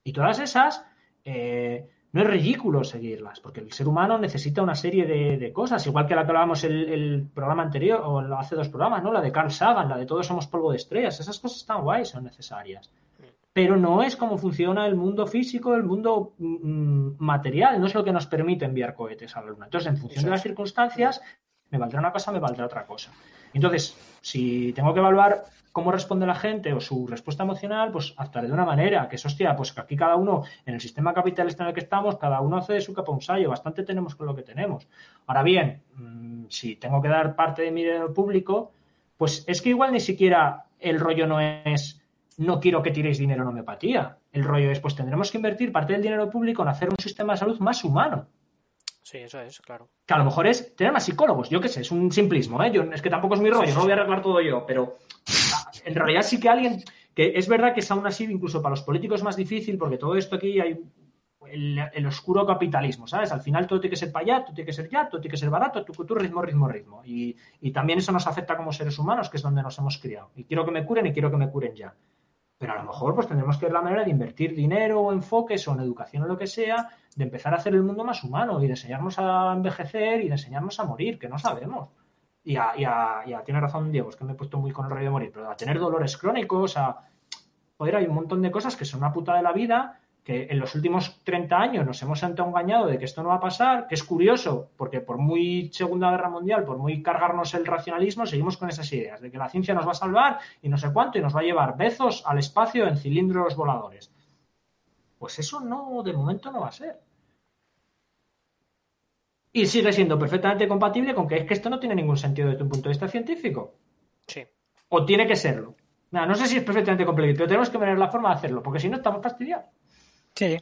[0.05, 0.85] Y todas esas,
[1.25, 5.87] eh, no es ridículo seguirlas, porque el ser humano necesita una serie de, de cosas,
[5.87, 9.13] igual que la que hablábamos el, el programa anterior, o hace dos programas, ¿no?
[9.13, 12.09] La de Carl Sagan, la de todos somos polvo de estrellas, esas cosas están guays,
[12.09, 12.91] son necesarias
[13.53, 18.05] pero no es como funciona el mundo físico, el mundo mm, material, no es lo
[18.05, 19.65] que nos permite enviar cohetes a la Luna.
[19.67, 21.21] Entonces, en función de las circunstancias,
[21.71, 23.13] me valdrá una cosa, me valdrá otra cosa.
[23.53, 28.49] Entonces, si tengo que evaluar cómo responde la gente o su respuesta emocional, pues actuaré
[28.49, 31.63] de una manera, que es hostia, pues que aquí cada uno, en el sistema capitalista
[31.63, 34.27] en el que estamos, cada uno hace de su capa un sayo, bastante tenemos con
[34.27, 34.89] lo que tenemos.
[35.27, 38.73] Ahora bien, mm, si tengo que dar parte de mi dinero público,
[39.17, 42.01] pues es que igual ni siquiera el rollo no es
[42.41, 44.17] no quiero que tiréis dinero en homeopatía.
[44.33, 47.35] El rollo es, pues tendremos que invertir parte del dinero público en hacer un sistema
[47.35, 48.29] de salud más humano.
[49.03, 49.89] Sí, eso es, claro.
[50.07, 52.71] Que a lo mejor es tener más psicólogos, yo qué sé, es un simplismo, ¿eh?
[52.71, 54.99] Yo, es que tampoco es mi rollo, no lo voy a arreglar todo yo, pero
[55.85, 56.83] en realidad sí que alguien,
[57.15, 59.97] que es verdad que es aún así, incluso para los políticos es más difícil, porque
[59.97, 60.79] todo esto aquí hay
[61.51, 63.33] el, el oscuro capitalismo, ¿sabes?
[63.33, 65.33] Al final todo tiene que ser para allá, todo tiene que ser ya, todo tiene
[65.33, 67.03] que ser barato, tú, tú ritmo, ritmo, ritmo.
[67.05, 70.31] Y, y también eso nos afecta como seres humanos, que es donde nos hemos criado.
[70.37, 71.95] Y quiero que me curen y quiero que me curen ya.
[72.61, 75.67] Pero a lo mejor pues tendremos que ver la manera de invertir dinero o enfoques
[75.67, 78.63] o en educación o lo que sea, de empezar a hacer el mundo más humano
[78.63, 81.89] y de enseñarnos a envejecer y de enseñarnos a morir, que no sabemos.
[82.45, 84.73] Y a, y a- y a- tiene razón Diego, es que me he puesto muy
[84.73, 86.99] con el rollo de morir, pero a tener dolores crónicos, a...
[87.79, 90.59] Joder, hay un montón de cosas que son una puta de la vida, que en
[90.59, 93.95] los últimos 30 años nos hemos engañado de que esto no va a pasar, que
[93.95, 98.69] es curioso, porque por muy Segunda Guerra Mundial, por muy cargarnos el racionalismo, seguimos con
[98.69, 101.23] esas ideas de que la ciencia nos va a salvar y no sé cuánto, y
[101.23, 104.13] nos va a llevar bezos al espacio en cilindros voladores.
[105.19, 107.01] Pues eso no, de momento no va a ser.
[109.53, 112.63] Y sigue siendo perfectamente compatible con que es que esto no tiene ningún sentido desde
[112.63, 113.75] un punto de vista científico.
[114.27, 114.45] Sí.
[114.91, 115.75] O tiene que serlo.
[116.13, 118.63] Nada, no sé si es perfectamente compatible, pero tenemos que ver la forma de hacerlo,
[118.63, 119.67] porque si no estamos fastidiados.
[120.35, 120.59] Sí,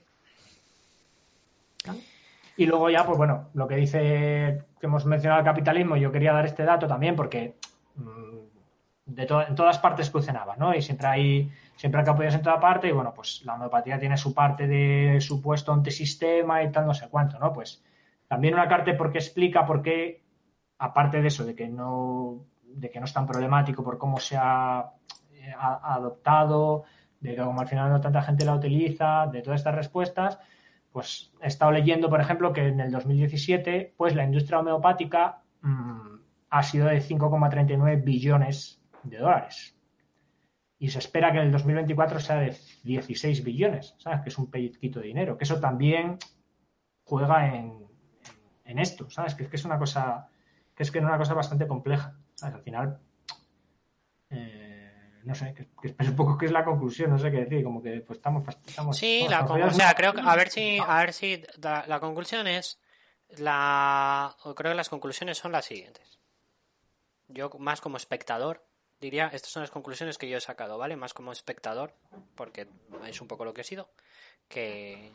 [2.57, 6.33] Y luego ya, pues bueno, lo que dice que hemos mencionado el capitalismo, yo quería
[6.33, 7.55] dar este dato también porque
[7.95, 8.39] mm,
[9.07, 10.75] de to- en todas partes funcionaba, ¿no?
[10.75, 14.17] Y siempre hay, siempre hay apoyarse en toda parte y bueno, pues la homeopatía tiene
[14.17, 17.53] su parte de supuesto antisistema y tal, no sé cuánto, ¿no?
[17.53, 17.83] Pues
[18.27, 20.23] también una carta porque explica por qué,
[20.79, 24.37] aparte de eso, de que no, de que no es tan problemático por cómo se
[24.37, 24.91] ha,
[25.33, 26.85] eh, adoptado,
[27.21, 30.39] de que como al final no tanta gente la utiliza, de todas estas respuestas,
[30.93, 36.17] pues he estado leyendo, por ejemplo, que en el 2017, pues la industria homeopática mm,
[36.51, 39.77] ha sido de 5,39 billones de dólares.
[40.79, 44.21] Y se espera que en el 2024 sea de 16 billones, ¿sabes?
[44.21, 45.37] Que es un pellizquito de dinero.
[45.37, 46.19] Que eso también
[47.05, 47.87] juega en,
[48.65, 49.35] en esto, ¿sabes?
[49.35, 50.29] Que es que es una cosa,
[50.77, 52.17] que es que es una cosa bastante compleja.
[52.35, 52.55] ¿sabes?
[52.55, 53.01] Al final,
[54.31, 54.68] eh,
[55.29, 57.63] no sé, que, que es un poco que es la conclusión, no sé qué decir,
[57.63, 60.79] como que pues estamos, estamos Sí, la con- o sea, creo que a ver si
[60.79, 62.81] a ver si da- la conclusión es
[63.37, 66.19] la creo que las conclusiones son las siguientes.
[67.29, 68.65] Yo más como espectador
[69.01, 70.97] diría, estas son las conclusiones que yo he sacado, ¿vale?
[70.97, 71.95] Más como espectador,
[72.35, 72.67] porque
[73.07, 73.91] es un poco lo que he sido,
[74.49, 75.13] que,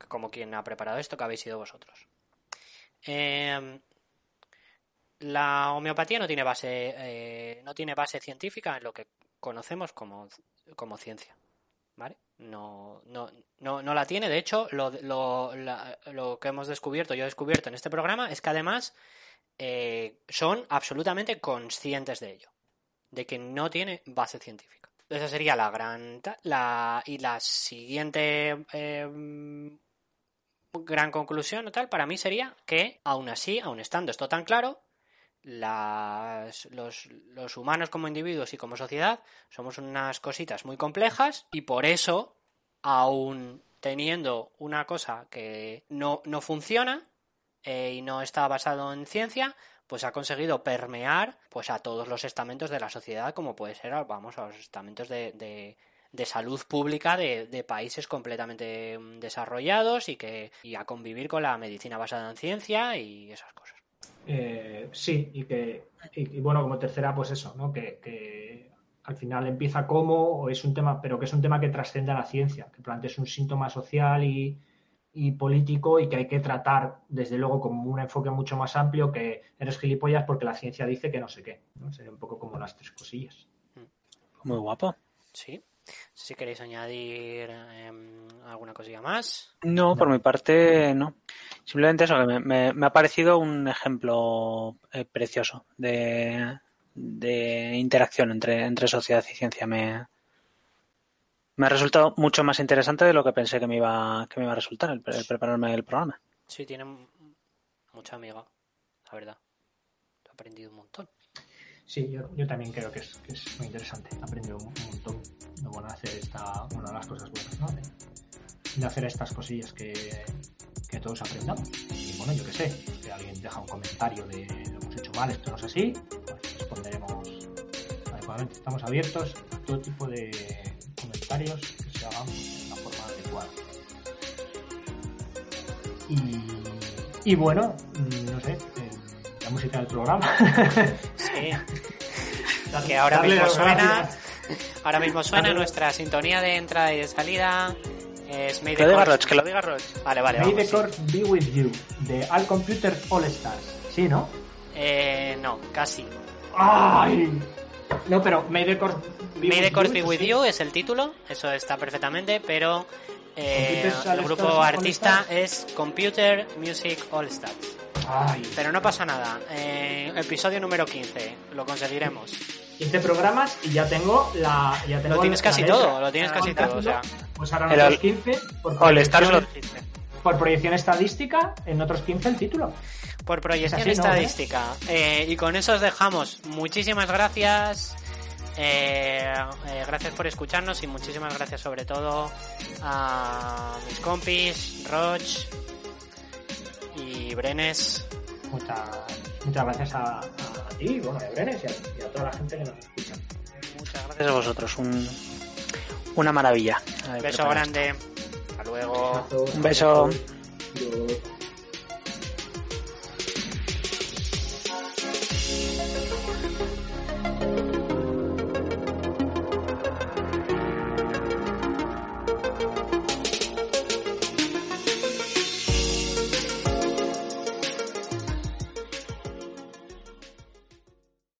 [0.00, 2.08] que como quien ha preparado esto, que habéis sido vosotros.
[3.06, 3.78] Eh,
[5.20, 9.06] la homeopatía no tiene base eh, no tiene base científica en lo que
[9.44, 10.26] conocemos como,
[10.74, 11.36] como ciencia.
[11.96, 12.16] ¿Vale?
[12.38, 13.30] No, no,
[13.60, 14.30] no, no la tiene.
[14.30, 18.40] De hecho, lo, lo, lo que hemos descubierto, yo he descubierto en este programa, es
[18.40, 18.94] que además
[19.58, 22.48] eh, son absolutamente conscientes de ello,
[23.10, 24.88] de que no tiene base científica.
[25.10, 26.22] Esa sería la gran...
[26.42, 29.06] La, y la siguiente eh,
[30.72, 34.80] gran conclusión o tal para mí sería que, aún así, aún estando esto tan claro,
[35.44, 41.84] las, los, humanos como individuos y como sociedad somos unas cositas muy complejas y por
[41.84, 42.36] eso,
[42.82, 47.02] aún teniendo una cosa que no, no funciona
[47.62, 49.54] eh, y no está basado en ciencia,
[49.86, 53.92] pues ha conseguido permear pues a todos los estamentos de la sociedad, como puede ser,
[54.06, 55.32] vamos, a los estamentos de,
[56.12, 61.58] de, salud pública de, de, países completamente desarrollados y que y a convivir con la
[61.58, 63.73] medicina basada en ciencia y esas cosas.
[64.26, 67.72] Eh, sí, y que, y, y, bueno, como tercera, pues eso, ¿no?
[67.72, 68.70] Que, que,
[69.04, 72.12] al final empieza como, o es un tema, pero que es un tema que trasciende
[72.12, 74.58] a la ciencia, que plantea es un síntoma social y,
[75.12, 79.12] y, político y que hay que tratar, desde luego, como un enfoque mucho más amplio
[79.12, 81.92] que eres gilipollas porque la ciencia dice que no sé qué, ¿no?
[81.92, 83.46] Sería un poco como las tres cosillas.
[84.44, 84.94] Muy guapo.
[85.32, 85.62] Sí.
[86.14, 87.92] Si queréis añadir eh,
[88.46, 89.54] alguna cosilla más.
[89.62, 91.14] No, no, por mi parte no.
[91.64, 96.58] Simplemente eso, que me, me, me ha parecido un ejemplo eh, precioso de,
[96.94, 99.66] de, interacción entre, entre sociedad y ciencia.
[99.66, 100.06] Me,
[101.56, 104.44] me ha resultado mucho más interesante de lo que pensé que me iba, que me
[104.44, 106.20] iba a resultar el, el prepararme el programa.
[106.46, 106.84] Sí, tiene
[107.94, 108.44] mucha amiga,
[109.06, 109.38] la verdad.
[110.26, 111.08] He aprendido un montón.
[111.86, 114.10] Sí, yo, yo también creo que es, que es, muy interesante.
[114.16, 117.68] He aprendido un, un montón de bueno, hacer esta, una de las cosas buenas, ¿no?
[117.68, 117.82] De,
[118.76, 119.92] de hacer estas cosillas que,
[120.94, 121.68] que, todos aprendamos.
[121.90, 125.30] Y bueno, yo qué sé, si alguien deja un comentario de lo hemos hecho mal,
[125.30, 127.28] esto no es así, pues responderemos
[128.12, 128.54] adecuadamente.
[128.54, 130.30] Estamos abiertos a todo tipo de
[131.00, 133.48] comentarios que se hagan de la forma adecuada.
[136.08, 137.74] Y, y bueno,
[138.32, 138.58] no sé,
[139.42, 140.36] la música del programa.
[141.16, 141.50] sí.
[142.86, 144.08] que ahora mismo suena.
[144.84, 147.74] Ahora mismo suena nuestra sintonía de entrada y de salida.
[148.28, 149.82] Es May que, lo diga Roch, que lo diga Roch.
[150.04, 150.38] Vale, vale.
[150.40, 151.02] May vamos, the Court sí.
[151.12, 151.70] be with you,
[152.00, 153.76] de All Computer All Stars.
[153.94, 154.28] ¿Sí, no?
[154.74, 156.04] Eh, no, casi.
[156.56, 157.30] ¡Ay!
[158.08, 159.04] No, pero May the Court
[159.36, 162.86] be, May with, the court be with you es el título, eso está perfectamente, pero
[163.36, 167.76] eh, el grupo artista es Computer Music All Stars.
[168.08, 168.42] Ay.
[168.54, 169.40] Pero no pasa nada.
[169.50, 171.36] Eh, episodio número 15.
[171.54, 172.63] Lo conseguiremos.
[172.78, 174.74] 15 programas y ya tengo la.
[174.88, 175.76] Ya tengo lo tienes casi letra.
[175.76, 176.76] todo, lo tienes casi todo.
[176.76, 177.00] O sea.
[177.34, 178.38] Pues ahora en otros 15.
[178.62, 179.42] Por All lo
[180.22, 182.72] Por proyección estadística, en otros 15 el título.
[183.24, 184.60] Por proyección así, estadística.
[184.60, 184.90] ¿no?
[184.90, 186.40] Eh, y con eso os dejamos.
[186.46, 187.96] Muchísimas gracias.
[188.56, 189.34] Eh,
[189.68, 192.30] eh, gracias por escucharnos y muchísimas gracias sobre todo
[192.82, 195.46] a mis compis, Roch,
[196.96, 198.04] y Brenes.
[198.50, 198.78] Muchas,
[199.44, 202.58] muchas gracias a, a ti, bueno, a Brenes y a, y a, toda la gente
[202.58, 203.14] que nos escucha.
[203.78, 205.08] Muchas gracias a vosotros, un,
[206.16, 206.80] una maravilla.
[207.08, 207.94] Un beso grande.
[208.50, 209.26] Hasta luego.
[209.54, 210.10] Un beso.